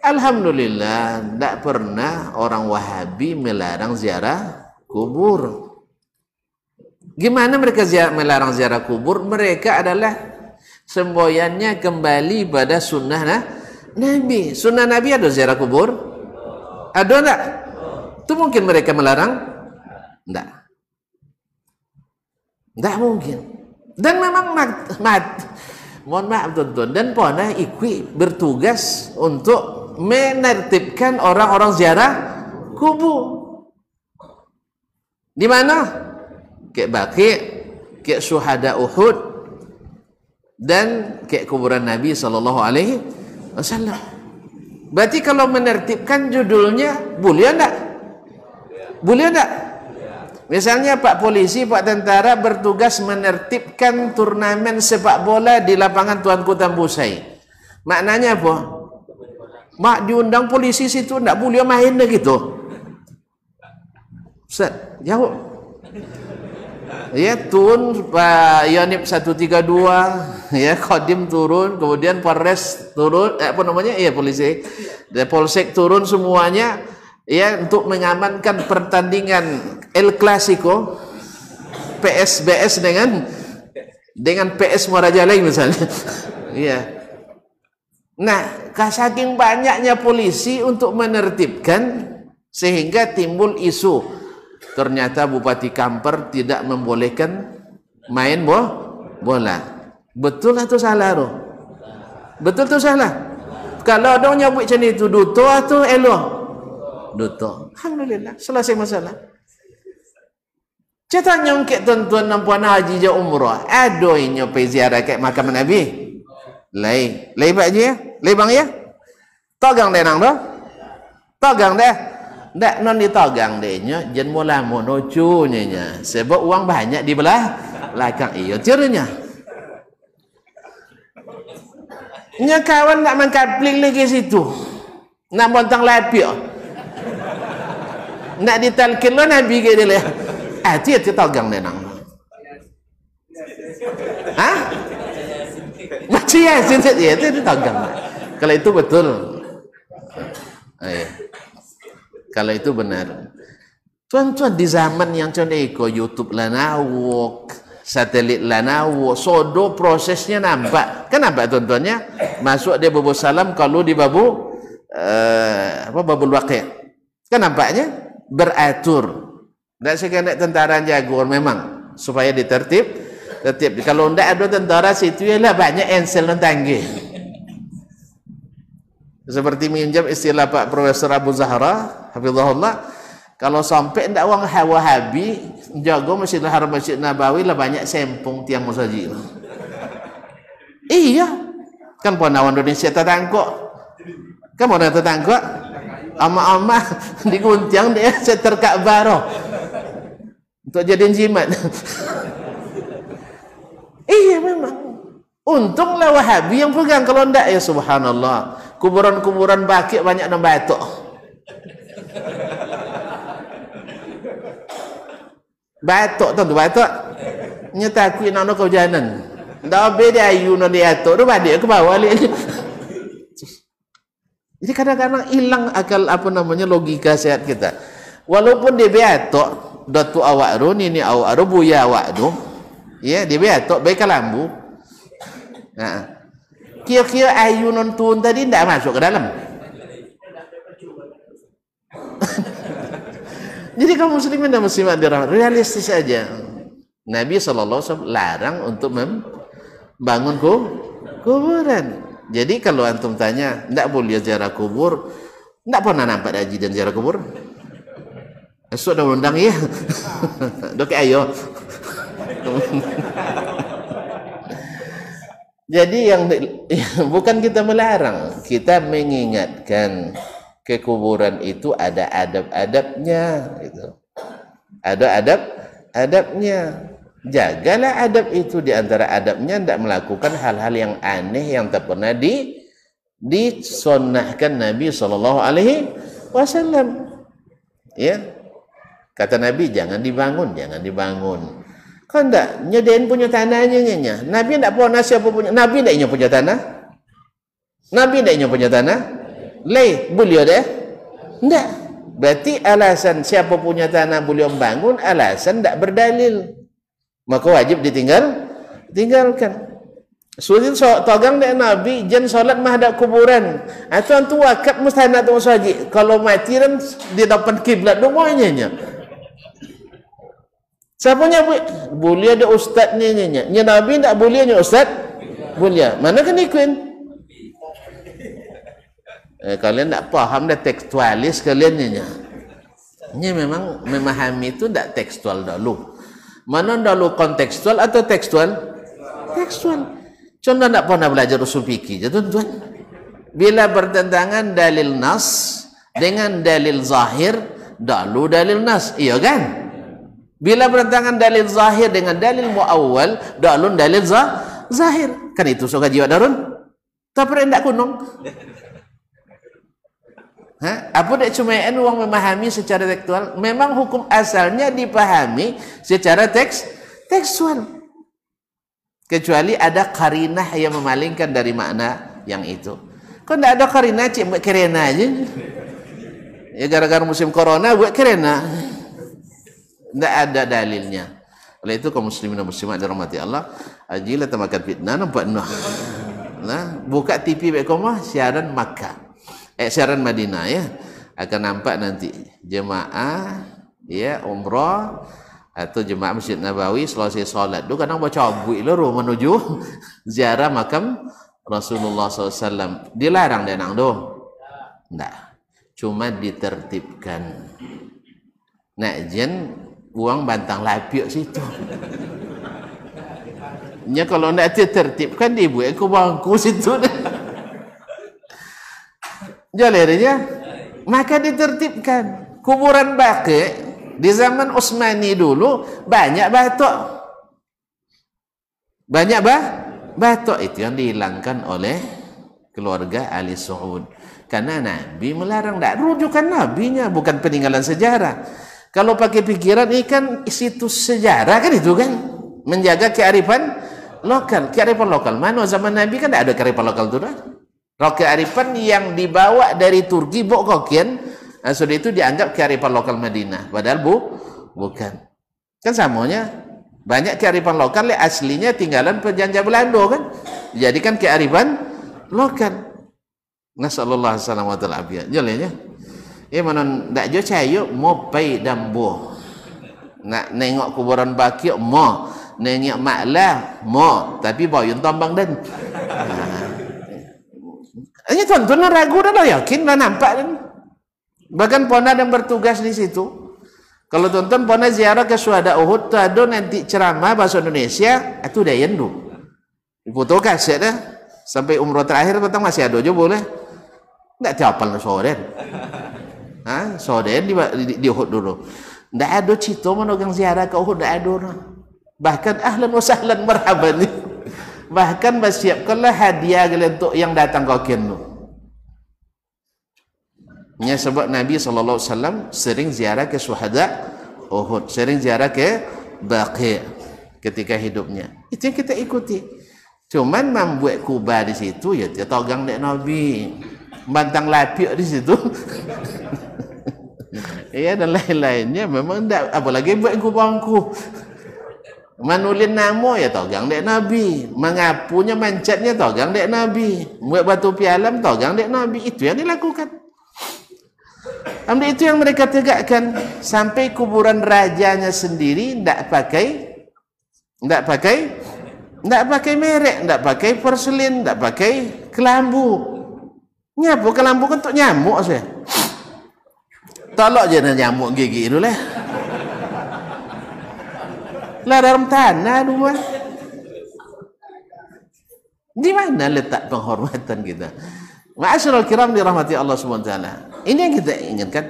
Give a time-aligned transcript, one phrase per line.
[0.00, 5.76] Alhamdulillah tidak pernah orang Wahabi melarang ziarah kubur.
[7.20, 9.20] Gimana mereka ziarah, melarang ziarah kubur?
[9.20, 10.16] Mereka adalah
[10.88, 13.42] semboyannya kembali pada sunnah nah,
[13.92, 14.56] Nabi.
[14.56, 15.92] Sunnah Nabi ada ziarah kubur?
[16.96, 17.40] Ada enggak?
[18.24, 19.36] Itu mungkin mereka melarang?
[20.24, 20.48] Enggak.
[22.72, 23.59] Enggak mungkin.
[24.00, 24.72] Dan memang mat,
[25.04, 25.24] mat
[26.08, 32.12] mohon maaf tuan-tuan dan pernah ikut bertugas untuk menertibkan orang-orang ziarah
[32.72, 33.22] kubur.
[35.36, 36.08] Di mana?
[36.72, 37.30] Kek Baqi,
[38.00, 39.16] kek Syuhada Uhud
[40.56, 42.98] dan kek kuburan Nabi sallallahu alaihi
[43.54, 43.96] wasallam.
[44.90, 47.74] Berarti kalau menertibkan judulnya boleh enggak?
[49.04, 49.50] Boleh enggak?
[50.50, 57.22] Misalnya Pak Polisi, Pak Tentara bertugas menertibkan turnamen sepak bola di lapangan Tuanku Tambusai.
[57.86, 58.54] Maknanya apa?
[59.78, 62.36] Mak diundang polisi situ tak boleh main dah gitu.
[64.50, 65.38] Ustaz, jawab.
[67.14, 73.94] Ya turun Pak Yonip 132, ya Kodim turun, kemudian Polres turun, eh, apa namanya?
[73.94, 74.66] Iya polisi.
[75.30, 76.82] Polsek turun semuanya
[77.30, 80.98] ya untuk mengamankan pertandingan El Clasico
[82.02, 83.22] PSBS dengan
[84.18, 85.86] dengan PS Muarajalai misalnya.
[86.50, 86.82] Iya.
[88.18, 92.10] Nah, saking banyaknya polisi untuk menertibkan
[92.50, 94.02] sehingga timbul isu
[94.74, 97.54] ternyata Bupati Kamper tidak membolehkan
[98.10, 98.66] main boh,
[99.22, 99.62] bola.
[100.10, 101.32] Betul atau salah roh?
[102.42, 103.12] Betul atau salah?
[103.86, 106.39] Kalau ada nyebut macam itu duto atau elo?
[107.16, 107.70] Duto.
[107.74, 109.14] Alhamdulillah, selesai masalah.
[111.10, 113.66] Cetak nyongkek tuan-tuan dan puan haji je umrah.
[113.66, 116.06] Aduh ini ziarah kat makam Nabi.
[116.70, 117.92] Lai, lai pak je ya?
[118.22, 118.64] Lai bang ya?
[119.58, 120.36] Togang deh nang doh?
[121.42, 121.94] Togang deh.
[122.54, 125.98] Ndak non ditogang deh nya, jen mula monocu nya.
[125.98, 127.58] Sebab uang banyak di belah
[127.90, 129.02] belakang iyo cirnya.
[132.38, 134.46] Nya kawan nak mengkapling lagi situ.
[135.34, 136.49] Nak bontang lapi.
[138.40, 140.00] Nak ditalkin lo nabi ke dia.
[140.64, 141.76] Ah, dia togang deh nang.
[144.36, 144.58] Hah?
[146.08, 147.76] Baca Yasin ya itu ditanggang.
[148.40, 149.08] Kalau itu betul.
[150.80, 151.04] Ayo.
[152.32, 153.36] Kalau itu benar.
[154.10, 161.06] Tuan-tuan di zaman yang contoh iko YouTube lanawok, satelit lanawok, sodo prosesnya nampak.
[161.12, 161.96] Kenapa tuan-tuannya?
[162.42, 164.50] Masuk dia babu salam kalau di babu
[164.90, 166.64] uh, apa babul waqi'.
[167.30, 169.28] Kan nampaknya beratur.
[169.80, 172.86] Tak sekadar tentara jagur memang supaya ditertib
[173.42, 173.80] tertib.
[173.80, 176.62] Kalau tidak ada tentara situ banyak ensel dan.
[179.30, 182.82] Seperti minjam istilah Pak Profesor Abu Zahra, Hafizahullah,
[183.38, 185.38] kalau sampai tidak orang Wahabi
[185.86, 189.14] jago Masjidil Haram Masjid Nabawi lah banyak sempung tiang musajid.
[190.90, 191.24] Iya.
[192.02, 193.48] Kan penawan Indonesia tertangkuk.
[194.58, 195.69] Kan mau tertangkuk?
[196.20, 196.84] Ama-ama
[197.32, 199.24] diguntiang dia seterkak baro.
[200.68, 201.48] Untuk jadiin jimat.
[204.20, 205.00] iya memang.
[205.40, 208.60] Untunglah Wahabi yang pegang kalau tidak ya subhanallah.
[208.76, 210.76] Kuburan-kuburan bakit banyak yang batuk.
[215.80, 216.84] Batuk tu batuk.
[217.72, 219.24] Nyata aku nak nak kau jalan.
[219.64, 221.16] Dah beda ayu nak dia atuk.
[221.16, 221.96] Tu balik ke bawah.
[224.60, 227.72] Jadi kadang-kadang hilang akal apa namanya logika sehat kita.
[228.28, 229.48] Walaupun dia beatok,
[229.88, 232.28] datu awak ru ni ni awak ru buya awak tu.
[233.00, 234.52] Ya, dia beatok baik kalambu.
[235.72, 236.20] Nah.
[236.84, 237.72] Kira-kira ayu
[238.20, 239.24] tadi tidak masuk ke dalam.
[243.80, 246.28] Jadi kaum muslimin dan muslimat dirahmati realistis saja.
[247.08, 250.36] Nabi SAW larang untuk membangun
[251.24, 252.09] kuburan.
[252.30, 255.10] Jadi kalau antum tanya, tidak boleh ziarah kubur,
[255.66, 257.18] tidak pernah nampak haji dan ziarah kubur.
[258.70, 259.50] Esok dah undang ya.
[260.78, 261.26] Dok ayo.
[265.70, 266.26] Jadi yang
[267.14, 270.18] bukan kita melarang, kita mengingatkan
[270.66, 273.86] kekuburan itu ada adab-adabnya itu.
[274.82, 276.60] Ada adab-adabnya.
[277.20, 282.56] Jagalah adab itu di antara adabnya tidak melakukan hal-hal yang aneh yang tak pernah di
[283.20, 285.92] disonnahkan Nabi sallallahu alaihi
[286.32, 287.12] wasallam.
[287.92, 288.16] Ya.
[289.12, 291.60] Kata Nabi jangan dibangun, jangan dibangun.
[292.08, 294.24] Kan tak nyedain punya tanahnya nya.
[294.24, 296.58] Nabi tidak pernah siapa punya Nabi tidak punya tanah.
[297.92, 298.98] Nabi tidak punya tanah.
[299.68, 300.64] Leh, boleh deh?
[301.44, 301.66] Tidak.
[302.16, 306.59] Berarti alasan siapa punya tanah boleh membangun, alasan tidak berdalil.
[307.30, 308.50] Maka wajib ditinggal,
[308.90, 309.70] tinggalkan.
[310.40, 313.60] Sulit so, togang dek Nabi, jen solat menghadap kuburan.
[313.92, 315.92] Itu antu wakaf mustahil tu saji.
[315.92, 316.80] Kalau mati kan
[317.14, 318.68] di depan kiblat semuanya nya.
[320.96, 321.44] Siapa nya
[321.92, 323.46] boleh ada ustaz ni nya.
[323.46, 324.88] Nya Nabi tak boleh nya ustaz?
[325.60, 326.00] Boleh.
[326.00, 326.72] Mana kan ikut?
[329.40, 332.06] Eh, kalian tak faham dah tekstualis kalian nya.
[333.12, 335.99] Nya memang memahami itu tak tekstual dulu.
[336.48, 338.54] Mana dulu kontekstual atau tekstual?
[339.36, 339.80] Tekstual.
[340.40, 342.48] Contoh tak pernah belajar usul fikih, ya tuan-tuan.
[343.36, 345.26] Bila bertentangan dalil nas
[345.92, 347.36] dengan dalil zahir,
[347.76, 349.68] dulu dalil nas, iya kan?
[350.40, 354.40] Bila bertentangan dalil zahir dengan dalil muawwal, dulu dalil zah
[354.72, 355.12] zahir.
[355.36, 356.56] Kan itu suka jiwa darun?
[357.12, 358.00] Tapi rendak kunung.
[360.60, 363.40] Apa dak cuma uang memahami secara tekstual?
[363.40, 366.68] Memang hukum asalnya dipahami secara teks
[367.08, 367.64] tekstual.
[369.08, 372.76] Kecuali ada karinah yang memalingkan dari makna yang itu.
[373.24, 375.06] Kau tidak ada karinah, cik buat kerena aja.
[376.54, 378.44] Ya gara-gara musim corona buat kerena.
[379.90, 381.24] Tidak ada dalilnya.
[381.64, 383.48] Oleh itu kaum muslimin dan muslimat dirahmati Allah,
[383.88, 385.44] ajilah tamakan fitnah nampak noh.
[386.40, 389.09] Nah, buka TV baik komah siaran Makkah
[389.60, 390.64] eh siaran Madinah ya.
[391.20, 392.08] Akan nampak nanti
[392.40, 393.44] jemaah
[393.84, 395.04] ya umrah
[395.52, 397.68] atau jemaah Masjid Nabawi selesai solat.
[397.68, 399.60] Tu kadang baca abu iluru menuju
[400.16, 401.04] ziarah makam
[401.44, 403.90] Rasulullah SAW dilarang dia nang tu
[404.88, 405.36] enggak
[405.76, 407.52] cuma ditertibkan.
[408.80, 409.52] Nak jen
[409.92, 411.44] buang bantang lapiak situ.
[413.90, 416.80] Nya kalau nak ditertibkan dibuat ke bangku situ
[419.50, 420.14] Jalirnya
[420.86, 423.42] maka ditertibkan kuburan baki
[424.00, 426.74] di zaman Utsmani dulu banyak batok.
[428.90, 429.42] Banyak bah
[429.94, 431.78] batok itu yang dihilangkan oleh
[432.50, 433.86] keluarga Ali Saud.
[434.30, 438.22] Karena Nabi melarang tak rujukan nabinya bukan peninggalan sejarah.
[438.70, 441.90] Kalau pakai pikiran ini kan situs sejarah kan itu kan.
[442.40, 443.60] menjaga kearifan
[444.00, 447.39] lokal kearifan lokal mana zaman Nabi kan tidak ada kearifan lokal tu dah Kalau
[447.96, 451.00] kearifan yang dibawa dari Turki bok kokian
[451.40, 453.48] nah, sudah itu dianggap kearifan lokal Madinah.
[453.48, 453.94] Padahal bu
[454.52, 454.92] bukan.
[455.64, 456.28] Kan samanya
[456.84, 460.02] banyak kearifan lokal yang aslinya tinggalan penjajah Belanda kan?
[460.52, 461.56] Dijadikan kearifan
[462.12, 462.68] lokal.
[463.56, 465.50] Nasallallahu alaihi wasallam wa ta'ala Jalannya.
[466.30, 469.18] Ya mana ndak jo cayo mo pai dambo.
[470.00, 472.08] Nak nengok kuburan baki mo,
[472.40, 475.36] nengok maklah mo, tapi boyun tombang dan.
[478.08, 480.28] Ini tuan-tuan ragu dah lah yakin dah nampak dan.
[481.30, 483.36] Bahkan pona yang bertugas di situ.
[483.90, 488.54] Kalau tuan-tuan pona ziarah ke suada Uhud tu ada nanti ceramah bahasa Indonesia, itu dah
[488.54, 488.88] yendu.
[489.90, 490.74] Foto kaset dah.
[491.26, 493.22] Sampai umroh terakhir petang masih ada je boleh.
[494.18, 495.18] Tak tiapal soden.
[496.46, 496.78] Ha?
[496.78, 497.34] Soden di,
[497.66, 498.42] di, di Uhud dulu.
[498.90, 501.30] Tak ada cerita mana orang ziarah ke Uhud, tak ada.
[502.00, 503.86] Bahkan ahlan wa sahlan marhaban.
[504.70, 507.98] Bahkan bersiapkanlah hadiah untuk yang datang ke Okin tu.
[510.62, 513.90] Nya sebab Nabi sallallahu alaihi wasallam sering ziarah ke syuhada
[514.30, 515.66] Uhud, sering ziarah ke
[516.04, 516.62] Baqi
[517.18, 518.14] ketika hidupnya.
[518.30, 519.18] Itu yang kita ikuti.
[519.90, 523.34] Cuman membuat kubah di situ ya dia togang dek Nabi
[523.90, 525.18] bantang lapik di situ
[527.66, 530.70] ya dan lain-lainnya memang tak apalagi buat kubangku
[532.00, 538.34] manulin nama ya togang dek nabi mengapunya mancatnya togang dek nabi buat batu pialam togang
[538.34, 539.80] dek nabi itu yang dilakukan
[541.48, 542.94] Ambil itu yang mereka tegakkan
[543.24, 546.26] sampai kuburan rajanya sendiri tidak pakai
[547.40, 547.96] tidak pakai
[548.80, 551.52] tidak pakai merek, tidak pakai porselin, tidak pakai
[551.92, 552.80] kelambu.
[553.60, 555.20] Nyapu ke lampu kan untuk nyamuk saya.
[556.96, 558.56] Tolak je nyamuk gigi dulu lah.
[561.46, 562.72] Lah dalam tanah dua.
[565.50, 567.48] Di mana letak penghormatan kita?
[568.16, 569.92] Ma'asyiral kiram dirahmati Allah SWT.
[570.48, 571.44] Ini yang kita inginkan.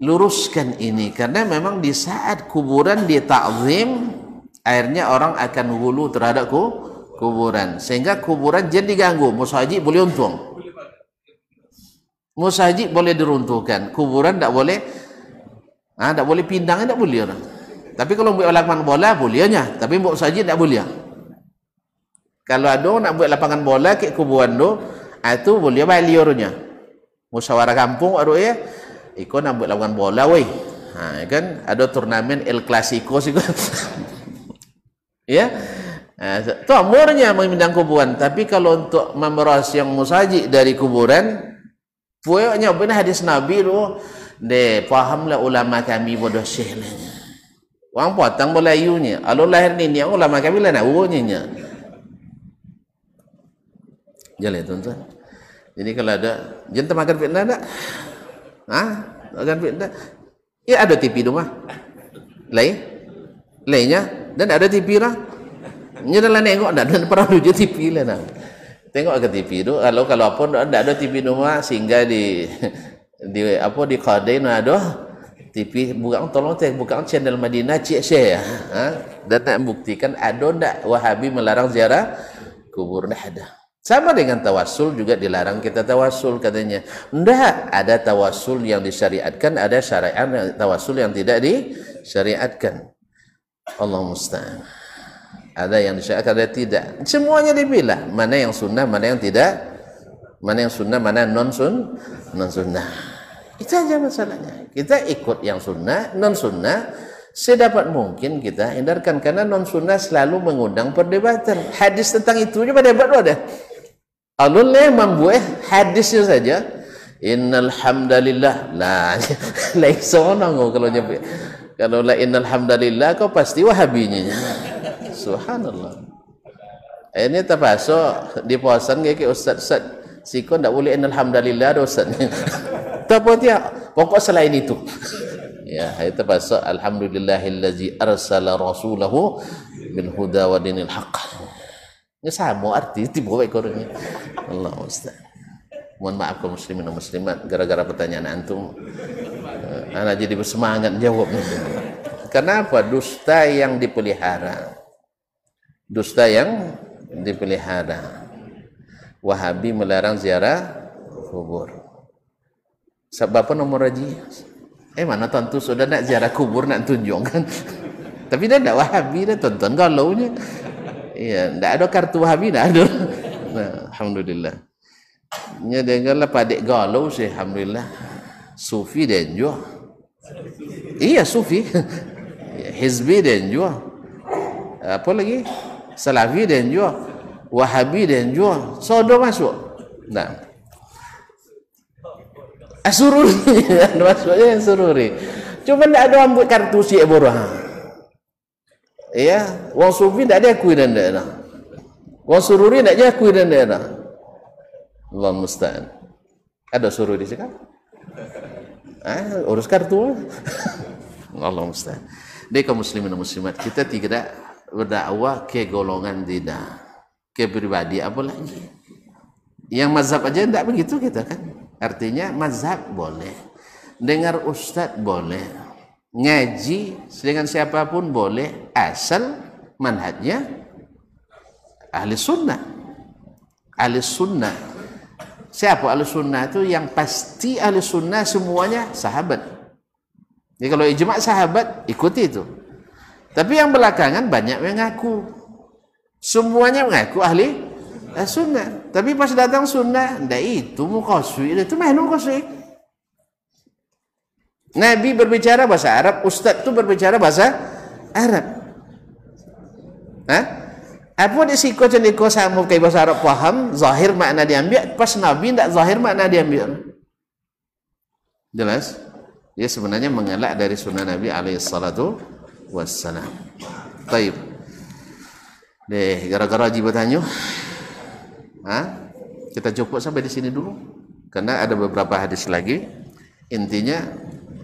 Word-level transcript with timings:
Luruskan 0.00 0.80
ini. 0.80 1.12
Karena 1.12 1.44
memang 1.44 1.84
di 1.84 1.92
saat 1.92 2.48
kuburan 2.48 3.04
ditakzim, 3.04 4.16
akhirnya 4.64 5.12
orang 5.12 5.36
akan 5.36 5.66
hulu 5.76 6.08
terhadap 6.08 6.48
kuburan. 7.20 7.76
Sehingga 7.76 8.16
kuburan 8.16 8.72
jadi 8.72 8.96
diganggu. 8.96 9.28
Musa 9.28 9.60
Haji 9.60 9.76
boleh 9.84 10.08
untung. 10.08 10.50
Musajid 12.40 12.88
boleh 12.96 13.12
diruntuhkan, 13.12 13.92
kuburan 13.92 14.40
tak 14.40 14.48
boleh. 14.48 14.80
Ah, 16.00 16.16
tak 16.16 16.24
boleh 16.24 16.40
pindang 16.48 16.88
tak 16.88 16.96
boleh 16.96 17.28
orang. 17.28 17.40
Tapi 18.00 18.16
kalau 18.16 18.32
buat 18.32 18.48
lapangan 18.48 18.80
bola 18.80 19.12
bolehnya, 19.12 19.76
tapi 19.76 20.00
buat 20.00 20.16
masjid 20.16 20.40
tak 20.40 20.56
boleh. 20.56 20.80
Kalau 22.48 22.72
ada 22.72 22.92
nak 22.96 23.12
buat 23.20 23.28
lapangan 23.28 23.60
bola 23.60 24.00
ke 24.00 24.16
kuburan 24.16 24.56
tu, 24.56 24.80
itu 25.20 25.52
boleh 25.60 25.84
balik 25.84 26.16
orangnya. 26.24 26.50
Musyawarah 27.28 27.76
kampung 27.76 28.16
ada 28.16 28.32
ya. 28.40 28.56
Iko 29.20 29.44
nak 29.44 29.60
buat 29.60 29.68
lapangan 29.68 29.92
bola 29.92 30.24
weh. 30.32 30.48
Ha, 30.96 31.28
kan 31.28 31.60
ada 31.68 31.84
turnamen 31.92 32.40
El 32.48 32.64
Clasico 32.64 33.20
sih 33.20 33.36
ya. 35.36 35.52
Ha, 36.16 36.64
tu 36.64 36.72
amurnya 36.72 37.36
memindang 37.36 37.76
kuburan, 37.76 38.16
tapi 38.16 38.48
kalau 38.48 38.88
untuk 38.88 39.12
memeras 39.12 39.76
yang 39.76 39.92
musajid 39.92 40.48
dari 40.48 40.72
kuburan, 40.72 41.50
Puaknya 42.20 42.76
benar 42.76 43.00
hadis 43.00 43.24
Nabi 43.24 43.64
tu 43.64 43.96
de 44.36 44.84
fahamlah 44.84 45.40
ulama 45.40 45.80
kami 45.80 46.20
bodoh 46.20 46.44
syehlanya. 46.44 47.19
Wang 47.90 48.14
potong 48.14 48.54
Melayunya. 48.54 49.18
Kalau 49.18 49.50
lahir 49.50 49.74
ni 49.74 49.90
ni 49.90 49.98
ulama 50.06 50.38
kami 50.38 50.62
lah 50.62 50.70
nak 50.70 50.86
urutnya. 50.86 51.42
Jalan 54.38 54.62
tuan-tuan. 54.62 54.98
Jadi 55.74 55.90
kalau 55.94 56.12
ada 56.14 56.32
jantan 56.70 56.94
makan 56.96 57.16
fitnah 57.18 57.42
tak? 57.44 57.60
Ha? 58.70 58.82
Makan 59.36 59.58
fitnah. 59.58 59.90
Ya 60.64 60.86
ada 60.86 60.94
TV 60.94 61.26
rumah. 61.26 61.50
Lain? 62.50 62.78
Lainnya? 63.66 64.06
Dan 64.38 64.46
ada 64.54 64.70
TV 64.70 65.02
lah. 65.02 65.12
Nya 66.06 66.18
dalam 66.24 66.40
nengok 66.40 66.72
tak 66.72 66.84
dan 66.88 67.02
pernah 67.04 67.26
tuju 67.28 67.50
TV 67.52 67.92
lah 67.92 68.04
nak. 68.06 68.20
Tengok 68.90 69.22
ke 69.22 69.28
TV 69.30 69.62
tu 69.62 69.78
kalau 69.78 70.02
kalau 70.02 70.34
apa 70.34 70.42
tidak 70.66 70.80
ada 70.82 70.92
TV 70.98 71.22
rumah 71.22 71.62
sehingga 71.62 72.02
di 72.02 72.42
di 73.34 73.40
apa 73.54 73.80
di 73.86 73.96
Qadain 74.00 74.42
ada 74.42 75.06
TV 75.50 75.92
bukan 75.94 76.30
tolong 76.30 76.54
teh 76.54 76.70
bukan 76.70 77.02
channel 77.02 77.34
Madinah 77.34 77.82
cik 77.82 78.00
share 78.00 78.38
ha? 78.70 78.84
dan 79.26 79.42
nak 79.42 79.58
buktikan 79.66 80.14
ada 80.14 80.50
tak 80.54 80.86
Wahabi 80.86 81.34
melarang 81.34 81.68
ziarah 81.68 82.14
kubur 82.70 83.10
dah 83.10 83.18
ada 83.18 83.60
sama 83.80 84.12
dengan 84.12 84.44
tawasul 84.44 84.92
juga 84.92 85.16
dilarang 85.16 85.56
kita 85.58 85.80
tawasul 85.80 86.36
katanya. 86.36 86.84
Tidak 86.84 87.72
ada 87.72 87.96
tawasul 87.96 88.60
yang 88.60 88.84
disyariatkan 88.84 89.56
ada 89.56 89.80
syariat 89.80 90.28
tawasul 90.52 91.00
yang 91.00 91.16
tidak 91.16 91.40
disyariatkan. 91.40 92.92
Allah 93.80 94.00
musta'an. 94.04 94.60
Ada 95.56 95.80
yang 95.80 95.96
disyariatkan 95.96 96.32
ada 96.36 96.48
tidak. 96.52 96.84
Semuanya 97.08 97.56
dipilah 97.56 98.04
mana 98.12 98.36
yang 98.36 98.52
sunnah 98.52 98.84
mana 98.84 99.16
yang 99.16 99.20
tidak 99.20 99.58
mana 100.44 100.68
yang 100.68 100.72
sunnah 100.72 101.00
mana 101.00 101.24
non 101.24 101.48
sun 101.48 101.96
non 102.36 102.48
sunnah 102.52 102.84
itu 103.60 103.72
aja 103.76 104.00
masalahnya. 104.00 104.72
Kita 104.72 105.04
ikut 105.04 105.44
yang 105.44 105.60
sunnah 105.60 106.16
non 106.16 106.32
sunnah 106.32 106.90
sedapat 107.36 107.92
mungkin 107.92 108.40
kita 108.40 108.72
hindarkan. 108.72 109.20
Karena 109.20 109.44
non 109.44 109.68
sunnah 109.68 110.00
selalu 110.00 110.40
mengundang 110.40 110.96
perdebatan. 110.96 111.70
Hadis 111.76 112.16
tentang 112.16 112.40
itu 112.40 112.64
juga 112.64 112.80
debat 112.80 113.12
ada 113.12 113.36
alulnya 114.40 114.88
membuat 114.88 115.44
hadisnya 115.68 116.24
saja. 116.24 116.56
Innal 117.20 117.68
hamdalillah 117.68 118.72
lah 118.72 119.20
lain 119.80 120.00
seorang 120.00 120.56
kalau 120.56 120.88
nyebut. 120.88 121.20
Kalau 121.76 122.00
la 122.00 122.16
innal 122.16 122.48
hamdalillah 122.48 123.12
kau 123.20 123.28
pasti 123.28 123.60
wahabinya. 123.60 124.24
Subhanallah. 125.12 126.00
Ini 127.12 127.44
terpasuk 127.44 128.40
di 128.48 128.56
puasan 128.56 129.04
ke 129.04 129.28
ustaz-ustaz 129.28 129.99
siko 130.22 130.56
ndak 130.56 130.72
boleh 130.72 130.96
alhamdulillah 130.96 131.80
ustaz. 131.80 132.08
Tapi 133.10 133.30
dia 133.42 133.58
pokok 133.94 134.20
selain 134.22 134.52
itu. 134.54 134.78
Ya, 135.66 135.94
itu 136.02 136.18
terpasuk 136.18 136.58
alhamdulillahillazi 136.62 137.98
arsala 137.98 138.58
rasulahu 138.58 139.38
bil 139.94 140.10
huda 140.14 140.50
wa 140.50 140.58
dinil 140.58 140.90
haqq. 140.90 141.14
Ini 142.20 142.30
sama 142.34 142.74
arti 142.74 143.06
tiba 143.06 143.32
baik 143.38 143.54
korangnya. 143.54 143.88
Allah 144.50 144.74
Ustaz. 144.82 145.14
Mohon 146.02 146.16
maaf 146.20 146.36
kaum 146.42 146.52
muslimin 146.58 146.84
dan 146.84 146.94
muslimat 146.96 147.38
gara-gara 147.46 147.82
pertanyaan 147.86 148.26
antum. 148.28 148.76
Eh, 148.76 149.94
anak 149.94 150.20
jadi 150.20 150.34
bersemangat 150.36 150.98
jawabnya. 151.00 151.44
Kenapa 152.28 152.82
dusta 152.82 153.46
yang 153.46 153.78
dipelihara? 153.78 154.80
dusta 155.90 156.30
yang 156.30 156.78
dipelihara. 157.10 158.19
Wahabi 159.20 159.76
melarang 159.76 160.16
ziarah 160.16 160.90
kubur. 161.28 161.68
Sebab 163.12 163.44
apa 163.44 163.52
nomor 163.52 163.84
haji? 163.84 164.16
Eh 164.96 165.04
mana 165.04 165.28
tentu 165.28 165.60
sudah 165.60 165.84
nak 165.84 166.08
ziarah 166.08 166.32
kubur 166.32 166.64
nak 166.64 166.88
tunjuk 166.88 167.20
kan? 167.28 167.44
Tapi 168.30 168.46
dia 168.46 168.62
tidak 168.62 168.78
Wahabi, 168.78 169.26
dia 169.26 169.36
tonton 169.36 169.74
galaunya. 169.74 170.30
Iya, 171.18 171.50
tidak 171.58 171.70
ada 171.74 171.86
kartu 171.90 172.18
Wahabi, 172.22 172.48
tidak 172.48 172.66
ada. 172.74 172.84
Nah, 173.50 173.90
Alhamdulillah. 173.90 174.62
Nya 175.66 175.82
dengarlah 175.82 176.30
padik 176.30 176.62
galau 176.62 177.10
sih, 177.10 177.26
Alhamdulillah. 177.26 177.82
Sufi 178.54 179.10
dan 179.10 179.34
juga. 179.34 179.58
Iya, 181.02 181.26
Sufi. 181.26 181.66
Hizbi 182.78 183.26
dan 183.26 183.50
juga. 183.50 183.82
Apa 184.86 185.10
lagi? 185.10 185.42
Salafi 185.98 186.46
dan 186.46 186.70
juga. 186.70 187.09
Wahabi 187.50 188.06
dan 188.06 188.30
juga. 188.30 188.78
Sodo 188.78 189.18
masuk. 189.18 189.52
Nah. 190.08 190.30
Asururi. 192.86 193.34
Maksudnya 194.00 194.46
yang 194.56 194.62
sururi. 194.62 195.08
Cuma 195.66 195.84
tidak 195.84 196.02
ada 196.08 196.16
ambut 196.24 196.46
kartu 196.48 196.80
si 196.80 196.96
Abu 196.96 197.20
Ya, 199.10 199.42
wong 199.74 199.90
sufi 199.90 200.22
tidak 200.22 200.38
diakui 200.46 200.78
dan 200.78 200.94
daerah. 200.94 201.26
Wong 202.22 202.38
sururi 202.38 202.78
tidak 202.80 202.96
diakui 202.96 203.34
dan 203.34 203.50
daerah. 203.50 203.82
Allah 205.10 205.32
musta'an. 205.34 205.90
Ada 206.70 206.88
sururi 206.94 207.26
sekarang? 207.26 207.58
Ah, 209.02 209.42
urus 209.50 209.66
kartu. 209.66 210.14
Allah 211.34 211.66
musta'an. 211.66 212.06
Kaum 212.50 212.82
muslimin 212.82 213.10
dan 213.10 213.18
muslimat, 213.18 213.54
kita 213.58 213.86
tidak 213.86 214.30
berdakwah 214.70 215.46
ke 215.46 215.66
golongan 215.66 216.26
tidak, 216.26 216.82
ke 217.34 217.46
pribadi 217.46 218.02
apa 218.02 218.20
lagi. 218.26 218.60
Yang 219.70 219.90
mazhab 219.94 220.26
aja 220.26 220.42
tidak 220.42 220.66
begitu 220.66 220.98
kita 220.98 221.22
kan. 221.22 221.40
Artinya 221.78 222.34
mazhab 222.34 222.90
boleh. 222.90 223.32
Dengar 224.02 224.42
ustaz 224.44 224.98
boleh. 224.98 225.42
Ngaji 226.10 226.98
dengan 227.22 227.46
siapa 227.46 227.86
pun 227.86 228.10
boleh. 228.10 228.74
Asal 228.74 229.38
manhajnya 229.78 230.42
ahli 231.94 232.18
sunnah. 232.18 232.58
Ahli 233.78 234.02
sunnah. 234.02 234.54
Siapa 235.50 235.90
ahli 235.90 236.06
sunnah 236.06 236.46
itu? 236.46 236.62
Yang 236.66 236.94
pasti 236.94 237.58
ahli 237.58 237.82
sunnah 237.82 238.22
semuanya 238.26 238.90
sahabat. 238.90 239.60
Jadi 240.60 240.68
kalau 240.68 240.84
ijma 240.84 241.16
sahabat, 241.16 241.88
ikuti 241.88 242.28
itu. 242.28 242.44
Tapi 243.32 243.56
yang 243.56 243.72
belakangan 243.72 244.28
banyak 244.28 244.60
yang 244.60 244.76
ngaku. 244.76 245.39
Semuanya 246.20 246.84
mengaku 246.84 247.24
ahli 247.24 247.56
eh, 248.12 248.28
sunnah. 248.28 248.92
Tapi 248.92 249.16
pas 249.16 249.32
datang 249.32 249.64
sunnah, 249.64 250.20
ndak 250.20 250.42
itu 250.44 250.84
mukoswi, 250.84 251.56
itu 251.56 251.74
mana 251.80 251.96
mukoswi? 252.04 252.44
Nabi 254.76 255.16
berbicara 255.16 255.66
bahasa 255.66 255.90
Arab, 255.90 256.22
Ustaz 256.22 256.62
itu 256.62 256.70
berbicara 256.70 257.18
bahasa 257.18 257.56
Arab. 258.14 258.44
Hah? 260.30 260.44
Apa 261.18 261.40
di 261.44 261.58
siko 261.58 261.84
ceniko 261.90 262.30
sama 262.30 262.62
kayak 262.68 262.86
bahasa 262.86 263.02
Arab 263.02 263.18
paham, 263.24 263.74
zahir 263.74 264.14
makna 264.14 264.46
diambil, 264.46 264.94
pas 264.94 265.10
Nabi 265.18 265.56
ndak 265.56 265.74
zahir 265.74 265.98
makna 265.98 266.30
diambil. 266.30 266.96
Jelas? 268.54 269.00
Dia 269.58 269.66
sebenarnya 269.66 270.08
mengelak 270.12 270.54
dari 270.54 270.78
sunnah 270.78 271.02
Nabi 271.02 271.32
alaihi 271.32 271.58
salatu 271.58 272.16
wassalam. 272.70 273.26
Baik. 274.06 274.49
Deh, 275.90 276.30
gara-gara 276.30 276.70
Haji 276.70 276.86
bertanya, 276.86 277.18
Hah? 278.62 279.10
Kita 279.50 279.74
cukup 279.74 279.98
sampai 279.98 280.22
di 280.22 280.30
sini 280.30 280.46
dulu. 280.46 280.70
Karena 281.34 281.66
ada 281.66 281.74
beberapa 281.74 282.14
hadis 282.14 282.46
lagi. 282.46 282.86
Intinya 283.50 283.98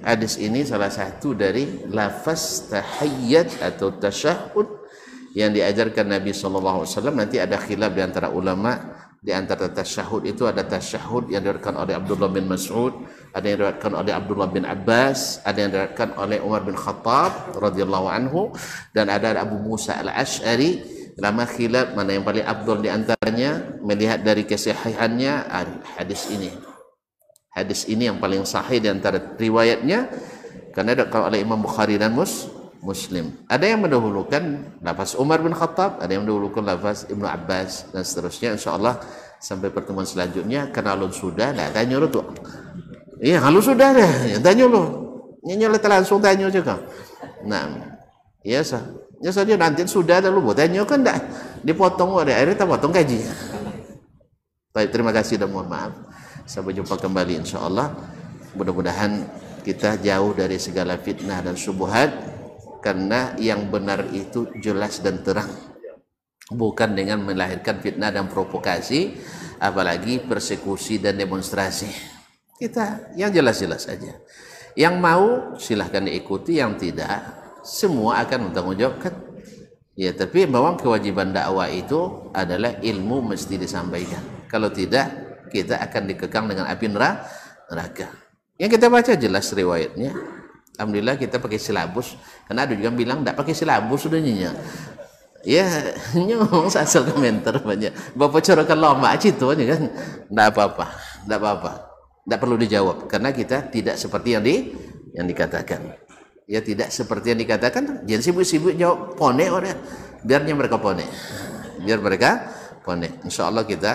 hadis 0.07 0.39
ini 0.39 0.63
salah 0.63 0.87
satu 0.87 1.35
dari 1.35 1.83
lafaz 1.91 2.71
tahiyyat 2.71 3.59
atau 3.59 3.91
tasyahud 3.99 4.87
yang 5.35 5.51
diajarkan 5.51 6.15
Nabi 6.15 6.31
SAW. 6.31 6.87
Nanti 7.11 7.43
ada 7.43 7.59
khilaf 7.59 7.91
di 7.91 8.03
antara 8.07 8.31
ulama 8.31 8.79
di 9.19 9.35
antara 9.35 9.67
tasyahud 9.67 10.23
itu 10.31 10.47
ada 10.47 10.63
tasyahud 10.63 11.27
yang 11.27 11.43
diriwayatkan 11.43 11.75
oleh 11.75 11.99
Abdullah 11.99 12.31
bin 12.31 12.47
Mas'ud, 12.47 12.95
ada 13.35 13.43
yang 13.43 13.59
diriwayatkan 13.59 13.93
oleh 13.99 14.13
Abdullah 14.15 14.47
bin 14.47 14.63
Abbas, 14.63 15.43
ada 15.43 15.59
yang 15.59 15.75
diriwayatkan 15.75 16.15
oleh 16.15 16.39
Umar 16.39 16.63
bin 16.63 16.79
Khattab 16.79 17.59
radhiyallahu 17.59 18.07
anhu 18.07 18.55
dan 18.95 19.11
ada 19.11 19.35
Abu 19.43 19.59
Musa 19.59 19.99
al-Ash'ari 19.99 20.96
lama 21.17 21.45
khilaf 21.49 21.97
mana 21.97 22.17
yang 22.17 22.25
paling 22.25 22.45
abdul 22.45 22.79
di 22.81 22.93
antaranya 22.93 23.81
melihat 23.81 24.21
dari 24.21 24.45
kesahihannya 24.45 25.49
hadis 25.97 26.29
ini. 26.29 26.53
Hadis 27.53 27.89
ini 27.89 28.13
yang 28.13 28.21
paling 28.21 28.45
sahih 28.45 28.85
di 28.85 28.93
antara 28.93 29.17
riwayatnya 29.17 30.13
karena 30.77 30.93
ada 30.93 31.09
oleh 31.25 31.41
Imam 31.41 31.57
Bukhari 31.57 31.97
dan 31.97 32.13
Mus 32.13 32.53
Muslim. 32.85 33.33
Ada 33.49 33.65
yang 33.65 33.81
mendahulukan 33.81 34.77
lafaz 34.85 35.17
Umar 35.17 35.41
bin 35.41 35.57
Khattab 35.57 36.05
ada 36.05 36.13
yang 36.13 36.29
mendahulukan 36.29 36.61
lafaz 36.61 37.09
Ibnu 37.09 37.25
Abbas 37.25 37.89
dan 37.97 38.05
seterusnya. 38.05 38.53
Insyaallah 38.61 39.01
sampai 39.41 39.73
pertemuan 39.73 40.05
selanjutnya 40.05 40.69
kenalun 40.69 41.17
sudah 41.17 41.57
dah 41.57 41.73
tanya 41.73 41.97
lu 41.97 42.13
tuh. 42.13 42.29
Iya 43.25 43.41
kalau 43.41 43.65
sudah 43.65 43.89
dah 43.97 44.13
ya, 44.29 44.37
tanya 44.45 44.69
lu. 44.69 45.07
Nyanyi 45.47 45.79
langsung 45.79 46.19
tanya 46.19 46.51
juga 46.51 46.83
nah 47.47 47.95
iya 48.43 48.67
sah 48.67 48.83
Ya 49.25 49.33
saja 49.33 49.57
nanti 49.57 49.89
sudah 49.89 50.21
ada 50.21 50.29
lu 50.29 50.45
buat 50.45 50.61
tanya 50.61 50.85
kan 50.85 51.01
enggak 51.01 51.25
dipotong 51.65 52.21
ada 52.21 52.37
akhirnya 52.37 52.55
kita 52.55 52.67
potong 52.69 52.93
gaji. 52.93 53.19
Baik, 54.77 54.93
terima 54.93 55.09
kasih 55.09 55.41
dan 55.41 55.49
mohon 55.49 55.73
maaf. 55.73 55.97
Sampai 56.45 56.77
jumpa 56.77 57.01
kembali 57.01 57.41
insya 57.41 57.65
Allah. 57.65 57.97
Mudah-mudahan 58.53 59.25
kita 59.65 59.97
jauh 60.05 60.37
dari 60.37 60.61
segala 60.61 61.01
fitnah 61.01 61.41
dan 61.41 61.57
subuhat 61.57 62.13
karena 62.85 63.33
yang 63.41 63.73
benar 63.73 64.05
itu 64.13 64.53
jelas 64.61 65.01
dan 65.01 65.25
terang. 65.25 65.49
Bukan 66.53 66.95
dengan 66.95 67.25
melahirkan 67.25 67.83
fitnah 67.83 68.15
dan 68.15 68.31
provokasi, 68.31 69.17
apalagi 69.59 70.23
persekusi 70.23 71.01
dan 71.03 71.19
demonstrasi. 71.19 71.91
Kita 72.55 73.17
yang 73.19 73.33
jelas-jelas 73.35 73.89
saja. 73.91 74.15
Yang 74.77 74.95
mau 75.01 75.57
silahkan 75.57 76.05
diikuti, 76.05 76.61
yang 76.61 76.77
tidak 76.79 77.46
semua 77.67 78.23
akan 78.23 78.51
bertanggungjawabkan. 78.51 79.15
Ya 79.97 80.13
tapi 80.13 80.45
memang 80.45 80.77
kewajiban 80.79 81.33
dakwah 81.33 81.67
itu 81.73 82.31
adalah 82.31 82.79
ilmu 82.79 83.33
mesti 83.33 83.59
disampaikan. 83.59 84.21
Kalau 84.47 84.71
tidak 84.71 85.11
kita 85.51 85.81
akan 85.83 86.03
dikekang 86.07 86.47
dengan 86.47 86.71
api 86.71 86.87
neraka. 86.87 88.07
Yang 88.61 88.71
kita 88.79 88.87
baca 88.87 89.13
jelas 89.19 89.51
riwayatnya. 89.51 90.15
Alhamdulillah 90.77 91.17
kita 91.17 91.43
pakai 91.43 91.59
silabus. 91.59 92.15
Karena 92.47 92.69
ada 92.69 92.73
juga 92.77 92.93
yang 92.93 92.99
bilang 92.99 93.19
tidak 93.25 93.37
pakai 93.41 93.55
silabus 93.57 94.07
sudah 94.07 94.21
nyinya 94.21 94.53
ya 95.47 95.63
nyong 96.27 96.75
asal 96.75 97.07
komentar 97.07 97.63
banyak. 97.63 97.95
Bapak 98.19 98.43
corokan 98.43 98.79
lama 98.83 99.15
itu 99.15 99.47
kan? 99.47 99.83
Tidak 100.27 100.47
apa-apa 100.51 100.87
tidak 101.27 101.39
apa-apa. 101.43 101.73
Tidak 102.23 102.39
perlu 102.39 102.57
dijawab 102.59 103.07
karena 103.11 103.35
kita 103.35 103.67
tidak 103.71 103.99
seperti 103.99 104.39
yang 104.39 104.43
di 104.47 104.55
yang 105.15 105.27
dikatakan 105.27 106.06
ya 106.47 106.63
tidak 106.63 106.95
seperti 106.95 107.35
yang 107.35 107.41
dikatakan 107.43 108.07
jangan 108.07 108.23
sibuk-sibuk 108.23 108.75
jawab 108.79 109.19
pone 109.19 109.51
orang. 109.51 109.79
Biarnya 110.23 110.55
mereka 110.55 110.79
pone. 110.79 111.05
Biar 111.83 111.99
mereka 111.99 112.47
pone. 112.87 113.21
Insya 113.27 113.51
Allah 113.51 113.67
kita 113.67 113.93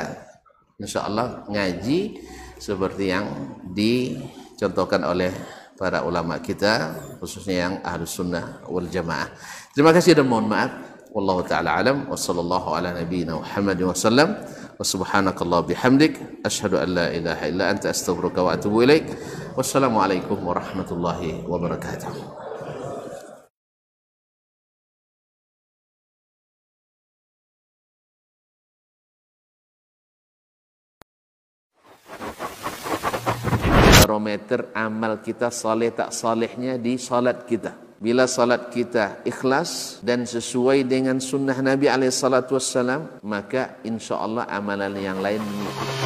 insya 0.77 1.07
Allah 1.07 1.47
ngaji 1.47 2.19
seperti 2.59 3.09
yang 3.09 3.25
dicontohkan 3.71 5.01
oleh 5.07 5.31
para 5.79 6.05
ulama 6.05 6.37
kita 6.37 6.93
khususnya 7.17 7.55
yang 7.67 7.73
ahlu 7.81 8.05
sunnah 8.05 8.61
wal 8.69 8.85
jamaah. 8.85 9.31
Terima 9.73 9.89
kasih 9.95 10.13
dan 10.19 10.29
mohon 10.29 10.45
maaf. 10.45 10.91
Taala 11.47 11.75
alam. 11.75 12.07
Wa 12.07 12.15
sallallahu 12.15 12.71
ala 12.71 12.95
nabiyyina 12.95 13.35
Muhammad 13.35 13.75
wa 13.83 13.95
sallam 14.81 15.05
wa 15.05 15.05
subhanakallah 15.05 15.61
bihamdik 15.69 16.13
asyhadu 16.43 16.81
an 16.81 16.89
la 16.97 17.07
ilaha 17.13 17.43
illa 17.45 17.69
anta 17.69 17.93
astaghfiruka 17.93 18.41
wa 18.41 18.57
atubu 18.57 18.81
ilaik 18.81 19.05
wassalamualaikum 19.53 20.41
warahmatullahi 20.41 21.45
wabarakatuh 21.45 22.41
barometer 34.01 34.67
amal 34.73 35.21
kita 35.21 35.53
saleh 35.53 35.93
tak 35.93 36.11
salehnya 36.11 36.75
di 36.75 36.99
salat 36.99 37.47
kita. 37.47 37.90
Bila 38.01 38.25
salat 38.25 38.73
kita 38.73 39.21
ikhlas 39.29 40.01
dan 40.01 40.25
sesuai 40.25 40.89
dengan 40.89 41.21
sunnah 41.21 41.53
Nabi 41.61 41.85
SAW, 42.09 43.21
maka 43.21 43.77
insya 43.85 44.17
Allah 44.17 44.49
amalan 44.49 44.97
yang 44.97 45.21
lain 45.21 45.37
mengikuti. 45.37 46.01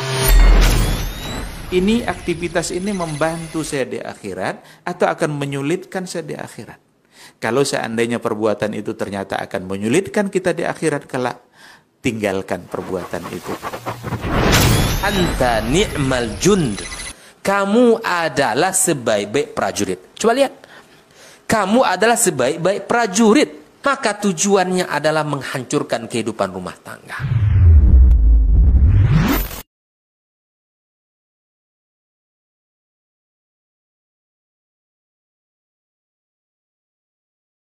Ini 1.72 2.03
aktivitas 2.03 2.76
ini 2.76 2.91
membantu 2.91 3.63
saya 3.63 3.88
di 3.88 4.03
akhirat 4.03 4.84
atau 4.84 5.07
akan 5.07 5.39
menyulitkan 5.39 6.03
saya 6.03 6.27
di 6.27 6.35
akhirat. 6.35 6.84
Kalau 7.39 7.63
seandainya 7.63 8.19
perbuatan 8.19 8.76
itu 8.76 8.91
ternyata 8.99 9.39
akan 9.39 9.63
menyulitkan 9.63 10.27
kita 10.27 10.51
di 10.51 10.67
akhirat 10.67 11.07
kelak, 11.07 11.47
tinggalkan 12.03 12.67
perbuatan 12.67 13.23
itu. 13.31 13.55
Anta 14.99 15.63
ni'mal 15.63 16.35
jund 16.43 17.05
kamu 17.39 18.01
adalah 18.01 18.73
sebaik-baik 18.73 19.53
prajurit. 19.53 20.17
Coba 20.17 20.34
lihat. 20.34 20.64
Kamu 21.45 21.85
adalah 21.85 22.17
sebaik-baik 22.17 22.89
prajurit. 22.89 23.51
Maka 23.85 24.17
tujuannya 24.17 24.89
adalah 24.89 25.22
menghancurkan 25.22 26.09
kehidupan 26.09 26.49
rumah 26.49 26.73
tangga. 26.81 27.22